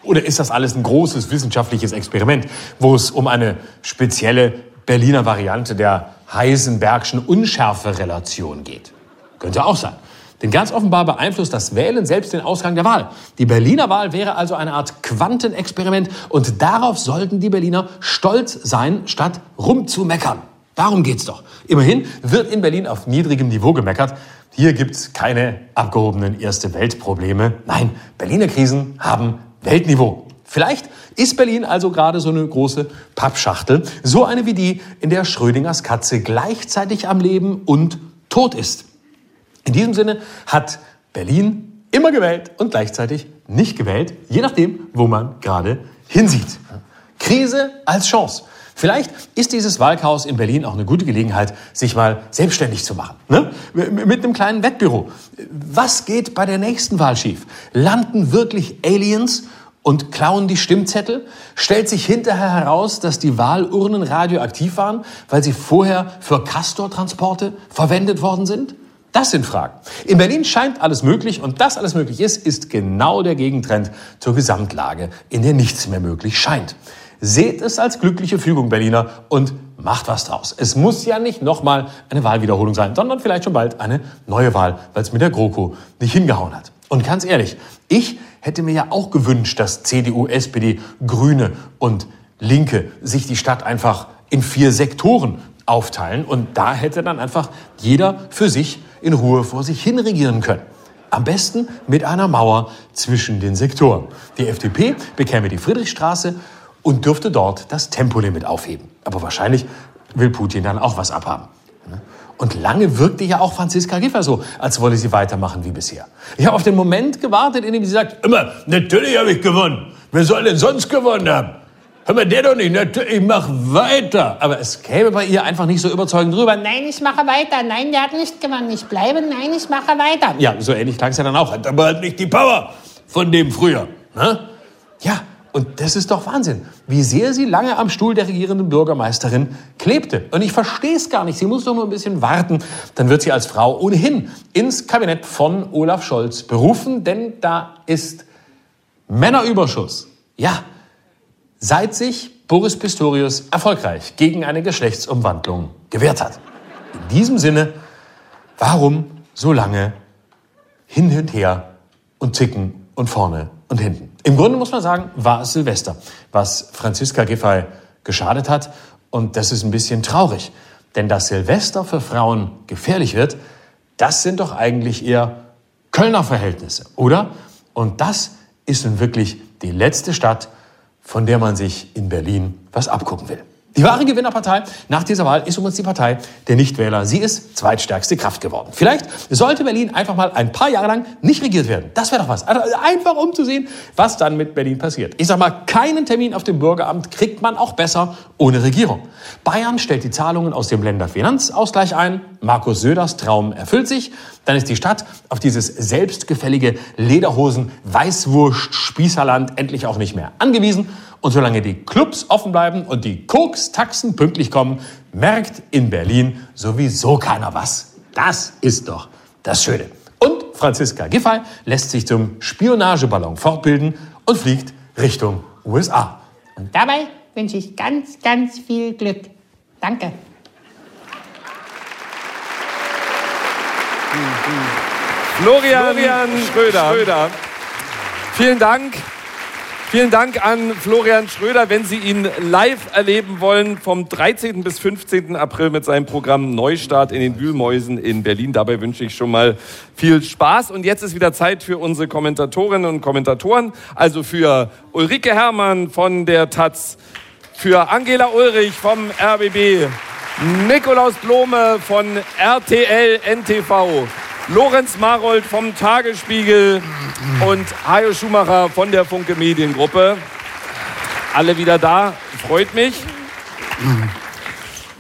[0.04, 2.48] Oder ist das alles ein großes wissenschaftliches Experiment,
[2.80, 4.54] wo es um eine spezielle
[4.86, 8.92] Berliner Variante der Heisenbergschen Unschärferelation geht?
[9.40, 9.96] Könnte auch sein.
[10.42, 13.10] Denn ganz offenbar beeinflusst das Wählen selbst den Ausgang der Wahl.
[13.38, 19.02] Die Berliner Wahl wäre also eine Art Quantenexperiment und darauf sollten die Berliner stolz sein,
[19.06, 20.42] statt rumzumeckern.
[20.76, 21.44] Darum geht's doch.
[21.68, 24.14] Immerhin wird in Berlin auf niedrigem Niveau gemeckert.
[24.52, 27.54] Hier gibt's keine abgehobenen Erste Weltprobleme.
[27.66, 30.28] Nein, Berliner Krisen haben Weltniveau.
[30.46, 35.26] Vielleicht ist Berlin also gerade so eine große Pappschachtel, so eine wie die, in der
[35.26, 37.98] Schrödingers Katze gleichzeitig am Leben und
[38.30, 38.86] tot ist.
[39.66, 40.80] In diesem Sinne hat
[41.12, 46.58] Berlin immer gewählt und gleichzeitig nicht gewählt, je nachdem, wo man gerade hinsieht.
[47.20, 48.44] Krise als Chance.
[48.74, 53.18] Vielleicht ist dieses Wahlchaos in Berlin auch eine gute Gelegenheit, sich mal selbstständig zu machen.
[53.28, 53.52] Ne?
[53.74, 55.12] Mit einem kleinen Wettbüro.
[55.50, 57.46] Was geht bei der nächsten Wahl schief?
[57.74, 59.44] Landen wirklich Aliens
[59.90, 61.26] und klauen die Stimmzettel?
[61.56, 68.22] Stellt sich hinterher heraus, dass die Wahlurnen radioaktiv waren, weil sie vorher für Castortransporte verwendet
[68.22, 68.76] worden sind?
[69.14, 69.74] Das sind Fragen.
[70.06, 74.36] In Berlin scheint alles möglich und das alles möglich ist, ist genau der Gegentrend zur
[74.36, 76.76] Gesamtlage, in der nichts mehr möglich scheint.
[77.20, 80.54] Seht es als glückliche Fügung, Berliner, und macht was draus.
[80.56, 84.78] Es muss ja nicht nochmal eine Wahlwiederholung sein, sondern vielleicht schon bald eine neue Wahl,
[84.94, 86.72] weil es mit der GroKo nicht hingehauen hat.
[86.90, 92.08] Und ganz ehrlich, ich hätte mir ja auch gewünscht, dass CDU, SPD, Grüne und
[92.40, 98.28] Linke sich die Stadt einfach in vier Sektoren aufteilen und da hätte dann einfach jeder
[98.30, 100.62] für sich in Ruhe vor sich hin regieren können.
[101.12, 104.08] Am besten mit einer Mauer zwischen den Sektoren.
[104.38, 106.36] Die FDP bekäme die Friedrichstraße
[106.84, 108.90] und dürfte dort das Tempolimit aufheben.
[109.04, 109.66] Aber wahrscheinlich
[110.14, 111.48] will Putin dann auch was abhaben.
[112.40, 116.08] Und lange wirkte ja auch Franziska Giffer so, als wolle sie weitermachen wie bisher.
[116.38, 119.92] Ich habe auf den Moment gewartet, in dem sie sagt, immer, natürlich habe ich gewonnen.
[120.14, 121.50] Wer soll denn sonst gewonnen haben?
[122.06, 122.72] Hör mal, der doch nicht.
[122.72, 124.38] Natürlich, ich mach weiter.
[124.40, 126.56] Aber es käme bei ihr einfach nicht so überzeugend rüber.
[126.56, 127.62] Nein, ich mache weiter.
[127.62, 128.70] Nein, der hat nicht gewonnen.
[128.72, 129.22] Ich bleibe.
[129.22, 130.34] Nein, ich mache weiter.
[130.40, 131.52] Ja, so ähnlich klang es ja dann auch.
[131.52, 132.74] Hat aber halt nicht die Power
[133.06, 133.88] von dem früher.
[134.16, 134.40] Ne?
[135.02, 135.22] Ja,
[135.52, 140.26] und das ist doch Wahnsinn, wie sehr sie lange am Stuhl der regierenden Bürgermeisterin klebte.
[140.32, 141.40] Und ich verstehe es gar nicht.
[141.40, 142.60] Sie muss doch nur ein bisschen warten.
[142.96, 148.26] Dann wird sie als Frau ohnehin ins Kabinett von Olaf Scholz berufen, denn da ist
[149.08, 150.08] Männerüberschuss.
[150.38, 150.64] Ja,
[151.58, 156.40] seit sich Boris Pistorius erfolgreich gegen eine Geschlechtsumwandlung gewehrt hat.
[156.94, 157.74] In diesem Sinne,
[158.60, 159.94] warum so lange
[160.86, 161.72] hin und her
[162.20, 164.09] und zicken und vorne und hinten?
[164.24, 165.96] Im Grunde muss man sagen, war es Silvester,
[166.32, 167.64] was Franziska Giffey
[168.04, 168.72] geschadet hat.
[169.10, 170.52] Und das ist ein bisschen traurig.
[170.96, 173.38] Denn dass Silvester für Frauen gefährlich wird,
[173.98, 175.46] das sind doch eigentlich eher
[175.92, 177.32] Kölner Verhältnisse, oder?
[177.74, 178.32] Und das
[178.66, 180.50] ist nun wirklich die letzte Stadt,
[181.02, 183.44] von der man sich in Berlin was abgucken will.
[183.78, 186.18] Die wahre Gewinnerpartei nach dieser Wahl ist übrigens die Partei
[186.48, 187.06] der Nichtwähler.
[187.06, 188.70] Sie ist zweitstärkste Kraft geworden.
[188.72, 191.92] Vielleicht sollte Berlin einfach mal ein paar Jahre lang nicht regiert werden.
[191.94, 192.48] Das wäre doch was.
[192.48, 195.14] Also einfach um zu sehen, was dann mit Berlin passiert.
[195.18, 199.04] Ich sag mal, keinen Termin auf dem Bürgeramt kriegt man auch besser ohne Regierung.
[199.44, 202.22] Bayern stellt die Zahlungen aus dem Länderfinanzausgleich ein.
[202.42, 204.12] Markus Söders Traum erfüllt sich.
[204.46, 210.90] Dann ist die Stadt auf dieses selbstgefällige Lederhosen-Weißwurst-Spießerland endlich auch nicht mehr angewiesen.
[211.22, 214.80] Und solange die Clubs offen bleiben und die Koks-Taxen pünktlich kommen,
[215.12, 217.96] merkt in Berlin sowieso keiner was.
[218.14, 219.10] Das ist doch
[219.44, 219.86] das Schöne.
[220.20, 223.96] Und Franziska Giffey lässt sich zum Spionageballon fortbilden
[224.26, 226.22] und fliegt Richtung USA.
[226.56, 229.30] Und dabei wünsche ich ganz, ganz viel Glück.
[229.82, 230.12] Danke.
[235.42, 236.92] Florian, Florian Schröder.
[236.94, 237.30] Schröder.
[238.34, 238.96] Vielen Dank.
[239.92, 241.68] Vielen Dank an Florian Schröder.
[241.68, 244.64] Wenn Sie ihn live erleben wollen, vom 13.
[244.64, 245.36] bis 15.
[245.36, 248.54] April mit seinem Programm Neustart in den Wühlmäusen in Berlin.
[248.54, 249.58] Dabei wünsche ich schon mal
[249.96, 250.70] viel Spaß.
[250.70, 253.74] Und jetzt ist wieder Zeit für unsere Kommentatorinnen und Kommentatoren.
[253.96, 257.00] Also für Ulrike Herrmann von der Taz,
[257.56, 259.88] für Angela Ulrich vom RBB,
[260.68, 262.06] Nikolaus Blome von
[262.38, 264.08] RTL NTV,
[264.54, 266.82] Lorenz Marold vom Tagesspiegel
[267.46, 270.18] und Hajo Schumacher von der Funke Mediengruppe.
[271.36, 272.14] Alle wieder da,
[272.48, 272.96] freut mich.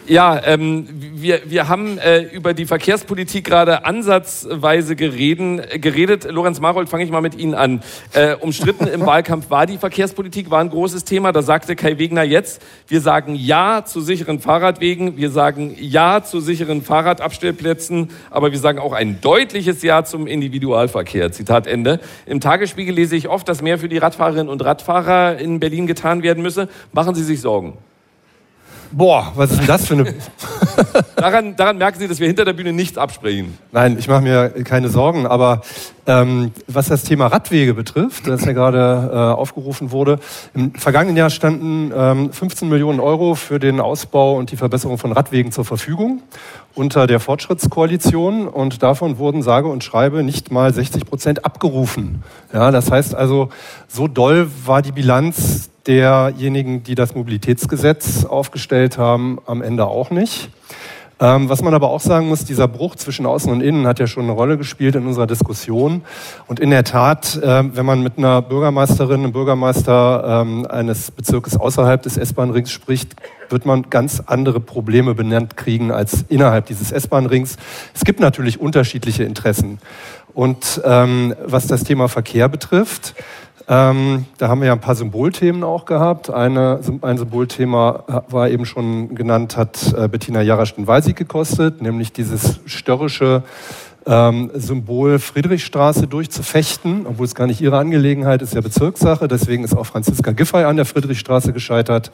[0.09, 6.25] Ja, ähm, wir, wir haben äh, über die Verkehrspolitik gerade ansatzweise gereden, geredet.
[6.31, 7.83] Lorenz Marold, fange ich mal mit Ihnen an.
[8.13, 11.31] Äh, umstritten im Wahlkampf war die Verkehrspolitik, war ein großes Thema.
[11.31, 16.39] Da sagte Kai Wegner jetzt, wir sagen Ja zu sicheren Fahrradwegen, wir sagen Ja zu
[16.39, 21.31] sicheren Fahrradabstellplätzen, aber wir sagen auch ein deutliches Ja zum Individualverkehr.
[21.31, 21.99] Zitat Ende.
[22.25, 26.23] Im Tagesspiegel lese ich oft, dass mehr für die Radfahrerinnen und Radfahrer in Berlin getan
[26.23, 26.67] werden müsse.
[26.93, 27.77] Machen Sie sich Sorgen?
[28.91, 30.15] Boah, was ist denn das für eine.
[31.15, 33.57] daran, daran merken Sie, dass wir hinter der Bühne nichts absprechen.
[33.71, 35.61] Nein, ich mache mir keine Sorgen, aber
[36.07, 40.19] ähm, was das Thema Radwege betrifft, das ja gerade äh, aufgerufen wurde,
[40.55, 45.11] im vergangenen Jahr standen ähm, 15 Millionen Euro für den Ausbau und die Verbesserung von
[45.11, 46.23] Radwegen zur Verfügung
[46.73, 52.23] unter der Fortschrittskoalition und davon wurden sage und schreibe nicht mal 60 Prozent abgerufen.
[52.53, 53.49] Ja, das heißt also,
[53.87, 60.49] so doll war die Bilanz derjenigen, die das Mobilitätsgesetz aufgestellt haben, am Ende auch nicht.
[61.21, 64.07] Ähm, was man aber auch sagen muss, dieser Bruch zwischen Außen und Innen hat ja
[64.07, 66.01] schon eine Rolle gespielt in unserer Diskussion.
[66.47, 71.57] Und in der Tat, äh, wenn man mit einer Bürgermeisterin, einem Bürgermeister ähm, eines Bezirkes
[71.57, 73.15] außerhalb des S-Bahn-Rings spricht,
[73.49, 77.57] wird man ganz andere Probleme benannt kriegen als innerhalb dieses S-Bahn-Rings.
[77.93, 79.79] Es gibt natürlich unterschiedliche Interessen.
[80.33, 83.13] Und ähm, was das Thema Verkehr betrifft,
[83.69, 86.31] ähm, da haben wir ja ein paar Symbolthemen auch gehabt.
[86.31, 92.11] Eine, ein Symbolthema war eben schon genannt, hat äh, Bettina Jarasch den Walsieg gekostet, nämlich
[92.11, 93.43] dieses störrische
[94.07, 99.27] ähm, Symbol Friedrichstraße durchzufechten, obwohl es gar nicht ihre Angelegenheit ist, ja Bezirkssache.
[99.27, 102.11] Deswegen ist auch Franziska Giffey an der Friedrichstraße gescheitert,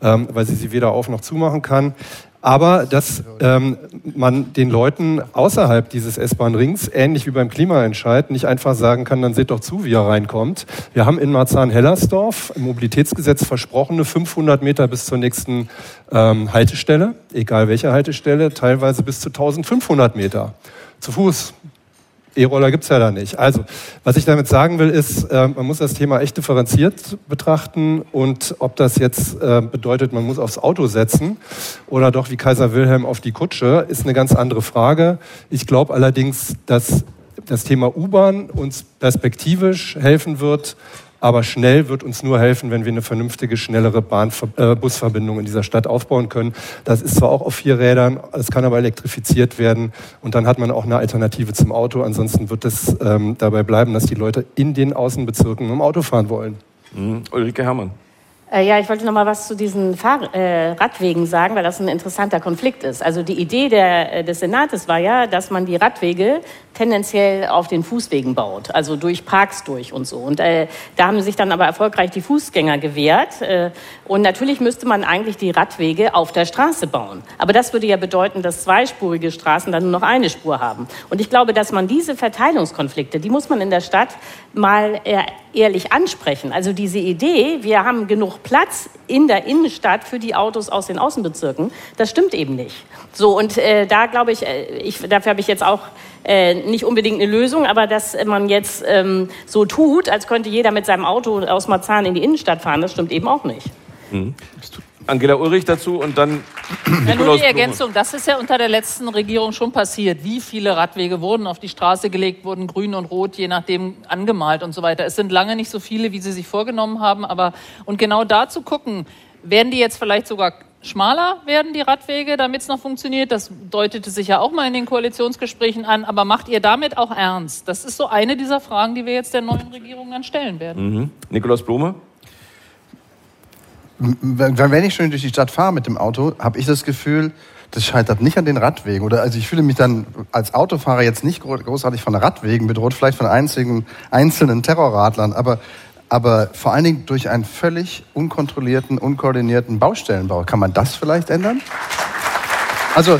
[0.00, 1.94] ähm, weil sie sie weder auf noch zumachen kann
[2.44, 3.78] aber dass ähm,
[4.14, 9.32] man den Leuten außerhalb dieses S-Bahn-Rings, ähnlich wie beim Klimaentscheid, nicht einfach sagen kann, dann
[9.32, 10.66] seht doch zu, wie er reinkommt.
[10.92, 15.70] Wir haben in Marzahn-Hellersdorf im Mobilitätsgesetz versprochene 500 Meter bis zur nächsten
[16.12, 20.52] ähm, Haltestelle, egal welche Haltestelle, teilweise bis zu 1500 Meter.
[21.00, 21.54] Zu Fuß,
[22.36, 23.38] E-Roller gibt's ja da nicht.
[23.38, 23.64] Also,
[24.02, 28.56] was ich damit sagen will, ist, äh, man muss das Thema echt differenziert betrachten und
[28.58, 31.36] ob das jetzt äh, bedeutet, man muss aufs Auto setzen
[31.86, 35.18] oder doch wie Kaiser Wilhelm auf die Kutsche, ist eine ganz andere Frage.
[35.50, 37.04] Ich glaube allerdings, dass
[37.46, 40.76] das Thema U-Bahn uns perspektivisch helfen wird,
[41.24, 45.46] aber schnell wird uns nur helfen, wenn wir eine vernünftige, schnellere Bahn, äh, Busverbindung in
[45.46, 46.52] dieser Stadt aufbauen können.
[46.84, 50.58] Das ist zwar auch auf vier Rädern, es kann aber elektrifiziert werden und dann hat
[50.58, 52.02] man auch eine Alternative zum Auto.
[52.02, 56.28] Ansonsten wird es ähm, dabei bleiben, dass die Leute in den Außenbezirken im Auto fahren
[56.28, 56.58] wollen.
[56.92, 57.22] Mhm.
[57.32, 57.92] Ulrike Herrmann.
[58.52, 61.80] Äh, ja, ich wollte noch mal was zu diesen Fahr äh, Radwegen sagen, weil das
[61.80, 63.02] ein interessanter Konflikt ist.
[63.02, 66.40] Also die Idee der, äh, des Senates war ja, dass man die Radwege
[66.74, 70.18] tendenziell auf den Fußwegen baut, also durch Parks durch und so.
[70.18, 70.66] Und äh,
[70.96, 73.40] da haben sich dann aber erfolgreich die Fußgänger gewehrt.
[73.40, 73.70] Äh,
[74.04, 77.22] und natürlich müsste man eigentlich die Radwege auf der Straße bauen.
[77.38, 80.86] Aber das würde ja bedeuten, dass zweispurige Straßen dann nur noch eine Spur haben.
[81.08, 84.10] Und ich glaube, dass man diese Verteilungskonflikte, die muss man in der Stadt
[84.52, 85.22] mal äh,
[85.56, 86.52] ehrlich ansprechen.
[86.52, 90.98] Also diese Idee, wir haben genug Platz in der Innenstadt für die Autos aus den
[90.98, 92.76] Außenbezirken, das stimmt eben nicht.
[93.12, 95.80] So, und äh, da glaube ich, äh, ich, dafür habe ich jetzt auch
[96.24, 100.70] äh, nicht unbedingt eine Lösung, aber dass man jetzt ähm, so tut, als könnte jeder
[100.70, 103.66] mit seinem Auto aus Marzahn in die Innenstadt fahren, das stimmt eben auch nicht.
[104.10, 104.34] Mhm.
[105.06, 106.42] Angela Ulrich dazu und dann.
[107.06, 110.24] Ja, nur die Ergänzung, das ist ja unter der letzten Regierung schon passiert.
[110.24, 114.62] Wie viele Radwege wurden auf die Straße gelegt, wurden grün und rot, je nachdem angemalt
[114.62, 115.04] und so weiter.
[115.04, 117.52] Es sind lange nicht so viele, wie sie sich vorgenommen haben, aber
[117.84, 119.06] und genau da zu gucken,
[119.42, 120.54] werden die jetzt vielleicht sogar
[120.86, 123.32] schmaler werden, die Radwege, damit es noch funktioniert?
[123.32, 127.10] Das deutete sich ja auch mal in den Koalitionsgesprächen an, aber macht ihr damit auch
[127.10, 127.68] ernst?
[127.68, 130.94] Das ist so eine dieser Fragen, die wir jetzt der neuen Regierung dann stellen werden.
[130.94, 131.10] Mhm.
[131.30, 131.94] Nikolaus Blume?
[133.98, 137.32] Wenn ich schon durch die Stadt fahre mit dem Auto, habe ich das Gefühl,
[137.70, 139.04] das scheitert nicht an den Radwegen.
[139.04, 143.18] Oder also ich fühle mich dann als Autofahrer jetzt nicht großartig von Radwegen bedroht, vielleicht
[143.18, 145.58] von einzigen, einzelnen Terrorradlern, aber,
[146.08, 150.44] aber vor allen Dingen durch einen völlig unkontrollierten, unkoordinierten Baustellenbau.
[150.44, 151.60] Kann man das vielleicht ändern?
[152.94, 153.18] Also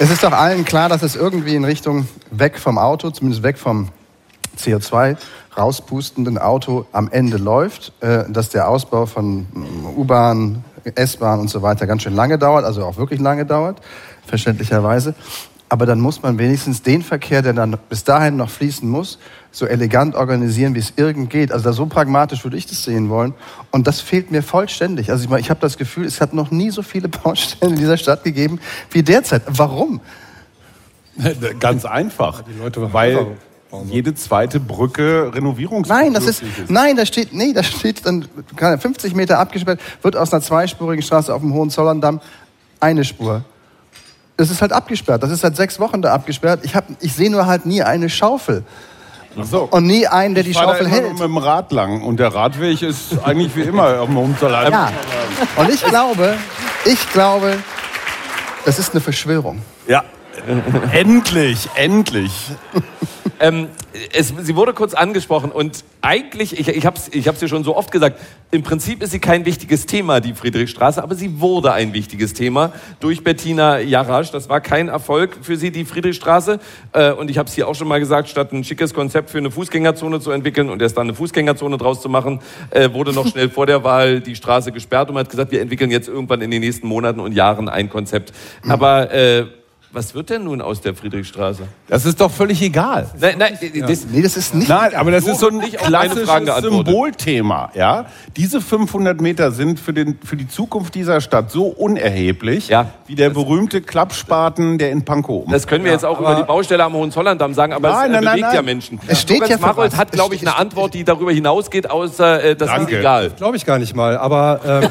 [0.00, 3.58] es ist doch allen klar, dass es irgendwie in Richtung weg vom Auto, zumindest weg
[3.58, 3.90] vom
[4.58, 5.16] CO2
[5.56, 10.64] rauspustenden Auto am Ende läuft, äh, dass der Ausbau von mm, U-Bahn,
[10.94, 13.80] S-Bahn und so weiter ganz schön lange dauert, also auch wirklich lange dauert,
[14.26, 15.14] verständlicherweise.
[15.68, 19.18] Aber dann muss man wenigstens den Verkehr, der dann bis dahin noch fließen muss,
[19.50, 21.52] so elegant organisieren, wie es irgend geht.
[21.52, 23.34] Also da so pragmatisch würde ich das sehen wollen.
[23.70, 25.10] Und das fehlt mir vollständig.
[25.10, 27.78] Also ich, meine, ich habe das Gefühl, es hat noch nie so viele Baustellen in
[27.78, 28.60] dieser Stadt gegeben
[28.90, 29.42] wie derzeit.
[29.46, 30.00] Warum?
[31.60, 32.42] Ganz einfach.
[32.42, 32.58] Die
[33.74, 38.06] Leute weil jede zweite Brücke renovierungsbedürftig Nein, das ist, nein, da steht, nee, da steht
[38.06, 38.26] dann
[38.56, 42.20] keine 50 Meter abgesperrt, wird aus einer zweispurigen Straße auf dem Hohenzollern-Damm
[42.80, 43.44] eine Spur.
[44.36, 45.22] Das ist halt abgesperrt.
[45.22, 46.60] Das ist seit sechs Wochen da abgesperrt.
[46.64, 48.64] Ich, hab, ich sehe nur halt nie eine Schaufel.
[49.42, 49.68] So.
[49.70, 51.02] Und nie einen, der die Ich da Schaufel immer hält.
[51.04, 54.70] nur mit dem Rad lang und der Radweg ist eigentlich wie immer auf dem Hohenzollern.
[54.70, 54.92] Ja.
[55.56, 56.36] Und ich glaube,
[56.84, 57.58] ich glaube,
[58.64, 59.60] das ist eine Verschwörung.
[59.86, 60.04] Ja.
[60.92, 62.32] endlich, endlich.
[63.40, 63.68] Ähm,
[64.12, 67.64] es, sie wurde kurz angesprochen und eigentlich, ich, ich habe es ich hab's dir schon
[67.64, 68.20] so oft gesagt,
[68.50, 72.72] im Prinzip ist sie kein wichtiges Thema, die Friedrichstraße, aber sie wurde ein wichtiges Thema
[73.00, 74.30] durch Bettina Jarasch.
[74.30, 76.60] Das war kein Erfolg für sie, die Friedrichstraße.
[76.92, 79.38] Äh, und ich habe es hier auch schon mal gesagt, statt ein schickes Konzept für
[79.38, 82.40] eine Fußgängerzone zu entwickeln und erst dann eine Fußgängerzone draus zu machen,
[82.70, 85.60] äh, wurde noch schnell vor der Wahl die Straße gesperrt und man hat gesagt, wir
[85.60, 88.32] entwickeln jetzt irgendwann in den nächsten Monaten und Jahren ein Konzept.
[88.68, 89.46] Aber äh,
[89.94, 91.62] was wird denn nun aus der Friedrichstraße?
[91.86, 93.08] Das ist doch völlig egal.
[93.18, 94.68] Nein, nein, das, Nee, das ist nicht.
[94.68, 96.28] Nein, aber das ist so ein klassisches.
[96.60, 97.70] Symbolthema.
[97.74, 98.06] Ja?
[98.36, 102.86] Diese 500 Meter sind für, den, für die Zukunft dieser Stadt so unerheblich, Ja.
[103.06, 105.44] wie der berühmte Klappspaten, der in Pankow.
[105.48, 108.24] Das können wir jetzt auch über die Baustelle am Hohenzollerndamm sagen, aber Nein, es nein,
[108.24, 108.54] bewegt nein.
[108.54, 109.00] ja Menschen.
[109.06, 112.42] Es steht Lorenz ja für Marold hat, glaube ich, eine Antwort, die darüber hinausgeht, außer
[112.42, 112.98] äh, das ist Danke.
[112.98, 113.30] egal.
[113.30, 114.16] Glaube ich gar nicht mal.
[114.18, 114.90] Aber ähm,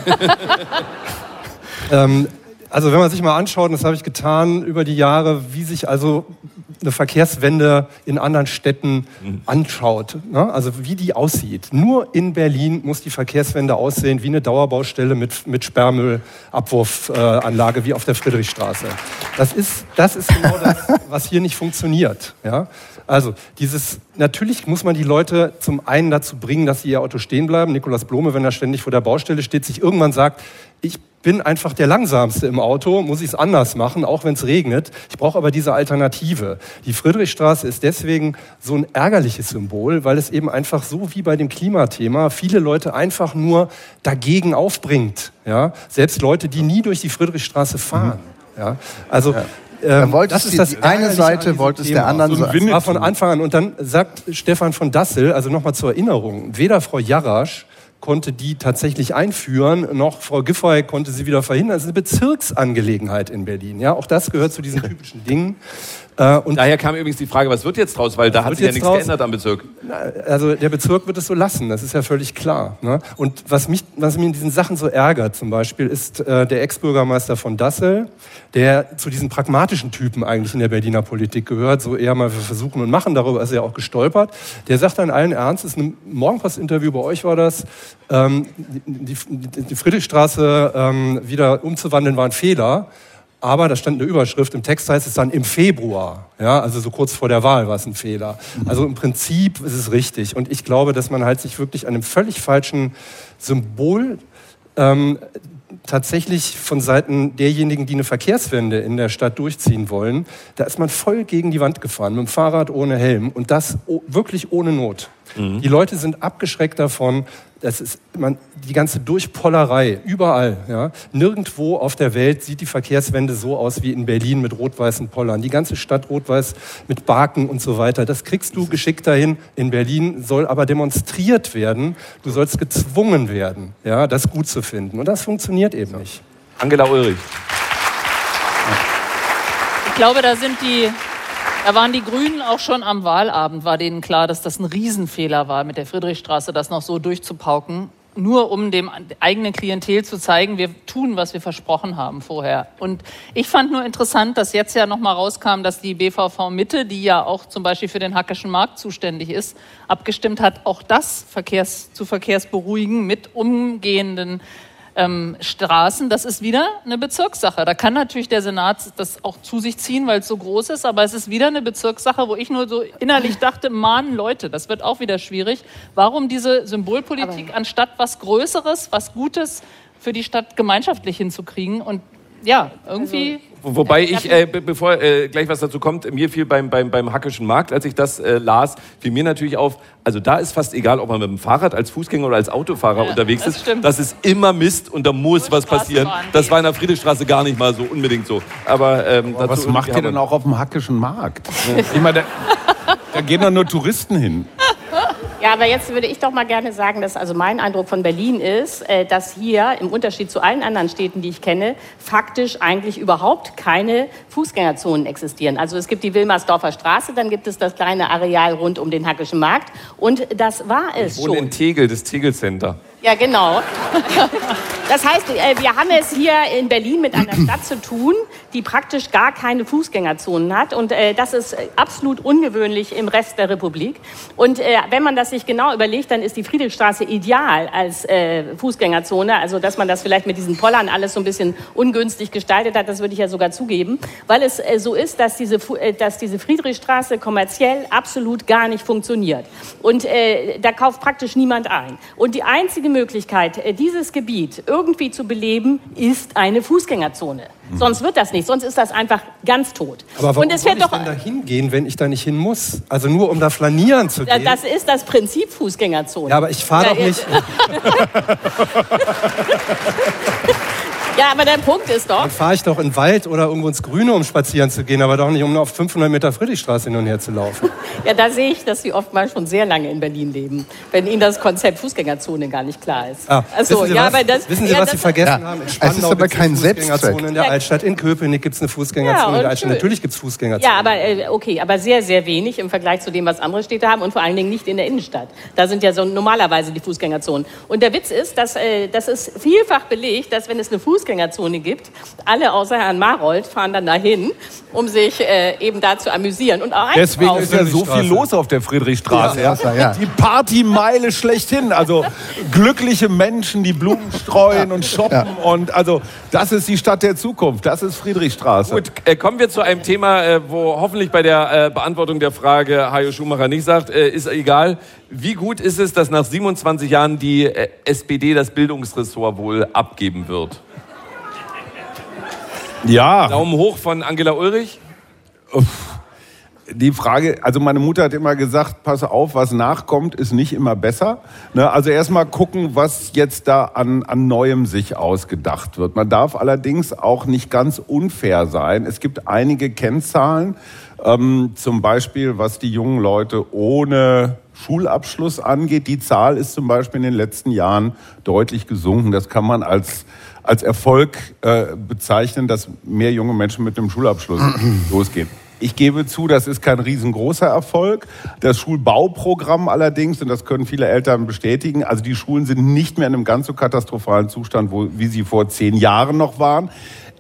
[1.91, 2.27] ähm,
[2.73, 5.63] also wenn man sich mal anschaut, und das habe ich getan über die Jahre, wie
[5.63, 6.25] sich also
[6.81, 9.05] eine Verkehrswende in anderen Städten
[9.45, 10.51] anschaut, ne?
[10.51, 11.67] also wie die aussieht.
[11.71, 18.05] Nur in Berlin muss die Verkehrswende aussehen wie eine Dauerbaustelle mit, mit Sperrmüllabwurfanlage wie auf
[18.05, 18.87] der Friedrichstraße.
[19.37, 20.77] Das ist, das ist genau das,
[21.09, 22.33] was hier nicht funktioniert.
[22.43, 22.65] Ja?
[23.05, 27.19] Also dieses, natürlich muss man die Leute zum einen dazu bringen, dass sie ihr Auto
[27.19, 27.71] stehen bleiben.
[27.71, 30.41] Nikolaus Blome, wenn er ständig vor der Baustelle steht, sich irgendwann sagt,
[30.81, 34.45] ich bin einfach der Langsamste im Auto, muss ich es anders machen, auch wenn es
[34.45, 34.91] regnet.
[35.09, 36.59] Ich brauche aber diese Alternative.
[36.85, 41.35] Die Friedrichstraße ist deswegen so ein ärgerliches Symbol, weil es eben einfach so wie bei
[41.35, 43.69] dem Klimathema viele Leute einfach nur
[44.03, 45.31] dagegen aufbringt.
[45.45, 45.73] Ja?
[45.89, 48.19] Selbst Leute, die nie durch die Friedrichstraße fahren.
[48.57, 48.75] Ja?
[49.09, 49.45] Also Dann
[50.13, 52.01] ähm, das ist die, das die eine Seite, diesem wollte es Thema.
[52.01, 52.71] der anderen So Seite.
[52.71, 53.41] War von Anfang an.
[53.41, 57.65] Und dann sagt Stefan von Dassel, also nochmal zur Erinnerung, weder Frau Jarasch
[58.03, 61.77] konnte die tatsächlich einführen, noch Frau Giffey konnte sie wieder verhindern.
[61.77, 63.79] Es ist eine Bezirksangelegenheit in Berlin.
[63.79, 65.55] Ja, auch das gehört zu diesen typischen Dingen.
[66.17, 68.17] Äh, und Daher kam übrigens die Frage, was wird jetzt draus?
[68.17, 68.97] Weil da hat sich ja nichts draus?
[68.97, 69.63] geändert am Bezirk.
[70.27, 72.77] also der Bezirk wird es so lassen, das ist ja völlig klar.
[72.81, 72.99] Ne?
[73.17, 76.61] Und was mich, was mich in diesen Sachen so ärgert, zum Beispiel, ist äh, der
[76.61, 78.09] Ex-Bürgermeister von Dassel,
[78.53, 82.41] der zu diesen pragmatischen Typen eigentlich in der Berliner Politik gehört, so eher mal wir
[82.41, 84.31] versuchen und machen, darüber ist er ja auch gestolpert.
[84.67, 87.63] Der sagt dann allen Ernstes, in einem Morgenpost-Interview bei euch war das,
[88.09, 88.45] ähm,
[88.85, 92.87] die, die, die Friedrichstraße ähm, wieder umzuwandeln war ein Fehler.
[93.43, 96.29] Aber da stand eine Überschrift, im Text heißt es dann im Februar.
[96.39, 98.39] Ja, also so kurz vor der Wahl war es ein Fehler.
[98.65, 100.37] Also im Prinzip ist es richtig.
[100.37, 102.93] Und ich glaube, dass man halt sich wirklich an einem völlig falschen
[103.39, 104.17] Symbol
[104.77, 105.19] ähm,
[105.85, 110.25] tatsächlich von Seiten derjenigen, die eine Verkehrswende in der Stadt durchziehen wollen,
[110.55, 113.77] da ist man voll gegen die Wand gefahren, mit dem Fahrrad ohne Helm und das
[114.07, 115.09] wirklich ohne Not.
[115.35, 117.25] Die Leute sind abgeschreckt davon,
[117.63, 118.37] das ist man,
[118.67, 120.57] die ganze Durchpollerei, überall.
[120.67, 120.91] Ja.
[121.13, 125.41] Nirgendwo auf der Welt sieht die Verkehrswende so aus wie in Berlin mit rot-weißen Pollern.
[125.41, 126.55] Die ganze Stadt rot-weiß
[126.89, 128.05] mit Baken und so weiter.
[128.05, 129.37] Das kriegst du geschickt dahin.
[129.55, 131.95] In Berlin soll aber demonstriert werden.
[132.21, 134.99] Du sollst gezwungen werden, ja, das gut zu finden.
[134.99, 136.21] Und das funktioniert eben nicht.
[136.59, 137.17] Angela Ulrich.
[139.87, 140.89] Ich glaube, da sind die,
[141.65, 145.47] da waren die Grünen auch schon am Wahlabend, war denen klar, dass das ein Riesenfehler
[145.47, 147.89] war, mit der Friedrichstraße das noch so durchzupauken.
[148.15, 152.67] Nur um dem eigenen Klientel zu zeigen, wir tun, was wir versprochen haben vorher.
[152.79, 153.01] Und
[153.33, 157.23] ich fand nur interessant, dass jetzt ja nochmal rauskam, dass die BVV Mitte, die ja
[157.23, 159.57] auch zum Beispiel für den Hackischen Markt zuständig ist,
[159.87, 164.41] abgestimmt hat, auch das Verkehrs, zu verkehrsberuhigen mit umgehenden
[164.95, 167.65] ähm, Straßen, das ist wieder eine Bezirkssache.
[167.65, 170.85] Da kann natürlich der Senat das auch zu sich ziehen, weil es so groß ist,
[170.85, 174.69] aber es ist wieder eine Bezirkssache, wo ich nur so innerlich dachte, Mann, Leute, das
[174.69, 175.63] wird auch wieder schwierig.
[175.95, 179.61] Warum diese Symbolpolitik, anstatt was Größeres, was Gutes
[179.99, 181.81] für die Stadt gemeinschaftlich hinzukriegen?
[181.81, 182.01] Und
[182.43, 186.45] ja, irgendwie Wo- Wobei ich, äh, be bevor äh, gleich was dazu kommt, mir fiel
[186.45, 190.19] beim, beim, beim Hackischen Markt, als ich das äh, las, fiel mir natürlich auf, also
[190.19, 193.09] da ist fast egal, ob man mit dem Fahrrad als Fußgänger oder als Autofahrer Ja,
[193.11, 193.61] unterwegs das ist.
[193.61, 193.85] stimmt.
[193.85, 196.09] Das ist immer Mist und da muss was passieren.
[196.33, 198.41] Das war in der Friedrichstraße gar nicht mal so unbedingt so.
[198.65, 201.47] Aber, ähm, Aber was macht ihr denn auch auf dem Hackischen Markt?
[201.93, 202.23] Ich meine,
[202.85, 204.45] da, da gehen doch nur Touristen hin.
[205.43, 208.39] Ja, aber jetzt würde ich doch mal gerne sagen, dass also mein Eindruck von Berlin
[208.39, 212.97] ist, äh, dass hier im Unterschied zu allen anderen Städten, die ich kenne, faktisch eigentlich
[212.97, 215.57] überhaupt keine Fußgängerzonen existieren.
[215.57, 219.05] Also es gibt die Wilmersdorfer Straße, dann gibt es das kleine Areal rund um den
[219.05, 221.43] Hackischen Markt und das war es wir wohnen schon.
[221.43, 222.77] in Tegel, das Tegel Center.
[223.03, 223.61] Ja, genau.
[224.89, 228.13] Das heißt, äh, wir haben es hier in Berlin mit einer Stadt zu tun,
[228.53, 230.73] die praktisch gar keine Fußgängerzonen hat.
[230.73, 233.95] Und äh, das ist äh, absolut ungewöhnlich im Rest der Republik.
[234.35, 234.59] Und
[234.89, 238.05] wenn man das sich genau überlegt, dann ist die Friedrichstraße ideal als
[238.57, 239.35] Fußgängerzone.
[239.35, 242.87] Also, dass man das vielleicht mit diesen Pollern alles so ein bisschen ungünstig gestaltet hat,
[242.87, 243.99] das würde ich ja sogar zugeben.
[244.27, 245.59] Weil es so ist, dass diese,
[245.97, 249.45] dass diese Friedrichstraße kommerziell absolut gar nicht funktioniert.
[249.81, 251.97] Und da kauft praktisch niemand ein.
[252.15, 257.47] Und die einzige Möglichkeit, äh, dieses Gebiet irgendwie zu beleben, ist eine Fußgängerzone.
[257.75, 260.05] Sonst wird das nicht, sonst ist das einfach ganz tot.
[260.17, 262.35] Aber warum Und es soll ich doch, denn da hingehen, wenn ich da nicht hin
[262.35, 262.81] muss?
[262.87, 264.43] Also nur um da flanieren zu gehen?
[264.45, 266.29] das ist das Prinzip Fußgängerzone.
[266.29, 267.25] ja, aber ich fahre Ja, doch nicht.
[271.15, 273.67] Ja, aber der Punkt ist doch, Dann fahre ich doch in den Wald oder irgendwo
[273.67, 276.89] ins Grüne, um spazieren zu gehen, aber doch nicht, um nur auf 500 Meter Friedrichstraße
[276.89, 277.69] hin und her zu laufen.
[278.05, 281.19] ja, da sehe ich, dass Sie oftmals schon sehr lange in Berlin leben, wenn Ihnen
[281.19, 283.29] das Konzept Fußgängerzone gar nicht klar ist.
[283.29, 284.97] Ah, Ach so, wissen Sie, ja, was, aber das, wissen Sie ja, was das, Sie
[284.97, 285.61] vergessen Ja, haben?
[285.61, 286.57] In es ist aber kein Fußgängerzone
[286.97, 287.27] Selbstzweck.
[287.27, 287.49] in der Ja.
[287.51, 287.83] Altstadt.
[287.83, 289.69] In Köpenick gibt es eine Fußgängerzone Ja, in der Altstadt.
[289.69, 290.63] Natürlich gibt es Fußgängerzonen.
[290.73, 293.87] Ja, aber äh, okay, aber sehr, sehr wenig im Vergleich zu dem, was andere Städte
[293.87, 295.27] haben und vor allen Dingen nicht in der Innenstadt.
[295.55, 297.45] Da sind ja so normalerweise die Fußgängerzonen.
[297.67, 301.03] Und der Witz ist, dass äh, das ist vielfach belegt, dass wenn es eine Fußgängerzone
[301.63, 301.91] gibt,
[302.25, 304.31] alle außer Herrn Marold fahren dann dahin,
[304.71, 308.33] um sich äh, eben da zu amüsieren und auch Deswegen ist ja so viel los
[308.33, 309.41] auf der Friedrichstraße.
[309.41, 309.93] Ja, ja, ja.
[309.93, 311.71] Die Partymeile schlechthin.
[311.71, 312.05] Also
[312.51, 315.25] glückliche Menschen, die Blumen streuen und shoppen.
[315.43, 317.65] Und also das ist die Stadt der Zukunft.
[317.65, 318.73] Das ist Friedrichstraße.
[318.73, 322.31] Gut, äh, kommen wir zu einem Thema, äh, wo hoffentlich bei der äh, Beantwortung der
[322.31, 324.77] Frage Hajo Schumacher nicht sagt, äh, ist egal.
[325.09, 330.27] Wie gut ist es, dass nach 27 Jahren die äh, SPD das Bildungsressort wohl abgeben
[330.27, 330.61] wird?
[332.85, 333.27] Ja.
[333.27, 334.79] Daumen hoch von Angela Ulrich.
[336.71, 340.75] Die Frage, also meine Mutter hat immer gesagt, pass auf, was nachkommt, ist nicht immer
[340.75, 341.19] besser.
[341.53, 345.95] Ne, also erstmal gucken, was jetzt da an, an Neuem sich ausgedacht wird.
[345.95, 348.85] Man darf allerdings auch nicht ganz unfair sein.
[348.85, 350.55] Es gibt einige Kennzahlen,
[351.03, 355.87] ähm, zum Beispiel was die jungen Leute ohne Schulabschluss angeht.
[355.87, 357.93] Die Zahl ist zum Beispiel in den letzten Jahren
[358.23, 359.11] deutlich gesunken.
[359.11, 360.05] Das kann man als
[360.43, 364.41] als Erfolg äh, bezeichnen, dass mehr junge Menschen mit dem Schulabschluss
[364.91, 365.27] losgehen.
[365.59, 368.07] Ich gebe zu, das ist kein riesengroßer Erfolg.
[368.41, 373.07] Das Schulbauprogramm allerdings, und das können viele Eltern bestätigen, also die Schulen sind nicht mehr
[373.07, 376.69] in einem ganz so katastrophalen Zustand, wo, wie sie vor zehn Jahren noch waren.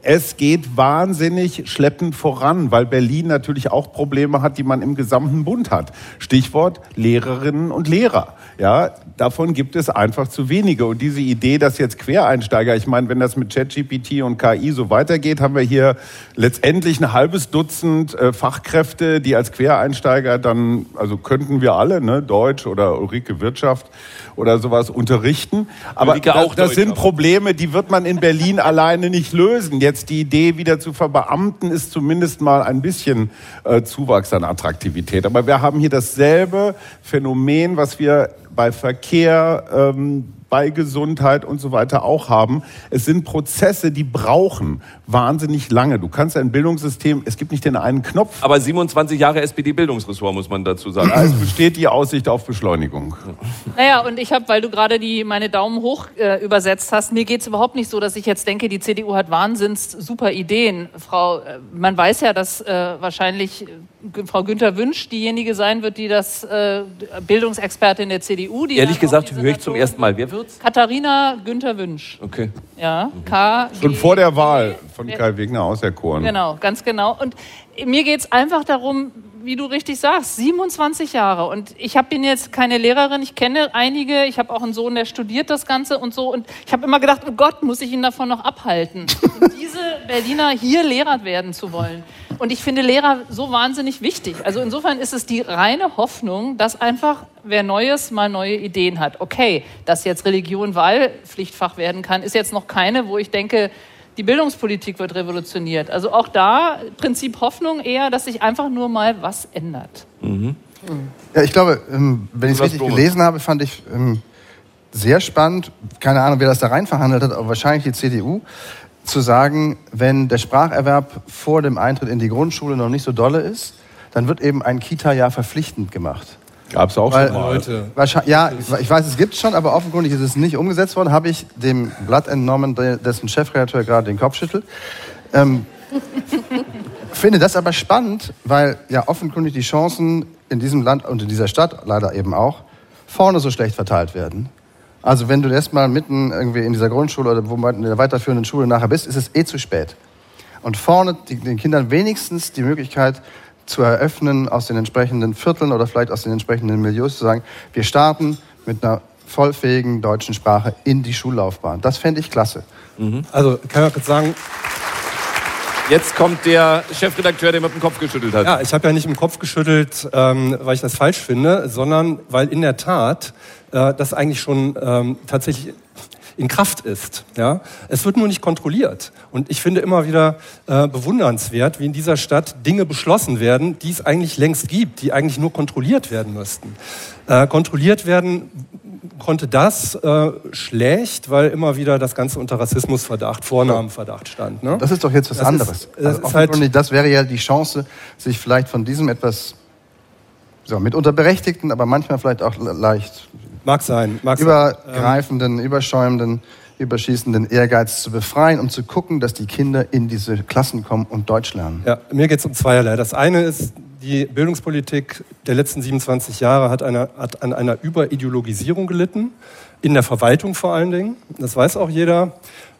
[0.05, 5.45] Es geht wahnsinnig schleppend voran, weil Berlin natürlich auch Probleme hat, die man im gesamten
[5.45, 5.93] Bund hat.
[6.19, 8.33] Stichwort Lehrerinnen und Lehrer.
[8.59, 10.85] Ja, davon gibt es einfach zu wenige.
[10.85, 14.89] Und diese Idee, dass jetzt Quereinsteiger, ich meine, wenn das mit ChatGPT und KI so
[14.89, 15.95] weitergeht, haben wir hier
[16.35, 22.21] letztendlich ein halbes Dutzend äh, Fachkräfte, die als Quereinsteiger dann, also könnten wir alle, ne,
[22.21, 23.87] Deutsch oder Ulrike Wirtschaft
[24.35, 25.67] oder sowas unterrichten.
[25.95, 29.79] Aber das, auch das sind Probleme, die wird man in Berlin alleine nicht lösen.
[29.79, 33.29] Jetzt die Idee wieder zu verbeamten ist zumindest mal ein bisschen
[33.63, 35.25] äh, Zuwachs an Attraktivität.
[35.25, 41.71] Aber wir haben hier dasselbe Phänomen, was wir bei Verkehr, ähm, bei Gesundheit und so
[41.71, 42.61] weiter auch haben.
[42.91, 45.97] Es sind Prozesse, die brauchen wahnsinnig lange.
[45.97, 48.43] Du kannst ein Bildungssystem, es gibt nicht den einen Knopf.
[48.43, 51.11] Aber 27 Jahre SPD-Bildungsressort, muss man dazu sagen.
[51.15, 53.15] Es besteht die Aussicht auf Beschleunigung.
[53.75, 57.25] Naja, und ich habe, weil du gerade die meine Daumen hoch äh, übersetzt hast, mir
[57.25, 60.89] geht's überhaupt nicht so, dass ich jetzt denke, die CDU hat wahnsinns super Ideen.
[60.99, 65.97] Frau, äh, man weiß ja, dass äh, wahrscheinlich äh, Frau Günther Wünsch diejenige sein wird,
[65.97, 66.83] die das äh,
[67.25, 70.15] Bildungsexpertin der CDU, die Ehrlich gesagt, höre ich zum ersten Mal.
[70.17, 70.59] Wer wird's?
[70.59, 72.19] Katharina Günther Wünsch.
[72.21, 72.49] Okay.
[72.77, 73.69] Ja, K.
[73.81, 76.23] Schon vor der Wahl von Kai Wegner auserkoren.
[76.23, 77.17] Genau, ganz genau.
[77.19, 77.35] Und
[77.85, 79.11] mir geht's einfach darum,
[79.45, 81.47] wie du richtig sagst, 27 Jahre.
[81.47, 84.95] Und ich hab- bin jetzt keine Lehrerin, ich kenne einige, ich habe auch einen Sohn,
[84.95, 86.31] der studiert das Ganze und so.
[86.31, 89.05] Und ich habe immer gedacht, oh Gott, muss ich ihn davon noch abhalten,
[89.59, 92.03] diese Berliner hier Lehrer werden zu wollen.
[92.43, 94.35] Und ich finde Lehrer so wahnsinnig wichtig.
[94.43, 99.21] Also insofern ist es die reine Hoffnung, dass einfach wer Neues mal neue Ideen hat.
[99.21, 103.71] Okay, dass jetzt Religion Wahlpflichtfach werden kann, ist jetzt noch keine, wo ich denke,
[104.17, 105.89] die Bildungspolitik wird revolutioniert.
[105.89, 110.05] Also auch da Prinzip Hoffnung eher, dass sich einfach nur mal was ändert.
[111.33, 114.21] Ja, ich glaube, ähm, wenn ich es Was, richtig gelesen habe, fand ich ähm,
[114.91, 115.71] sehr spannend,
[116.01, 118.41] keine Ahnung, wer das da rein verhandelt hat, aber wahrscheinlich die CDU,
[119.03, 123.39] zu sagen, wenn der Spracherwerb vor dem Eintritt in die Grundschule noch nicht so dolle
[123.41, 123.73] ist,
[124.11, 126.37] dann wird eben ein Kita-Jahr verpflichtend gemacht.
[126.71, 127.53] Gab es auch Weil- schon mal.
[127.53, 127.85] Leute.
[127.95, 131.11] Wahrscheinlich, ja, ich weiß, es gibt schon, aber offenkundig ist es nicht umgesetzt worden.
[131.11, 134.63] Habe ich dem Blatt entnommen, de- dessen Chefredakteur gerade den Kopf schüttelt.
[135.33, 135.65] Ähm,
[137.11, 141.47] finde das aber spannend, weil ja offenkundig die Chancen in diesem Land und in dieser
[141.47, 142.61] Stadt leider eben auch
[143.05, 144.49] vorne so schlecht verteilt werden.
[145.03, 148.45] Also wenn du erstmal mitten irgendwie in dieser Grundschule oder wo man in der weiterführenden
[148.45, 149.95] Schule nachher bist, ist es eh zu spät.
[150.61, 153.21] Und vorne die, den Kindern wenigstens die Möglichkeit
[153.65, 157.43] zu eröffnen, aus den entsprechenden Vierteln oder vielleicht aus den entsprechenden Milieus zu sagen,
[157.73, 161.81] wir starten mit einer vollfähigen deutschen Sprache in die Schullaufbahn.
[161.81, 162.63] Das fände ich klasse.
[163.31, 164.35] Also kann ich kurz sagen,
[165.93, 168.47] Jetzt kommt der Chefredakteur, der mit dem Kopf geschüttelt hat.
[168.47, 172.17] Ja, ich habe ja nicht im Kopf geschüttelt, ähm, weil ich das falsch finde, sondern
[172.29, 173.31] weil in der Tat
[173.71, 175.75] äh, das eigentlich schon ähm, tatsächlich
[176.37, 177.25] in Kraft ist.
[177.37, 177.61] Ja?
[177.89, 179.11] Es wird nur nicht kontrolliert.
[179.31, 180.37] Und ich finde immer wieder
[180.67, 185.13] äh, bewundernswert, wie in dieser Stadt Dinge beschlossen werden, die es eigentlich längst gibt, die
[185.13, 186.75] eigentlich nur kontrolliert werden müssten.
[187.27, 188.49] Äh, kontrolliert werden
[189.19, 194.63] konnte das äh, schlecht, weil immer wieder das Ganze unter Rassismusverdacht, Vornamenverdacht stand.
[194.63, 194.77] Ne?
[194.79, 195.87] Das ist doch jetzt was Das ist- anderes.
[195.95, 197.85] das also ist halt- das wäre ja die Chance,
[198.17, 199.55] sich vielleicht von diesem etwas
[200.65, 203.27] so, mitunter berechtigten, aber manchmal vielleicht auch le- leicht
[203.65, 204.19] Mag sein.
[204.23, 206.41] Mag übergreifenden, überschäumenden,
[206.79, 211.29] überschießenden Ehrgeiz zu befreien, um zu gucken, dass die Kinder in diese Klassen kommen und
[211.29, 211.83] Deutsch lernen.
[211.85, 212.95] Ja, mir geht es um zweierlei.
[212.95, 218.85] Das eine ist, die Bildungspolitik der letzten 27 Jahre hat, einer, hat an einer Überideologisierung
[218.85, 219.31] gelitten,
[219.81, 221.15] in der Verwaltung vor allen Dingen.
[221.37, 222.33] Das weiß auch jeder.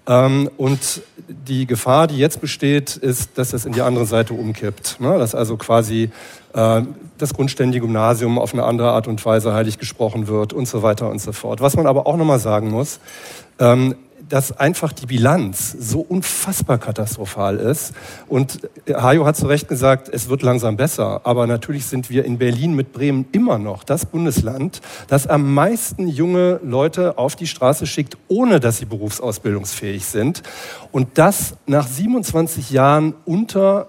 [0.06, 5.00] Ähm, und die Gefahr, die jetzt besteht, ist, dass es in die andere Seite umkippt.
[5.00, 5.18] Ne?
[5.18, 6.10] Dass also quasi
[6.54, 6.82] äh,
[7.18, 11.10] das grundständige Gymnasium auf eine andere Art und Weise heilig gesprochen wird und so weiter
[11.10, 11.62] und so fort.
[11.62, 13.00] Was man aber auch nochmal sagen muss,
[13.60, 13.96] ähm,
[14.34, 17.94] dass einfach die Bilanz so unfassbar katastrophal ist.
[18.28, 21.22] Und Hajo hat zu Recht gesagt, es wird langsam besser.
[21.24, 26.08] Aber natürlich sind wir in Berlin mit Bremen immer noch das Bundesland, das am meisten
[26.08, 30.42] junge Leute auf die Straße schickt, ohne dass sie berufsausbildungsfähig sind.
[30.92, 33.86] Und das nach 27 Jahren unter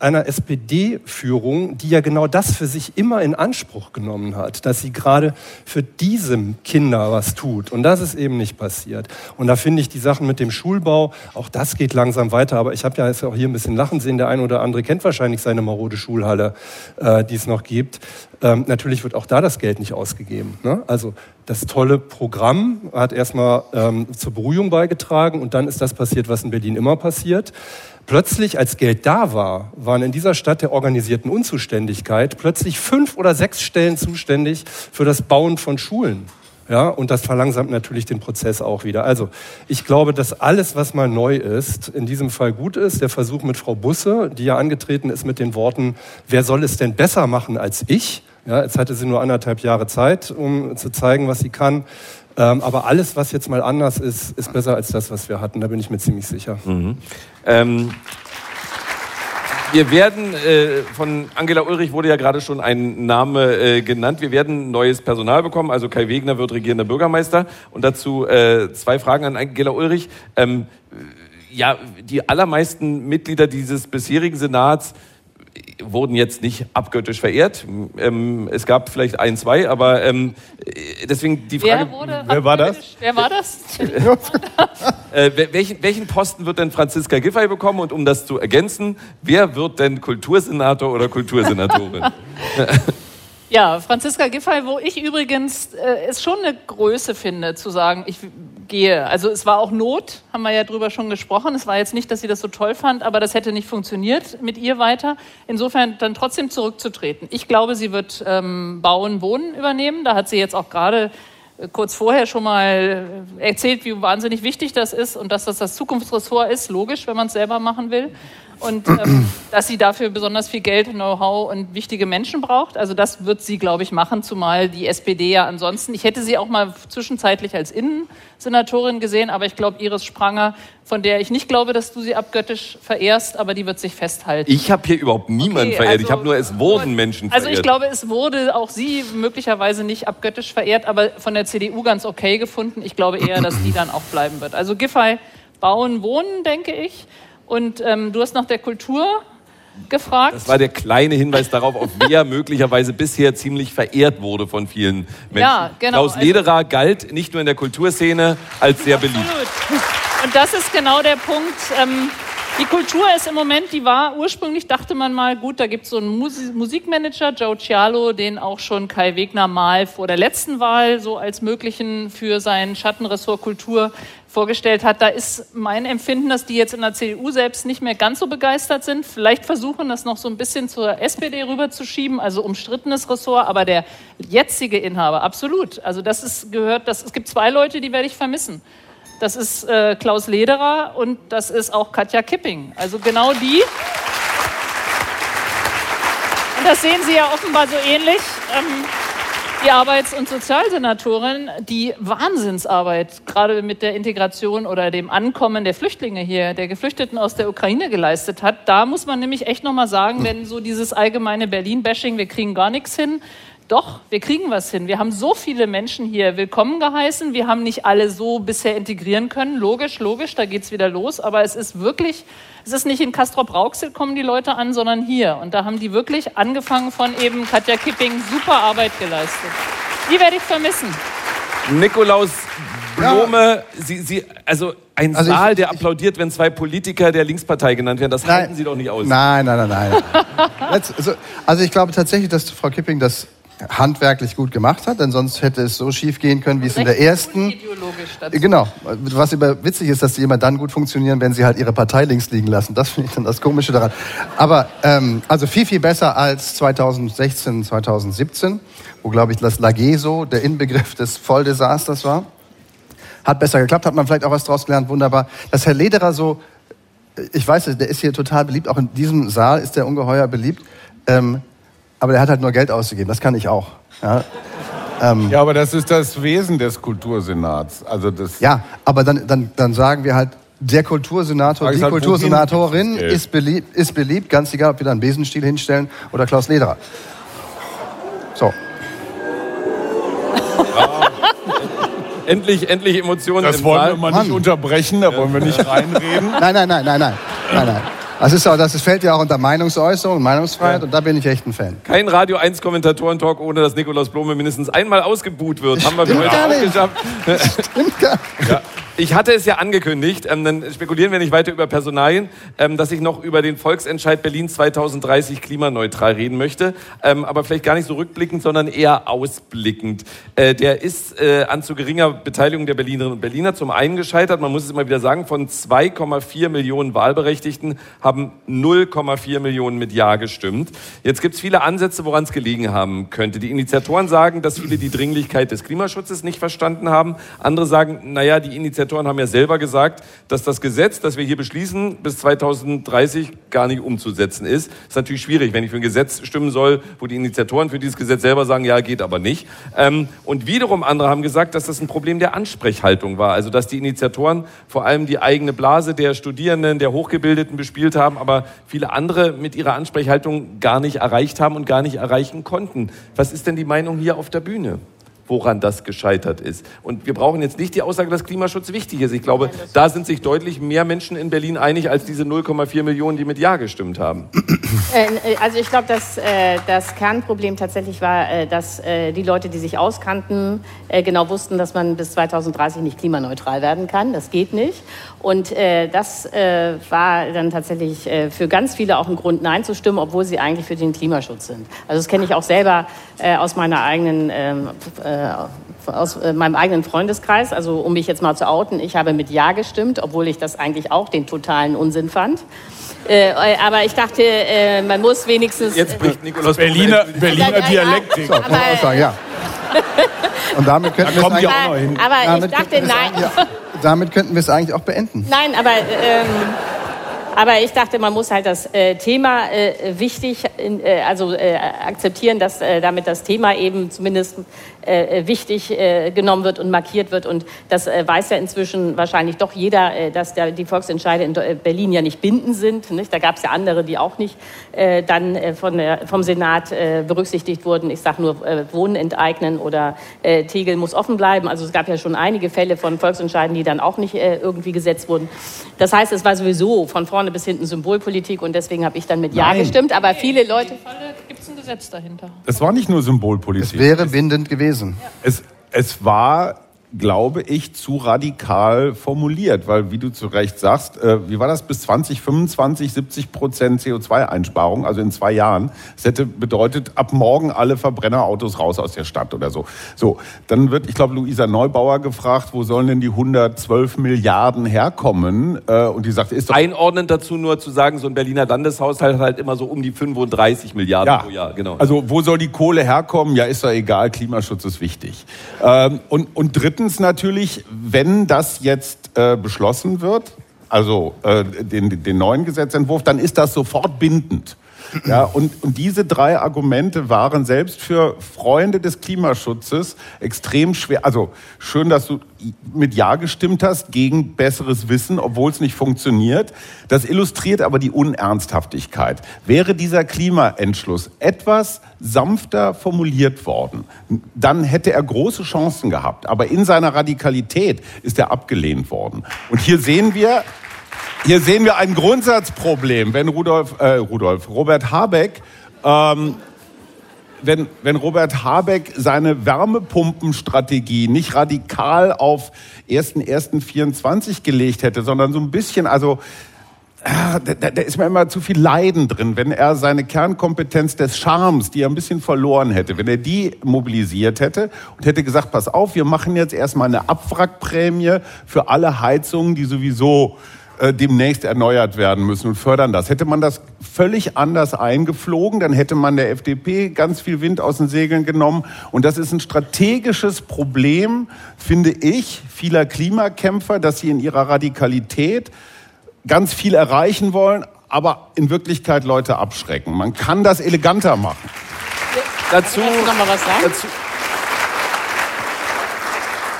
[0.00, 4.92] einer SPD-Führung, die ja genau das für sich immer in Anspruch genommen hat, dass sie
[4.92, 5.34] gerade
[5.64, 7.72] für diese Kinder was tut.
[7.72, 9.08] Und das ist eben nicht passiert.
[9.36, 12.58] Und da finde ich die Sachen mit dem Schulbau, auch das geht langsam weiter.
[12.58, 14.18] Aber ich habe ja jetzt auch hier ein bisschen lachen sehen.
[14.18, 16.54] Der eine oder andere kennt wahrscheinlich seine marode Schulhalle,
[16.96, 17.98] äh, die es noch gibt.
[18.40, 20.58] Ähm, natürlich wird auch da das Geld nicht ausgegeben.
[20.62, 20.82] Ne?
[20.86, 21.14] Also
[21.46, 26.44] das tolle Programm hat erstmal ähm, zur Beruhigung beigetragen und dann ist das passiert, was
[26.44, 27.52] in Berlin immer passiert.
[28.08, 33.34] Plötzlich, als Geld da war, waren in dieser Stadt der organisierten Unzuständigkeit plötzlich fünf oder
[33.34, 36.24] sechs Stellen zuständig für das Bauen von Schulen.
[36.70, 39.04] Ja, und das verlangsamt natürlich den Prozess auch wieder.
[39.04, 39.28] Also,
[39.68, 43.02] ich glaube, dass alles, was mal neu ist, in diesem Fall gut ist.
[43.02, 45.94] Der Versuch mit Frau Busse, die ja angetreten ist mit den Worten,
[46.28, 48.22] wer soll es denn besser machen als ich?
[48.46, 51.84] Ja, jetzt hatte sie nur anderthalb Jahre Zeit, um zu zeigen, was sie kann.
[52.38, 55.60] Ähm, aber alles, was jetzt mal anders ist, ist besser als das, was wir hatten.
[55.60, 56.56] Da bin ich mir ziemlich sicher.
[57.44, 57.90] Ähm,
[59.72, 64.30] wir werden, äh, von Angela Ulrich wurde ja gerade schon ein Name äh, genannt, wir
[64.30, 67.46] werden neues Personal bekommen, also Kai Wegner wird regierender Bürgermeister.
[67.72, 70.08] Und dazu äh, zwei Fragen an Angela Ulrich.
[70.36, 70.68] Ähm,
[71.50, 74.94] ja, die allermeisten Mitglieder dieses bisherigen Senats
[75.82, 77.66] wurden jetzt nicht abgöttisch verehrt.
[77.96, 81.86] Ähm, es gab vielleicht ein, zwei, aber ähm, äh, deswegen die Frage...
[81.90, 82.96] Wer wurde wer war das?
[83.00, 83.60] Wer war das?
[85.10, 87.80] Äh, wel- welchen, welchen Posten wird denn Franziska Giffey bekommen?
[87.80, 92.04] Und um das zu ergänzen, wer wird denn Kultursenator oder Kultursenatorin?
[93.50, 98.18] Ja, Franziska Giffey, wo ich übrigens äh, es schon eine Größe finde, zu sagen, ich
[98.68, 99.06] gehe.
[99.06, 101.54] Also es war auch Not, haben wir ja drüber schon gesprochen.
[101.54, 104.42] Es war jetzt nicht, dass sie das so toll fand, aber das hätte nicht funktioniert
[104.42, 105.16] mit ihr weiter.
[105.46, 107.26] Insofern dann trotzdem zurückzutreten.
[107.30, 110.04] Ich glaube, sie wird ähm, Bauen, Wohnen übernehmen.
[110.04, 111.10] Da hat sie jetzt auch gerade
[111.72, 116.52] kurz vorher schon mal erzählt, wie wahnsinnig wichtig das ist und dass das das Zukunftsressort
[116.52, 116.70] ist.
[116.70, 118.12] Logisch, wenn man es selber machen will.
[118.60, 122.76] Und ähm, dass sie dafür besonders viel Geld, Know-how und wichtige Menschen braucht.
[122.76, 126.38] Also das wird sie, glaube ich, machen, zumal die SPD ja ansonsten, ich hätte sie
[126.38, 130.54] auch mal zwischenzeitlich als Innensenatorin gesehen, aber ich glaube, Iris Spranger,
[130.84, 134.50] von der ich nicht glaube, dass du sie abgöttisch verehrst, aber die wird sich festhalten.
[134.50, 136.00] Ich habe hier überhaupt niemanden Okay, verehrt.
[136.00, 137.46] ich also- habe nur, es wurden Menschen verehrt.
[137.46, 141.82] Also ich glaube, es wurde auch sie möglicherweise nicht abgöttisch verehrt, aber von der CDU
[141.82, 142.82] ganz okay gefunden.
[142.82, 144.54] Ich glaube eher, dass die dann auch bleiben wird.
[144.54, 145.18] Also Giffey
[145.60, 147.06] Bauen, Wohnen, denke ich.
[147.46, 149.22] Und ähm, du hast nach der Kultur
[149.88, 150.34] gefragt.
[150.34, 155.06] Das war der kleine Hinweis darauf, auf wer möglicherweise bisher ziemlich verehrt wurde von vielen
[155.30, 155.40] Menschen.
[155.40, 156.04] Ja, genau.
[156.04, 159.18] Klaus Lederer galt nicht nur in der Kulturszene als sehr beliebt.
[159.18, 159.82] Absolut.
[160.24, 161.54] Und das ist genau der Punkt.
[161.80, 162.10] Ähm,
[162.58, 165.90] die Kultur ist im Moment, die war ursprünglich, dachte man mal, gut, da gibt es
[165.90, 170.58] so einen Musi Musikmanager, Joe Cialo, den auch schon Kai Wegner mal vor der letzten
[170.58, 173.92] Wahl so als möglichen für sein Schattenressort Kultur
[174.26, 175.00] vorgestellt hat.
[175.00, 178.26] Da ist mein Empfinden, dass die jetzt in der CDU selbst nicht mehr ganz so
[178.26, 179.06] begeistert sind.
[179.06, 183.84] Vielleicht versuchen das noch so ein bisschen zur SPD rüberzuschieben, also umstrittenes Ressort, aber der
[184.18, 185.78] jetzige Inhaber, absolut.
[185.84, 188.62] Also das ist gehört, das, es gibt zwei Leute, die werde ich vermissen.
[189.20, 192.72] Das ist äh, Klaus Lederer und das ist auch Katja Kipping.
[192.76, 193.62] Also genau die.
[196.58, 198.20] Und das sehen Sie ja offenbar so ähnlich.
[198.56, 198.84] Ähm,
[199.64, 206.20] die Arbeits- und Sozialsenatorin, die Wahnsinnsarbeit gerade mit der Integration oder dem Ankommen der Flüchtlinge
[206.20, 210.22] hier, der Geflüchteten aus der Ukraine geleistet hat, da muss man nämlich echt nochmal sagen,
[210.22, 213.20] wenn so dieses allgemeine Berlin-Bashing, wir kriegen gar nichts hin,
[213.68, 214.86] doch, wir kriegen was hin.
[214.86, 217.34] Wir haben so viele Menschen hier willkommen geheißen.
[217.34, 219.58] Wir haben nicht alle so bisher integrieren können.
[219.58, 221.20] Logisch, logisch, da geht es wieder los.
[221.20, 222.24] Aber es ist wirklich,
[222.64, 225.38] es ist nicht in Castrop-Rauxel kommen die Leute an, sondern hier.
[225.42, 229.50] Und da haben die wirklich angefangen von eben Katja Kipping super Arbeit geleistet.
[230.10, 230.88] Die werde ich vermissen.
[231.70, 232.30] Nikolaus
[232.96, 237.74] Blome, Sie, Sie, also ein Also ich- Saal, der applaudiert, wenn zwei Politiker der Linkspartei
[237.74, 239.06] genannt werden, das halten Sie doch nicht aus.
[239.06, 240.02] Nein, nein, nein, nein.
[240.70, 241.14] Also,
[241.46, 243.26] also ich glaube tatsächlich, dass Frau Kipping das
[243.68, 246.84] handwerklich gut gemacht hat, denn sonst hätte es so schief gehen können, wie es in
[246.84, 247.52] der ersten.
[248.30, 248.68] Genau.
[248.84, 252.04] Was immer witzig ist, dass die immer dann gut funktionieren, wenn sie halt ihre Partei
[252.04, 252.74] links liegen lassen.
[252.74, 253.90] Das finde ich dann das Komische daran.
[254.36, 258.60] Aber ähm, also viel, viel besser als 2016, 2017,
[259.02, 262.26] wo, glaube ich, das Lageso der Inbegriff des Volldesasters war.
[263.24, 265.28] Hat besser geklappt, hat man vielleicht auch was draus gelernt, wunderbar.
[265.50, 266.40] Dass Herr Lederer so,
[267.32, 270.62] ich weiß, der ist hier total beliebt, auch in diesem Saal ist der ungeheuer beliebt.
[271.06, 271.42] Ähm,
[272.00, 273.68] aber der hat halt nur Geld ausgegeben, das kann ich auch.
[274.02, 274.24] Ja,
[275.30, 277.84] Ja, aber das ist das Wesen des Kultursenats.
[277.84, 280.30] Also das Ja, aber dann, dann, dann sagen wir halt,
[280.60, 284.98] der Kultursenator, die halt, Kultursenatorin ist beliebt, ist beliebt, ganz egal, ob wir da einen
[285.00, 286.76] Besenstiel hinstellen oder Klaus Lederer.
[288.34, 288.52] So.
[292.26, 293.92] Endlich, endlich Emotionen Das im wollen Saal.
[293.92, 294.32] wir mal nicht Mann.
[294.32, 296.30] unterbrechen, da wollen wir nicht reinreden.
[296.38, 297.14] Nein, nein, nein, nein, nein.
[297.54, 297.82] nein, nein.
[298.20, 301.46] Das, ist auch, das fällt ja auch unter Meinungsäußerung Meinungsfreiheit und da bin ich echt
[301.46, 301.76] ein Fan.
[301.84, 305.84] Kein Radio 1 Kommentatoren-Talk, ohne dass Nikolaus Blome mindestens einmal ausgebuht wird.
[305.84, 306.64] Haben wir für Stimmt heute gar auch nicht.
[306.72, 307.64] geschafft.
[307.70, 308.18] Stimmt gar
[308.48, 308.60] Ja.
[309.00, 312.90] Ich hatte es ja angekündigt, ähm, dann spekulieren wir nicht weiter über Personalien, ähm, dass
[312.90, 317.86] ich noch über den Volksentscheid Berlin 2030 klimaneutral reden möchte, ähm, aber vielleicht gar nicht
[317.86, 320.02] so rückblickend, sondern eher ausblickend.
[320.34, 324.40] Äh, der ist äh, an zu geringer Beteiligung der Berlinerinnen und Berliner zum einen gescheitert,
[324.40, 330.16] man muss es immer wieder sagen, von 2,4 Millionen Wahlberechtigten haben 0,4 Millionen mit Ja
[330.16, 330.72] gestimmt.
[331.04, 333.38] Jetzt gibt es viele Ansätze, woran es gelegen haben könnte.
[333.38, 337.14] Die Initiatoren sagen, dass viele die Dringlichkeit des Klimaschutzes nicht verstanden haben.
[337.38, 341.36] Andere sagen, naja, die Initiatoren haben ja selber gesagt, dass das Gesetz, das wir hier
[341.36, 344.70] beschließen, bis 2030 gar nicht umzusetzen ist.
[344.88, 347.96] ist natürlich schwierig, wenn ich für ein Gesetz stimmen soll, wo die Initiatoren für dieses
[347.96, 349.46] Gesetz selber sagen, ja, geht aber nicht.
[349.76, 353.32] Ähm, und wiederum andere haben gesagt, dass das ein Problem der Ansprechhaltung war.
[353.32, 358.18] Also, dass die Initiatoren vor allem die eigene Blase der Studierenden, der Hochgebildeten bespielt haben,
[358.18, 362.90] aber viele andere mit ihrer Ansprechhaltung gar nicht erreicht haben und gar nicht erreichen konnten.
[363.16, 364.78] Was ist denn die Meinung hier auf der Bühne?
[365.28, 366.66] Woran das gescheitert ist.
[366.82, 369.12] Und wir brauchen jetzt nicht die Aussage, dass Klimaschutz wichtig ist.
[369.12, 373.16] Ich glaube, da sind sich deutlich mehr Menschen in Berlin einig als diese 0,4 Millionen,
[373.16, 374.28] die mit Ja gestimmt haben.
[374.92, 379.48] Äh, Also ich glaube, dass äh, das Kernproblem tatsächlich war, äh, dass äh, die Leute,
[379.48, 384.12] die sich auskannten, äh, genau wussten, dass man bis 2030 nicht klimaneutral werden kann.
[384.12, 384.82] Das geht nicht.
[385.20, 389.64] Und äh, das äh, war dann tatsächlich äh, für ganz viele auch ein Grund, Nein
[389.64, 391.66] zu stimmen, obwohl sie eigentlich für den Klimaschutz sind.
[391.86, 392.86] Also das kenne ich auch selber
[393.18, 394.70] äh, aus meiner eigenen ähm,
[395.02, 395.30] äh,
[395.88, 399.30] aus äh, meinem eigenen Freundeskreis, also um mich jetzt mal zu outen, ich habe mit
[399.30, 402.40] Ja gestimmt, obwohl ich das eigentlich auch den totalen Unsinn fand.
[403.08, 403.34] Äh, äh,
[403.64, 405.76] aber ich dachte, äh, man muss wenigstens.
[405.76, 407.04] Jetzt spricht Nikolaus Berliner.
[407.04, 407.60] Berliner.
[407.62, 408.26] Dialektik.
[408.26, 409.14] So, kann man auch sagen, ja.
[410.56, 411.98] Und damit könnten wir es kommen die eigentlich, auch noch hin.
[411.98, 413.22] aber ich damit dachte, könnten wir es nein.
[413.36, 413.46] ja,
[413.82, 415.26] damit könnten wir es eigentlich auch beenden.
[415.28, 416.26] Nein, aber, ähm,
[417.38, 421.54] Aber ich dachte, man muss halt das äh, Thema äh, wichtig, äh, also äh,
[421.86, 424.38] akzeptieren, dass äh, damit das Thema eben zumindest
[424.82, 425.68] äh, wichtig
[426.14, 427.26] genommen wird und markiert wird.
[427.26, 432.02] Und das weiß ja inzwischen wahrscheinlich doch jeder, dass der, die Volksentscheide in Berlin ja
[432.02, 432.90] nicht bindend sind.
[432.90, 433.12] Nicht?
[433.12, 434.36] Da gab es ja andere, die auch nicht
[435.06, 437.90] dann von der, vom Senat berücksichtigt wurden.
[437.90, 438.36] Ich sage nur
[438.72, 441.48] Wohnen enteignen oder Tegel muss offen bleiben.
[441.48, 445.08] Also es gab ja schon einige Fälle von Volksentscheiden, die dann auch nicht irgendwie gesetzt
[445.08, 445.28] wurden.
[445.78, 449.20] Das heißt, es war sowieso von vorne bis hinten Symbolpolitik und deswegen habe ich dann
[449.20, 449.60] mit Ja Nein.
[449.60, 449.92] gestimmt.
[449.92, 450.74] Aber viele Leute.
[451.26, 452.30] Gibt es ein Gesetz dahinter?
[452.46, 453.74] Es war nicht nur Symbolpolitik.
[453.74, 454.67] Es wäre bindend gewesen.
[455.22, 461.28] Es, es war, glaube ich, zu radikal formuliert, weil, wie du zu Recht sagst, äh,
[461.28, 465.70] wie war das bis 2025 70 Prozent CO2-Einsparung, also in zwei Jahren.
[465.96, 469.66] Das hätte bedeutet, ab morgen alle Verbrennerautos raus aus der Stadt oder so.
[469.96, 470.16] So,
[470.46, 475.60] dann wird, ich glaube, Luisa Neubauer gefragt, wo sollen denn die 112 Milliarden herkommen?
[475.66, 479.14] Äh, und die sagt, ist doch Einordnend dazu nur zu sagen, so ein Berliner Landeshaushalt
[479.14, 481.52] hat halt immer so um die 35 Milliarden Ja, pro Jahr.
[481.52, 481.76] Genau.
[481.76, 483.36] Also wo soll die Kohle herkommen?
[483.36, 485.26] Ja, ist doch egal, Klimaschutz ist wichtig.
[485.62, 490.32] Ähm, und, und drittens natürlich, wenn das jetzt äh, beschlossen wird,
[490.68, 494.56] also äh, den, den neuen Gesetzentwurf, dann ist das sofort bindend.
[495.04, 501.04] Ja, und, und diese drei Argumente waren selbst für Freunde des Klimaschutzes extrem schwer.
[501.04, 502.20] Also schön, dass du
[502.72, 506.52] mit Ja gestimmt hast gegen besseres Wissen, obwohl es nicht funktioniert.
[506.88, 509.22] Das illustriert aber die Unernsthaftigkeit.
[509.44, 513.84] Wäre dieser Klimaentschluss etwas sanfter formuliert worden,
[514.34, 516.28] dann hätte er große Chancen gehabt.
[516.28, 519.24] Aber in seiner Radikalität ist er abgelehnt worden.
[519.50, 520.44] Und hier sehen wir,
[521.24, 525.42] hier sehen wir ein Grundsatzproblem, wenn Rudolf, äh, Rudolf Robert Habeck,
[525.84, 526.36] ähm,
[527.42, 532.50] wenn, wenn Robert Habeck seine Wärmepumpenstrategie nicht radikal auf
[532.88, 536.18] 1.1.24 gelegt hätte, sondern so ein bisschen, also
[537.04, 541.18] ah, da, da ist mir immer zu viel Leiden drin, wenn er seine Kernkompetenz des
[541.18, 545.52] Charmes, die er ein bisschen verloren hätte, wenn er die mobilisiert hätte und hätte gesagt,
[545.52, 550.38] pass auf, wir machen jetzt erstmal eine Abwrackprämie für alle Heizungen, die sowieso
[550.78, 553.10] äh, demnächst erneuert werden müssen und fördern das.
[553.10, 557.78] Hätte man das völlig anders eingeflogen, dann hätte man der FDP ganz viel Wind aus
[557.78, 558.64] den Segeln genommen.
[558.90, 565.50] Und das ist ein strategisches Problem, finde ich, vieler Klimakämpfer, dass sie in ihrer Radikalität
[566.26, 569.94] ganz viel erreichen wollen, aber in Wirklichkeit Leute abschrecken.
[569.94, 571.48] Man kann das eleganter machen.
[572.50, 573.62] dazu, Kannst du noch mal was sagen?
[573.62, 573.86] dazu,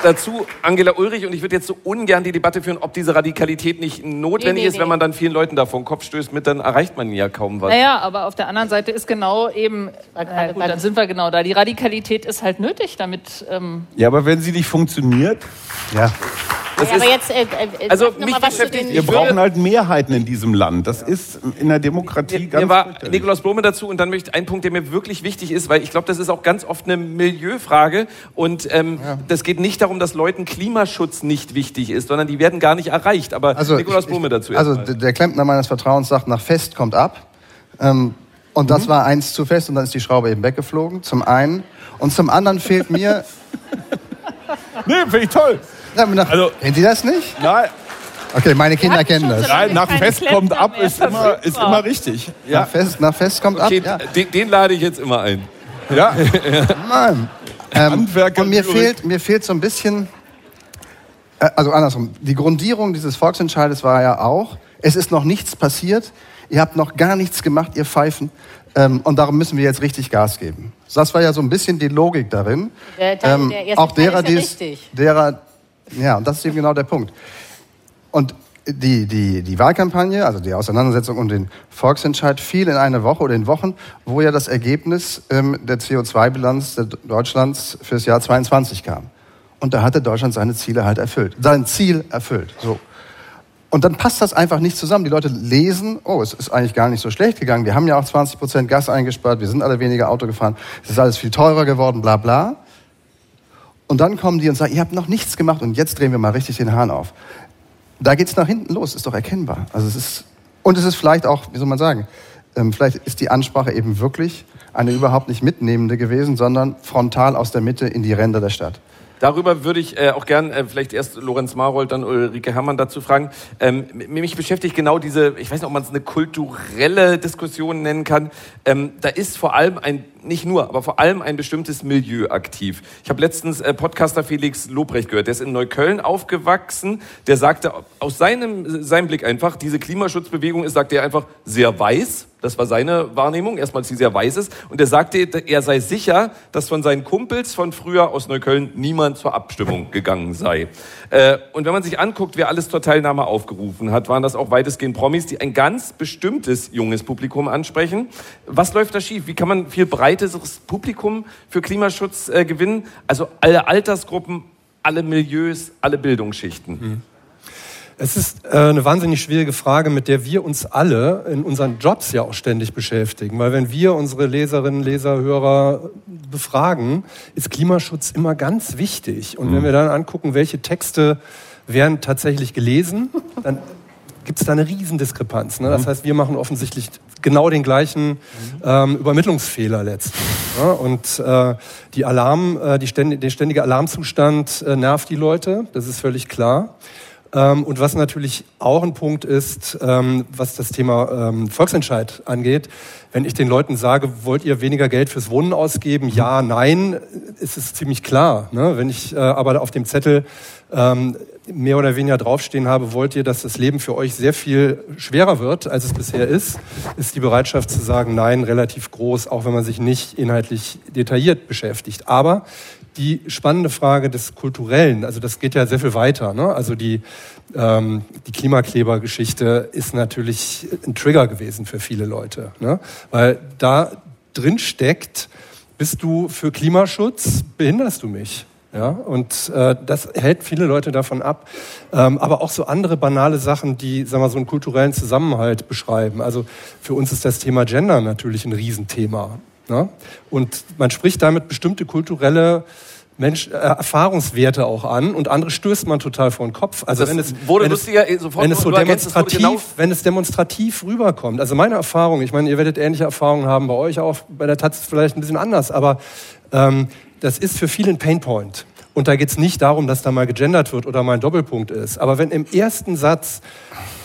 [0.03, 3.81] dazu Angela Ulrich und ich würde jetzt so ungern die Debatte führen, ob diese Radikalität
[3.81, 4.89] nicht notwendig Nee, nee, ist, wenn nee.
[4.89, 7.61] man dann vielen Leuten da vor den Kopf stößt, mit dann erreicht man ja kaum
[7.61, 7.70] was.
[7.70, 11.31] Naja, aber auf der anderen Seite ist genau eben, na gut, dann sind wir genau
[11.31, 11.43] da.
[11.43, 15.43] Die Radikalität ist halt nötig, damit ähm, Ja, aber wenn sie nicht funktioniert,
[15.95, 16.11] Ja.
[16.79, 18.89] Das Ja, aber ist- jetzt äh, äh, Also, sag noch mich mal was zu beschäftigt-
[18.89, 20.87] den, wir brauchen halt Mehrheiten in diesem Land.
[20.87, 22.87] Das ist in der Demokratie Mir, ganz mir war.
[23.11, 25.83] Nikolaus Blome dazu und dann möchte ich ein Punkt, der mir wirklich wichtig ist, weil
[25.83, 29.99] ich glaube, das ist auch ganz oft eine Milieufrage und ähm, das geht nicht darum,
[29.99, 33.35] dass Leuten Klimaschutz nicht wichtig ist, sondern die werden gar nicht erreicht.
[33.35, 34.55] Aber Also, Nikolaus ich- Blome dazu.
[34.57, 34.95] Also erstmal.
[34.95, 37.27] d- der Klempner meines Vertrauens sagt, nach Fest kommt ab.
[37.81, 38.15] Ähm,
[38.55, 41.63] und das war eins zu fest und dann ist die Schraube eben weggeflogen, zum einen.
[41.99, 43.25] Und zum anderen fehlt mir...
[44.87, 45.59] Nee, finde ich toll.
[45.94, 47.40] Nach, Also- kennen Sie das nicht?
[47.43, 47.69] Nein,
[48.35, 49.48] Okay, meine Kinder kennen das.
[49.48, 52.28] nein nach Fest kommt ab ist immer, ist immer richtig.
[52.44, 54.02] Nach, Ja, Fest, nach Fest kommt okay, ab.
[54.02, 54.06] Ja.
[54.12, 55.48] den, den lade ich jetzt immer ein.
[55.89, 56.15] ja.
[56.89, 57.31] Mann.
[57.73, 60.09] Ähm, Handwerker und mir fehlt, mir fehlt so ein bisschen,
[61.39, 66.12] äh, also andersrum, die Grundierung dieses Volksentscheides war ja auch, es ist noch nichts passiert,
[66.51, 68.31] ihr habt noch gar nichts gemacht, ihr Pfeifen,
[68.74, 70.73] ähm, und darum müssen wir jetzt richtig Gas geben.
[70.94, 72.70] Das war ja so ein bisschen die Logik darin.
[72.98, 74.90] Der Teil- der erste auch Teil derer, ja die es, richtig.
[74.93, 75.40] derer,
[75.97, 77.12] ja, und das ist eben genau der Punkt.
[78.10, 78.35] Und
[78.66, 83.35] die, die, die Wahlkampagne, also die Auseinandersetzung um den Volksentscheid, fiel in eine Woche oder
[83.35, 83.74] in Wochen,
[84.05, 89.05] wo ja das Ergebnis ähm, der CO2-Bilanz Deutschlands fürs Jahr 22 kam.
[89.60, 91.36] Und da hatte Deutschland seine Ziele halt erfüllt.
[91.40, 92.55] Sein Ziel erfüllt.
[92.62, 92.78] So.
[93.70, 95.05] Und dann passt das einfach nicht zusammen.
[95.05, 97.65] Die Leute lesen, oh, es ist eigentlich gar nicht so schlecht gegangen.
[97.65, 100.90] Wir haben ja auch 20 Prozent Gas eingespart, wir sind alle weniger Auto gefahren, es
[100.90, 102.56] ist alles viel teurer geworden, bla bla.
[103.89, 106.19] Und dann kommen die und sagen, ihr habt noch nichts gemacht und jetzt drehen wir
[106.19, 107.15] mal richtig den Hahn auf.
[108.01, 109.66] Da geht's nach hinten los, ist doch erkennbar.
[109.73, 110.24] Also es ist,
[110.62, 112.06] und es ist vielleicht auch, wie soll man sagen,
[112.55, 117.51] ähm, vielleicht ist die Ansprache eben wirklich eine überhaupt nicht mitnehmende gewesen, sondern frontal aus
[117.51, 118.81] der Mitte in die Ränder der Stadt.
[119.20, 123.01] Darüber würde ich äh, auch gern äh, vielleicht erst Lorenz Marold, dann Ulrike Herrmann dazu
[123.01, 123.31] fragen.
[123.59, 128.05] Ähm, mich beschäftigt genau diese, ich weiß nicht, ob man es eine kulturelle Diskussion nennen
[128.05, 128.31] kann.
[128.65, 132.82] Ähm, da ist vor allem ein nicht nur, aber vor allem ein bestimmtes Milieu aktiv.
[133.05, 137.73] Ich habe letztens äh, Podcaster Felix Lobrecht gehört, der ist in Neukölln aufgewachsen, der sagte
[137.99, 142.28] aus seinem, seinem Blick einfach, diese Klimaschutzbewegung ist, sagt er einfach, sehr weiß.
[142.40, 144.55] Das war seine Wahrnehmung, erstmal, dass sie sehr weiß ist.
[144.69, 149.19] Und er sagte, er sei sicher, dass von seinen Kumpels von früher aus Neukölln niemand
[149.19, 150.69] zur Abstimmung gegangen sei.
[151.11, 154.51] Äh, und wenn man sich anguckt, wer alles zur Teilnahme aufgerufen hat, waren das auch
[154.51, 158.09] weitestgehend Promis, die ein ganz bestimmtes junges Publikum ansprechen.
[158.47, 159.27] Was läuft da schief?
[159.27, 162.85] Wie kann man viel breiteres Publikum für Klimaschutz äh, gewinnen?
[163.07, 164.45] Also alle Altersgruppen,
[164.83, 166.79] alle Milieus, alle Bildungsschichten.
[166.81, 167.03] Mhm.
[168.01, 172.12] Es ist äh, eine wahnsinnig schwierige Frage, mit der wir uns alle in unseren Jobs
[172.12, 173.39] ja auch ständig beschäftigen.
[173.41, 175.91] Weil wenn wir unsere Leserinnen, Leser, Hörer
[176.31, 177.03] befragen,
[177.35, 179.37] ist Klimaschutz immer ganz wichtig.
[179.37, 179.65] Und wenn mhm.
[179.65, 181.19] wir dann angucken, welche Texte
[181.66, 183.11] werden tatsächlich gelesen,
[183.43, 183.59] dann
[184.25, 185.59] gibt es da eine Riesendiskrepanz.
[185.59, 185.69] Ne?
[185.69, 185.87] Das mhm.
[185.87, 188.19] heißt, wir machen offensichtlich genau den gleichen
[188.62, 190.23] ähm, Übermittlungsfehler letztlich.
[190.62, 190.73] Ne?
[190.73, 191.57] Und äh,
[191.95, 196.29] die Alarm, äh, die ständige, der ständige Alarmzustand äh, nervt die Leute, das ist völlig
[196.29, 196.77] klar.
[197.33, 202.69] Ähm, und was natürlich auch ein Punkt ist, ähm, was das Thema ähm, Volksentscheid angeht,
[203.13, 206.09] wenn ich den Leuten sage, wollt ihr weniger Geld fürs Wohnen ausgeben?
[206.09, 206.99] Ja, nein,
[207.41, 208.49] ist es ziemlich klar.
[208.53, 208.77] Ne?
[208.77, 210.25] Wenn ich äh, aber auf dem Zettel
[211.53, 215.39] mehr oder weniger draufstehen habe, wollt ihr, dass das Leben für euch sehr viel schwerer
[215.39, 216.59] wird, als es bisher ist,
[216.97, 221.49] ist die Bereitschaft zu sagen, nein, relativ groß, auch wenn man sich nicht inhaltlich detailliert
[221.49, 222.09] beschäftigt.
[222.09, 222.45] Aber
[222.99, 226.35] die spannende Frage des Kulturellen, also das geht ja sehr viel weiter.
[226.35, 226.53] Ne?
[226.53, 227.01] Also die,
[227.55, 232.53] ähm, die Klimakleber-Geschichte ist natürlich ein Trigger gewesen für viele Leute.
[232.61, 232.81] Ne?
[233.11, 233.93] Weil da
[234.35, 235.29] drin steckt,
[235.79, 238.45] bist du für Klimaschutz, behinderst du mich.
[238.70, 241.49] Ja, und äh, das hält viele Leute davon ab.
[241.91, 246.20] Ähm, aber auch so andere banale Sachen, die sagen wir, so einen kulturellen Zusammenhalt beschreiben.
[246.20, 246.45] Also
[246.83, 249.39] für uns ist das Thema Gender natürlich ein Riesenthema.
[249.69, 249.89] Ne?
[250.31, 252.65] Und man spricht damit bestimmte kulturelle
[253.19, 256.85] Mensch, äh, Erfahrungswerte auch an und andere stößt man total vor den Kopf.
[256.86, 259.90] Also das wenn es, wurde wenn lustiger, es, sofort wenn es so demonstrativ, genau wenn
[259.90, 261.40] es demonstrativ rüberkommt.
[261.40, 264.57] Also meine Erfahrung, ich meine, ihr werdet ähnliche Erfahrungen haben bei euch auch, bei der
[264.57, 265.99] Taz vielleicht ein bisschen anders, aber
[266.53, 266.89] ähm,
[267.19, 268.65] das ist für viele ein Painpoint.
[268.94, 271.70] Und da geht es nicht darum, dass da mal gegendert wird oder mal ein Doppelpunkt
[271.70, 271.98] ist.
[271.98, 273.40] Aber wenn im ersten Satz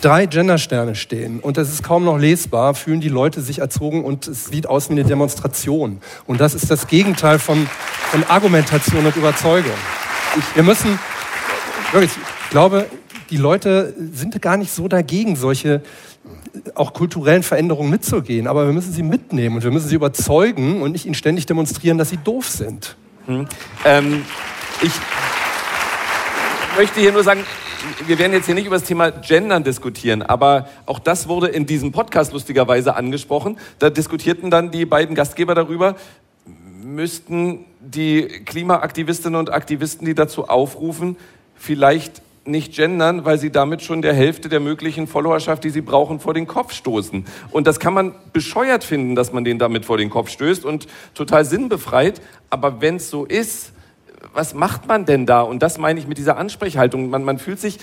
[0.01, 4.27] drei Gendersterne stehen und das ist kaum noch lesbar, fühlen die Leute sich erzogen und
[4.27, 5.99] es sieht aus wie eine Demonstration.
[6.27, 7.67] Und das ist das Gegenteil von,
[8.11, 9.71] von Argumentation und Überzeugung.
[10.53, 10.99] wir müssen,
[11.91, 12.11] wirklich,
[12.43, 12.85] ich glaube,
[13.29, 15.81] die Leute sind gar nicht so dagegen, solche
[16.75, 18.47] auch kulturellen Veränderungen mitzugehen.
[18.47, 21.97] Aber wir müssen sie mitnehmen und wir müssen sie überzeugen und nicht ihnen ständig demonstrieren,
[21.97, 22.95] dass sie doof sind.
[23.25, 23.47] Hm.
[23.85, 24.23] Ähm
[24.83, 24.91] ich
[26.77, 27.45] möchte hier nur sagen,
[28.05, 31.65] wir werden jetzt hier nicht über das Thema Gendern diskutieren, aber auch das wurde in
[31.65, 33.57] diesem Podcast lustigerweise angesprochen.
[33.79, 35.95] Da diskutierten dann die beiden Gastgeber darüber,
[36.83, 41.15] müssten die Klimaaktivistinnen und Aktivisten, die dazu aufrufen,
[41.55, 46.19] vielleicht nicht gendern, weil sie damit schon der Hälfte der möglichen Followerschaft, die sie brauchen,
[46.19, 47.25] vor den Kopf stoßen.
[47.51, 50.87] Und das kann man bescheuert finden, dass man den damit vor den Kopf stößt und
[51.13, 52.21] total sinnbefreit.
[52.49, 53.71] Aber wenn es so ist,
[54.33, 55.41] was macht man denn da?
[55.41, 57.09] Und das meine ich mit dieser Ansprechhaltung.
[57.09, 57.79] Man, man fühlt sich,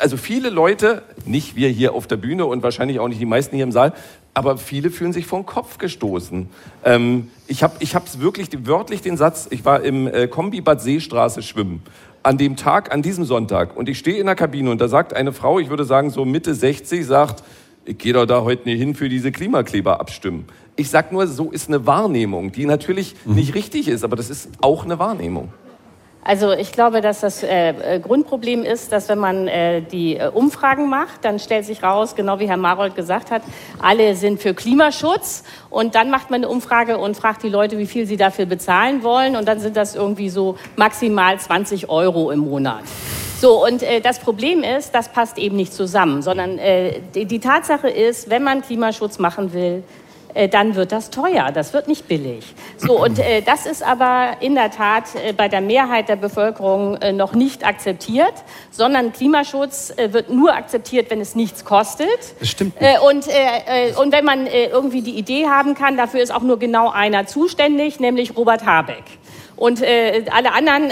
[0.00, 3.54] also viele Leute, nicht wir hier auf der Bühne und wahrscheinlich auch nicht die meisten
[3.56, 3.92] hier im Saal,
[4.34, 6.48] aber viele fühlen sich vor den Kopf gestoßen.
[6.84, 10.80] Ähm, ich habe ich hab's wirklich wörtlich den Satz, ich war im äh, Kombi Bad
[10.80, 11.82] Seestraße schwimmen
[12.22, 15.12] an dem Tag, an diesem Sonntag und ich stehe in der Kabine und da sagt
[15.12, 17.42] eine Frau, ich würde sagen so Mitte 60, sagt,
[17.84, 20.46] ich gehe doch da heute nicht hin für diese Klimakleber abstimmen.
[20.76, 23.34] Ich sag nur, so ist eine Wahrnehmung, die natürlich mhm.
[23.34, 25.52] nicht richtig ist, aber das ist auch eine Wahrnehmung.
[26.24, 30.28] Also ich glaube, dass das äh, äh, Grundproblem ist, dass wenn man äh, die äh,
[30.28, 33.42] Umfragen macht, dann stellt sich raus, genau wie Herr Marold gesagt hat,
[33.80, 37.86] alle sind für Klimaschutz und dann macht man eine Umfrage und fragt die Leute, wie
[37.86, 42.38] viel sie dafür bezahlen wollen und dann sind das irgendwie so maximal 20 Euro im
[42.38, 42.84] Monat.
[43.40, 47.40] So, und äh, das Problem ist, das passt eben nicht zusammen, sondern äh, die, die
[47.40, 49.82] Tatsache ist, wenn man Klimaschutz machen will,
[50.34, 51.50] äh, dann wird das teuer.
[51.52, 52.54] Das wird nicht billig.
[52.76, 56.96] So, und äh, das ist aber in der Tat äh, bei der Mehrheit der Bevölkerung
[56.96, 58.34] äh, noch nicht akzeptiert,
[58.70, 62.08] sondern Klimaschutz äh, wird nur akzeptiert, wenn es nichts kostet.
[62.40, 62.74] Das stimmt.
[62.80, 63.26] Äh, und,
[63.98, 68.00] und wenn man irgendwie die Idee haben kann, dafür ist auch nur genau einer zuständig,
[68.00, 69.04] nämlich Robert Habeck.
[69.56, 70.90] Und äh, alle anderen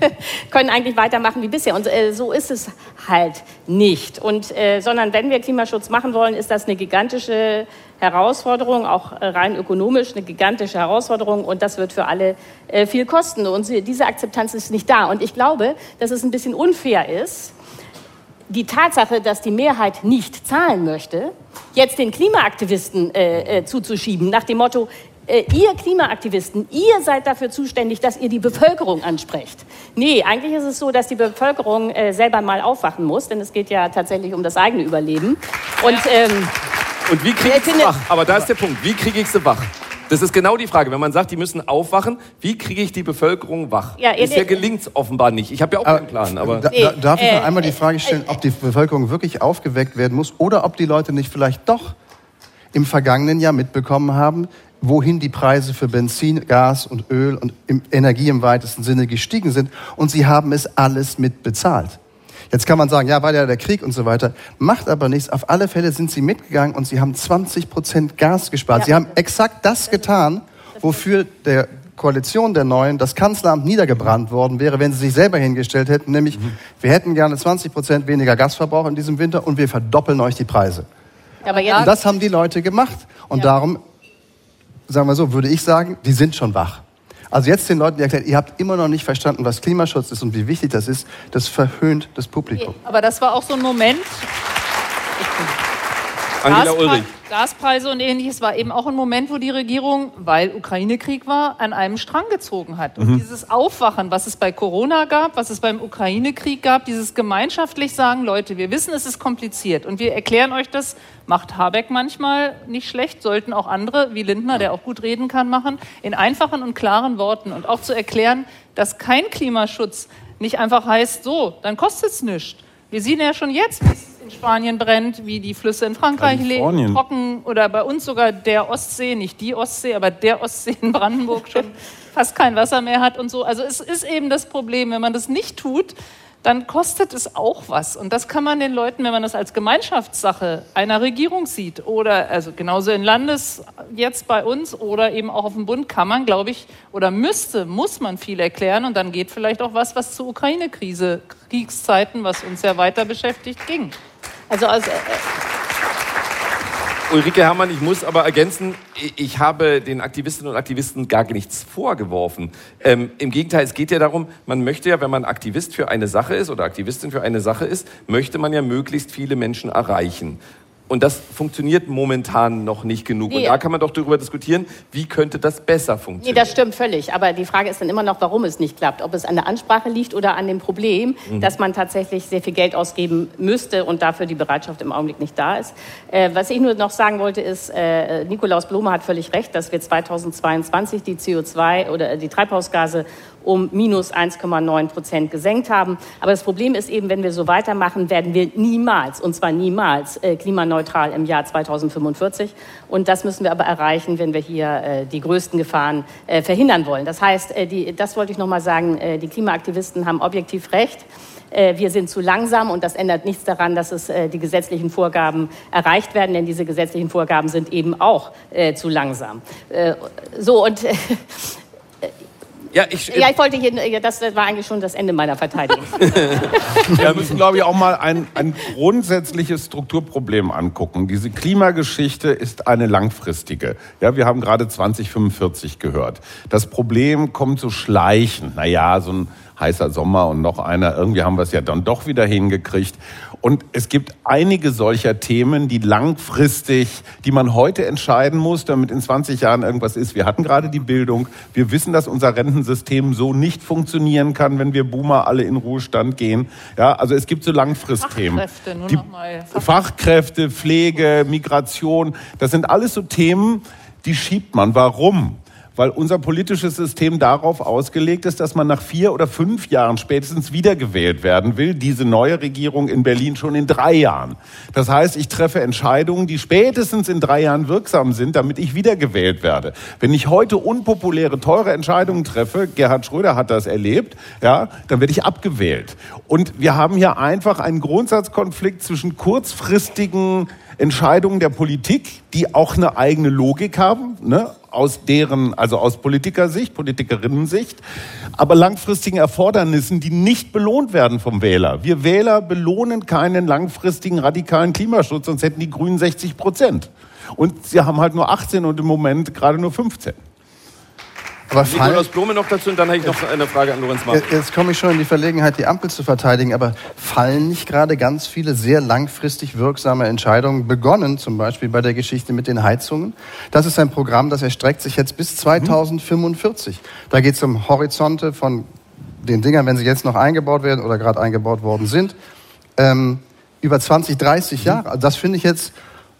[0.50, 1.74] können eigentlich weitermachen wie bisher.
[1.74, 2.70] Und äh, so ist es
[3.08, 4.18] halt nicht.
[4.18, 7.66] Und, äh, sondern wenn wir Klimaschutz machen wollen, ist das eine gigantische
[8.00, 11.44] Herausforderung, auch äh, rein ökonomisch eine gigantische Herausforderung.
[11.44, 12.36] Und das wird für alle
[12.68, 13.46] äh, viel kosten.
[13.46, 15.10] Und diese Akzeptanz ist nicht da.
[15.10, 17.54] Und ich glaube, dass es ein bisschen unfair ist,
[18.52, 21.32] die Tatsache, dass die Mehrheit nicht zahlen möchte,
[21.74, 24.88] jetzt den Klimaaktivisten äh, äh, zuzuschieben, nach dem Motto,
[25.26, 29.64] äh, ihr Klimaaktivisten, ihr seid dafür zuständig, dass ihr die Bevölkerung ansprecht.
[29.94, 33.52] Nee, eigentlich ist es so, dass die Bevölkerung äh, selber mal aufwachen muss, denn es
[33.52, 35.36] geht ja tatsächlich um das eigene Überleben.
[35.82, 36.48] Und, ähm,
[37.10, 37.96] Und wie kriege ich sie wach?
[38.08, 38.82] Aber da ist der Punkt.
[38.84, 39.62] Wie kriege ich sie wach?
[40.08, 40.90] Das ist genau die Frage.
[40.90, 43.98] Wenn man sagt, die müssen aufwachen, wie kriege ich die Bevölkerung wach?
[43.98, 45.50] Ja, Bisher gelingt es offenbar nicht.
[45.52, 46.36] Ich habe ja auch keinen Plan.
[46.36, 49.40] Aber Da, da, darf ich äh, noch einmal die Frage stellen, ob die Bevölkerung wirklich
[49.40, 51.94] aufgeweckt werden muss oder ob die Leute nicht vielleicht doch
[52.74, 54.48] im vergangenen Jahr mitbekommen haben,
[54.82, 57.52] wohin die Preise für Benzin, Gas und Öl und
[57.90, 61.98] Energie im weitesten Sinne gestiegen sind und sie haben es alles mitbezahlt.
[62.50, 64.34] Jetzt kann man sagen, ja, war ja der Krieg und so weiter.
[64.58, 65.30] Macht aber nichts.
[65.30, 68.80] Auf alle Fälle sind sie mitgegangen und sie haben 20 Prozent Gas gespart.
[68.80, 68.86] Ja.
[68.86, 70.42] Sie haben exakt das getan,
[70.80, 75.88] wofür der Koalition der Neuen das Kanzleramt niedergebrannt worden wäre, wenn sie sich selber hingestellt
[75.88, 76.38] hätten, nämlich
[76.80, 80.44] wir hätten gerne 20 Prozent weniger Gasverbrauch in diesem Winter und wir verdoppeln euch die
[80.44, 80.84] Preise.
[81.44, 83.06] aber Und jetzt, das haben die Leute gemacht.
[83.28, 83.44] Und Ja.
[83.44, 83.78] darum,
[84.92, 86.80] sagen wir so, würde ich sagen, die sind schon wach.
[87.30, 90.22] Also jetzt den Leuten, die erklären, ihr habt immer noch nicht verstanden, was Klimaschutz ist
[90.22, 92.74] und wie wichtig das ist, das verhöhnt das Publikum.
[92.84, 94.00] Aber das war auch so ein Moment.
[96.44, 97.04] Angela Ulrich.
[97.32, 101.72] Gaspreise und ähnliches war eben auch ein Moment, wo die Regierung, weil Ukraine-Krieg war, an
[101.72, 102.98] einem Strang gezogen hat.
[102.98, 107.94] Und dieses Aufwachen, was es bei Corona gab, was es beim Ukraine-Krieg gab, dieses gemeinschaftlich
[107.94, 110.94] sagen, Leute, wir wissen, es ist kompliziert und wir erklären euch das,
[111.24, 115.48] macht Habeck manchmal nicht schlecht, sollten auch andere, wie Lindner, der auch gut reden kann,
[115.48, 118.44] machen, in einfachen und klaren Worten und auch zu erklären,
[118.74, 122.60] dass kein Klimaschutz nicht einfach heißt, so, dann kostet es nichts.
[122.90, 123.80] Wir sehen ja schon jetzt,
[124.32, 129.14] Spanien brennt, wie die Flüsse in Frankreich leben, trocken oder bei uns sogar der Ostsee,
[129.14, 131.64] nicht die Ostsee, aber der Ostsee in Brandenburg schon
[132.14, 133.44] fast kein Wasser mehr hat und so.
[133.44, 135.94] Also es ist eben das Problem, wenn man das nicht tut,
[136.42, 137.96] dann kostet es auch was.
[137.96, 142.28] Und das kann man den Leuten, wenn man das als Gemeinschaftssache einer Regierung sieht oder
[142.30, 143.64] also genauso in Landes
[143.94, 147.64] jetzt bei uns oder eben auch auf dem Bund, kann man, glaube ich, oder müsste,
[147.64, 152.42] muss man viel erklären und dann geht vielleicht auch was, was zur Ukraine-Krise, Kriegszeiten, was
[152.42, 153.90] uns ja weiter beschäftigt, ging.
[154.52, 154.94] Also, also äh,
[157.14, 161.62] Ulrike Herrmann, ich muss aber ergänzen, ich- ich habe den Aktivistinnen und Aktivisten gar nichts
[161.62, 162.52] vorgeworfen.
[162.80, 166.06] Ähm, Im Gegenteil, es geht ja darum, man möchte ja, wenn man Aktivist für eine
[166.08, 170.38] Sache ist oder Aktivistin für eine Sache ist, möchte man ja möglichst viele Menschen erreichen.
[170.92, 173.32] Und das funktioniert momentan noch nicht genug.
[173.32, 173.46] Und Nee.
[173.46, 176.34] da kann man doch darüber diskutieren, wie könnte das besser Nee, funktionieren.
[176.36, 177.14] das stimmt völlig.
[177.14, 179.00] Aber die Frage ist dann immer noch, warum es nicht klappt.
[179.00, 182.52] Ob es an der Ansprache liegt oder an dem Problem, dass man tatsächlich sehr viel
[182.52, 185.72] Geld ausgeben müsste und dafür die Bereitschaft im Augenblick nicht da ist.
[186.10, 189.72] Äh, was ich nur noch sagen wollte, ist, äh, Nikolaus Blome hat völlig recht, dass
[189.72, 193.06] wir 2022 die CO2 oder äh, die Treibhausgase
[193.44, 195.98] um minus 1,9 Prozent gesenkt haben.
[196.20, 200.16] Aber das Problem ist eben, wenn wir so weitermachen, werden wir niemals, und zwar niemals,
[200.18, 202.54] äh, klimaneutral im Jahr 2045.
[202.88, 206.86] Und das müssen wir aber erreichen, wenn wir hier äh, die größten Gefahren äh, verhindern
[206.86, 207.04] wollen.
[207.04, 210.72] Das heißt, äh, die, das wollte ich noch mal sagen, äh, die Klimaaktivisten haben objektiv
[210.72, 211.04] recht.
[211.52, 214.90] Äh, Wir sind zu langsam und das ändert nichts daran, dass es äh, die gesetzlichen
[214.90, 219.42] Vorgaben erreicht werden, denn diese gesetzlichen Vorgaben sind eben auch äh, zu langsam.
[220.38, 220.80] So und
[222.72, 225.84] ja, ich, ja, ich wollte hier, ja, das war eigentlich schon das Ende meiner Verteidigung.
[226.88, 231.06] Wir müssen, glaube ich, auch mal ein, ein grundsätzliches Strukturproblem angucken.
[231.06, 233.76] Diese Klimageschichte ist eine langfristige.
[234.00, 236.20] Ja, wir haben gerade 2045 gehört.
[236.48, 238.56] Das Problem kommt so schleichend.
[238.56, 239.28] Naja, so ein
[239.60, 240.96] heißer Sommer und noch einer.
[240.96, 242.96] Irgendwie haben wir es ja dann doch wieder hingekriegt.
[243.42, 249.02] Und es gibt einige solcher Themen, die langfristig, die man heute entscheiden muss, damit in
[249.02, 250.14] 20 Jahren irgendwas ist.
[250.14, 251.26] Wir hatten gerade die Bildung.
[251.52, 256.16] Wir wissen, dass unser Rentensystem so nicht funktionieren kann, wenn wir Boomer alle in Ruhestand
[256.16, 256.46] gehen.
[256.78, 258.38] Ja, also es gibt so Langfristthemen.
[258.38, 259.44] Fachkräfte, nur Die noch mal.
[259.58, 263.62] Fachkräfte, Pflege, Migration, das sind alles so Themen,
[264.04, 264.76] die schiebt man.
[264.76, 265.36] Warum?
[265.76, 270.52] Weil unser politisches System darauf ausgelegt ist, dass man nach vier oder fünf Jahren spätestens
[270.52, 271.74] wiedergewählt werden will.
[271.74, 274.36] Diese neue Regierung in Berlin schon in drei Jahren.
[274.74, 279.42] Das heißt, ich treffe Entscheidungen, die spätestens in drei Jahren wirksam sind, damit ich wiedergewählt
[279.42, 279.72] werde.
[280.00, 285.10] Wenn ich heute unpopuläre, teure Entscheidungen treffe, Gerhard Schröder hat das erlebt, ja, dann werde
[285.10, 285.96] ich abgewählt.
[286.28, 290.48] Und wir haben hier einfach einen Grundsatzkonflikt zwischen kurzfristigen
[290.82, 294.50] Entscheidungen der Politik, die auch eine eigene Logik haben, ne?
[294.72, 297.80] aus deren, also aus Politikersicht, Politikerinnensicht,
[298.36, 301.84] aber langfristigen Erfordernissen, die nicht belohnt werden vom Wähler.
[301.84, 306.90] Wir Wähler belohnen keinen langfristigen radikalen Klimaschutz, sonst hätten die Grünen 60 Prozent.
[307.36, 310.14] Und sie haben halt nur 18 und im Moment gerade nur 15.
[311.52, 314.22] Aber Nikolaus Blome noch dazu und dann habe ich noch eine Frage an Lorenz Mark.
[314.30, 317.96] Jetzt komme ich schon in die Verlegenheit, die Ampel zu verteidigen, aber fallen nicht gerade
[317.96, 323.12] ganz viele sehr langfristig wirksame Entscheidungen begonnen, zum Beispiel bei der Geschichte mit den Heizungen?
[323.50, 326.80] Das ist ein Programm, das erstreckt sich jetzt bis 2045.
[327.10, 328.64] Da geht es um Horizonte von
[329.22, 332.16] den Dingern, wenn sie jetzt noch eingebaut werden oder gerade eingebaut worden sind,
[332.76, 333.18] ähm,
[333.60, 334.88] über 20, 30 Jahre.
[334.88, 335.72] Also das finde ich jetzt,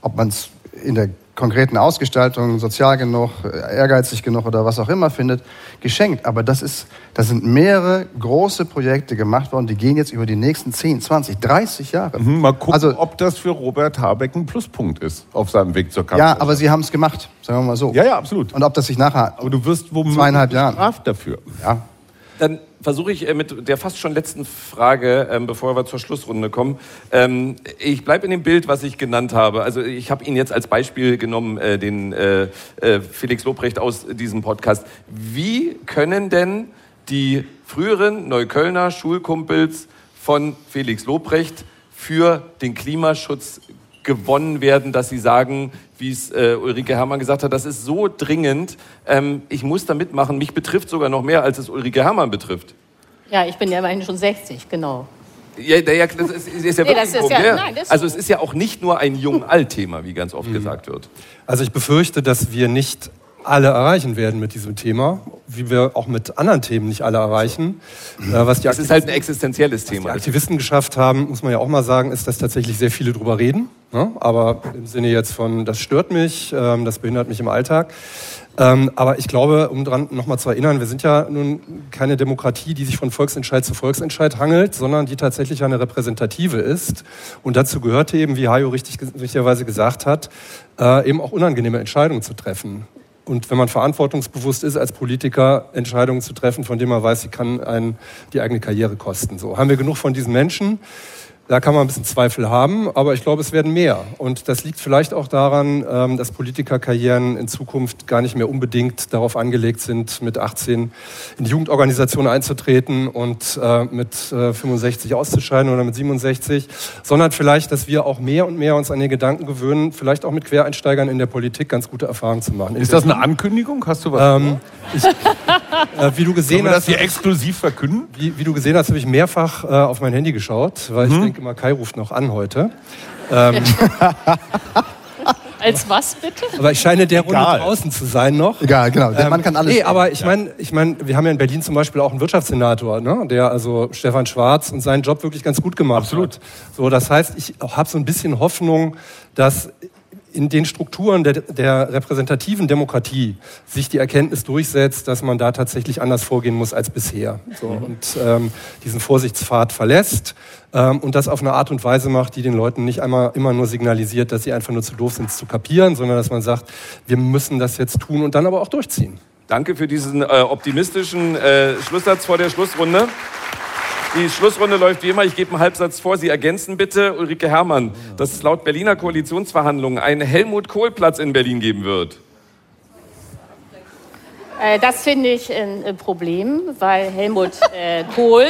[0.03, 0.51] ob man es
[0.85, 5.43] in der konkreten Ausgestaltung sozial genug, ehrgeizig genug oder was auch immer findet,
[5.81, 6.27] geschenkt.
[6.27, 10.37] Aber das ist, da sind mehrere große Projekte gemacht worden, die gehen jetzt über die
[10.37, 12.21] nächsten 10, 20, 30 Jahre.
[12.21, 15.93] Mhm, mal gucken, also, ob das für Robert Habeck ein Pluspunkt ist auf seinem Weg
[15.93, 16.39] zur Kanzlerschaft.
[16.39, 17.93] Ja, aber sie haben es gemacht, sagen wir mal so.
[17.95, 18.53] Ja, ja, absolut.
[18.53, 19.39] Und ob das sich nachher.
[19.39, 21.39] Aber du wirst womöglich zweieinhalb Jahren dafür.
[21.63, 21.83] Ja.
[22.43, 26.51] Dann versuche ich äh, mit der fast schon letzten Frage, ähm, bevor wir zur Schlussrunde
[26.51, 26.77] kommen.
[27.13, 29.63] Ähm, ich bleibe in dem Bild, was ich genannt habe.
[29.63, 32.49] Also ich habe ihn jetzt als Beispiel genommen, äh, den äh,
[33.13, 34.85] Felix Lobrecht aus diesem Podcast.
[35.07, 36.67] Wie können denn
[37.09, 39.87] die früheren Neuköllner Schulkumpels
[40.21, 41.65] von Felix Lobrecht
[41.95, 43.61] für den Klimaschutz
[44.03, 45.71] gewonnen werden, dass sie sagen,
[46.03, 48.77] wie es äh, Ulrike Herrmann gesagt hat, das ist so dringend,
[49.07, 52.75] ähm, ich muss da mitmachen, mich betrifft sogar noch mehr, als es Ulrike Herrmann betrifft.
[53.31, 55.07] Ja, ich bin ja immerhin schon 60, genau.
[55.57, 58.29] Ja, ja, das ist, ist ja nee, das ist ja, nein, das Also es ist
[58.29, 60.55] ja auch nicht nur ein Jung-Alt-Thema, wie ganz oft mhm.
[60.55, 61.09] gesagt wird.
[61.47, 63.11] Also ich befürchte, dass wir nicht
[63.45, 67.81] alle erreichen werden mit diesem Thema, wie wir auch mit anderen Themen nicht alle erreichen.
[68.21, 70.07] Äh, was die das ist halt ein existenzielles Thema.
[70.07, 72.91] Was die Aktivisten geschafft haben, muss man ja auch mal sagen, ist, dass tatsächlich sehr
[72.91, 73.69] viele drüber reden.
[73.93, 74.11] Ne?
[74.21, 77.93] Aber im Sinne jetzt von, das stört mich, ähm, das behindert mich im Alltag.
[78.59, 81.61] Ähm, aber ich glaube, um daran nochmal zu erinnern, wir sind ja nun
[81.91, 87.05] keine Demokratie, die sich von Volksentscheid zu Volksentscheid hangelt, sondern die tatsächlich eine repräsentative ist.
[87.43, 90.29] Und dazu gehörte eben, wie Hajo richtig, richtigerweise gesagt hat,
[90.79, 92.87] äh, eben auch unangenehme Entscheidungen zu treffen.
[93.25, 97.29] Und wenn man verantwortungsbewusst ist, als Politiker Entscheidungen zu treffen, von denen man weiß, sie
[97.29, 97.97] kann einen
[98.33, 99.39] die eigene Karriere kosten.
[99.39, 100.81] So haben wir genug von diesen Menschen.
[101.53, 104.07] Da kann man ein bisschen Zweifel haben, aber ich glaube, es werden mehr.
[104.17, 109.13] Und das liegt vielleicht auch daran, ähm, dass Politikerkarrieren in Zukunft gar nicht mehr unbedingt
[109.13, 110.93] darauf angelegt sind, mit 18
[111.37, 116.69] in die Jugendorganisation einzutreten und äh, mit 65 äh, auszuscheiden oder mit 67,
[117.03, 120.31] sondern vielleicht, dass wir auch mehr und mehr uns an den Gedanken gewöhnen, vielleicht auch
[120.31, 122.77] mit Quereinsteigern in der Politik ganz gute Erfahrungen zu machen.
[122.77, 123.87] Ist das eine Ankündigung?
[123.87, 124.41] Hast du was?
[124.41, 124.57] Ähm,
[124.95, 128.05] ich, äh, wie du gesehen wir hast, das hier exklusiv verkünden?
[128.17, 131.13] Wie, wie du gesehen hast, habe ich mehrfach äh, auf mein Handy geschaut, weil mhm.
[131.13, 132.71] ich denke immer, Kai ruft noch an heute.
[133.31, 133.63] Ähm,
[135.59, 136.45] Als was bitte?
[136.59, 137.61] Aber ich scheine der Runde Egal.
[137.61, 138.61] draußen zu sein noch.
[138.61, 139.13] Egal, genau.
[139.13, 139.73] Der ähm, Mann kann alles.
[139.73, 142.21] Nee, aber ich meine, ich mein, wir haben ja in Berlin zum Beispiel auch einen
[142.21, 143.27] Wirtschaftssenator, ne?
[143.29, 146.35] der also Stefan Schwarz und seinen Job wirklich ganz gut gemacht Absolut.
[146.35, 146.41] hat.
[146.77, 148.97] So, das heißt, ich habe so ein bisschen Hoffnung,
[149.35, 149.71] dass
[150.33, 153.37] in den Strukturen der, der, repräsentativen Demokratie
[153.67, 157.41] sich die Erkenntnis durchsetzt, dass man da tatsächlich anders vorgehen muss als bisher.
[157.61, 157.83] So, mhm.
[157.83, 158.53] Und ähm,
[158.85, 160.35] diesen Vorsichtspfad verlässt
[160.73, 163.53] ähm, und das auf eine Art und Weise macht, die den Leuten nicht einmal immer
[163.53, 166.43] nur signalisiert, dass sie einfach nur zu doof sind, es zu kapieren, sondern dass man
[166.43, 166.71] sagt,
[167.07, 169.19] wir müssen das jetzt tun und dann aber auch durchziehen.
[169.49, 173.09] Danke für diesen äh, optimistischen äh, Schlusssatz vor der Schlussrunde.
[174.15, 175.25] Die Schlussrunde läuft wie immer.
[175.25, 176.19] Ich gebe einen Halbsatz vor.
[176.19, 181.85] Sie ergänzen bitte, Ulrike Herrmann, dass es laut Berliner Koalitionsverhandlungen einen Helmut-Kohl-Platz in Berlin geben
[181.85, 182.19] wird.
[184.61, 188.45] Äh, das finde ich ein Problem, weil Helmut äh, Kohl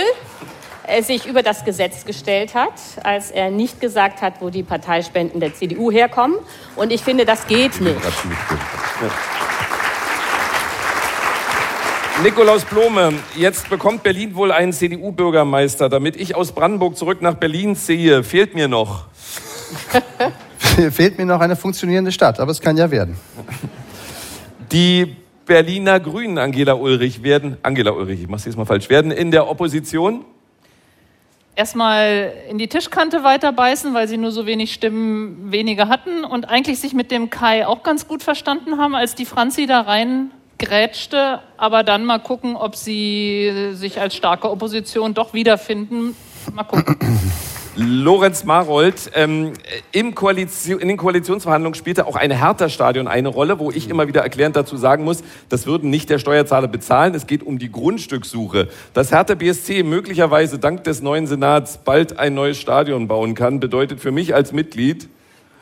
[0.89, 2.75] äh, sich über das Gesetz gestellt hat,
[3.05, 6.39] als er nicht gesagt hat, wo die Parteispenden der CDU herkommen.
[6.75, 8.01] Und ich finde, das geht nicht.
[12.23, 15.89] Nikolaus Blome, jetzt bekommt Berlin wohl einen CDU-Bürgermeister.
[15.89, 19.07] Damit ich aus Brandenburg zurück nach Berlin ziehe, fehlt mir noch.
[20.93, 23.17] fehlt mir noch eine funktionierende Stadt, aber es kann ja werden.
[24.71, 25.17] Die
[25.47, 29.49] Berliner Grünen, Angela Ulrich, werden, Angela Ulrich, ich mach's jetzt mal falsch, werden in der
[29.49, 30.25] Opposition
[31.57, 36.49] erstmal in die Tischkante weiter beißen, weil sie nur so wenig Stimmen weniger hatten und
[36.49, 40.31] eigentlich sich mit dem Kai auch ganz gut verstanden haben, als die Franzi da rein
[40.63, 46.17] grätschte, aber dann mal gucken, ob sie sich als starke Opposition doch wiederfinden.
[46.55, 46.97] Mal gucken.
[47.75, 49.55] Lorenz Marold, ähm,
[49.93, 54.57] im in den Koalitionsverhandlungen spielte auch ein Hertha-Stadion eine Rolle, wo ich immer wieder erklärend
[54.57, 58.69] dazu sagen muss, das würden nicht der Steuerzahler bezahlen, es geht um die Grundstückssuche.
[58.93, 64.01] Dass Hertha BSC möglicherweise dank des neuen Senats bald ein neues Stadion bauen kann, bedeutet
[64.01, 65.09] für mich als Mitglied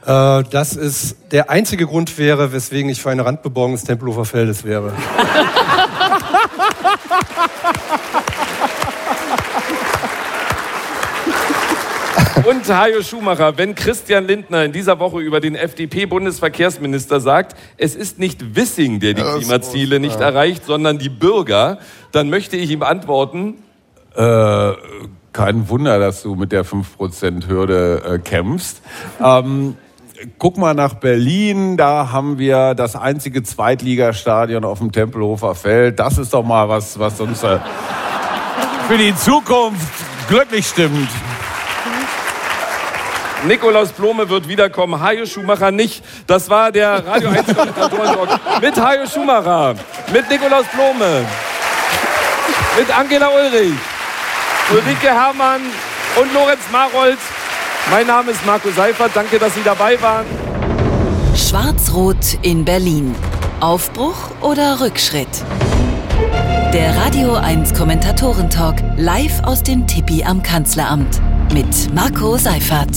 [0.06, 4.64] Äh, dass es der einzige Grund wäre, weswegen ich für eine Randbebauung des Tempelhofer Feldes
[4.64, 4.92] wäre.
[12.44, 18.18] Und Hajo Schumacher, wenn Christian Lindner in dieser Woche über den FDP-Bundesverkehrsminister sagt, es ist
[18.18, 21.78] nicht Wissing, der die das Klimaziele nicht erreicht, sondern die Bürger,
[22.12, 23.56] dann möchte ich ihm antworten,
[24.16, 24.72] Äh,
[25.32, 28.82] kein Wunder, dass du mit der 5%-Hürde äh, kämpfst.
[29.22, 29.76] Ähm,
[30.38, 35.98] guck mal nach Berlin, da haben wir das einzige Zweitligastadion auf dem Tempelhofer Feld.
[35.98, 37.58] Das ist doch mal was, was uns äh,
[38.88, 39.86] für die Zukunft
[40.28, 41.08] glücklich stimmt.
[43.46, 46.04] Nikolaus Blome wird wiederkommen, Hajo Schumacher nicht.
[46.26, 49.74] Das war der Radio 1 Kommentatoren-Talk mit Hajo Schumacher,
[50.12, 51.24] mit Nikolaus Blome,
[52.78, 53.72] mit Angela Ulrich,
[54.70, 55.62] Ulrike Herrmann
[56.20, 57.18] und Lorenz Marold.
[57.90, 59.10] Mein Name ist Marco Seifert.
[59.14, 60.24] Danke, dass Sie dabei waren.
[61.34, 63.16] Schwarz-Rot in Berlin.
[63.58, 65.44] Aufbruch oder Rückschritt?
[66.72, 71.20] Der Radio 1 Kommentatoren-Talk live aus dem Tipi am Kanzleramt
[71.52, 72.96] mit Marco Seifert.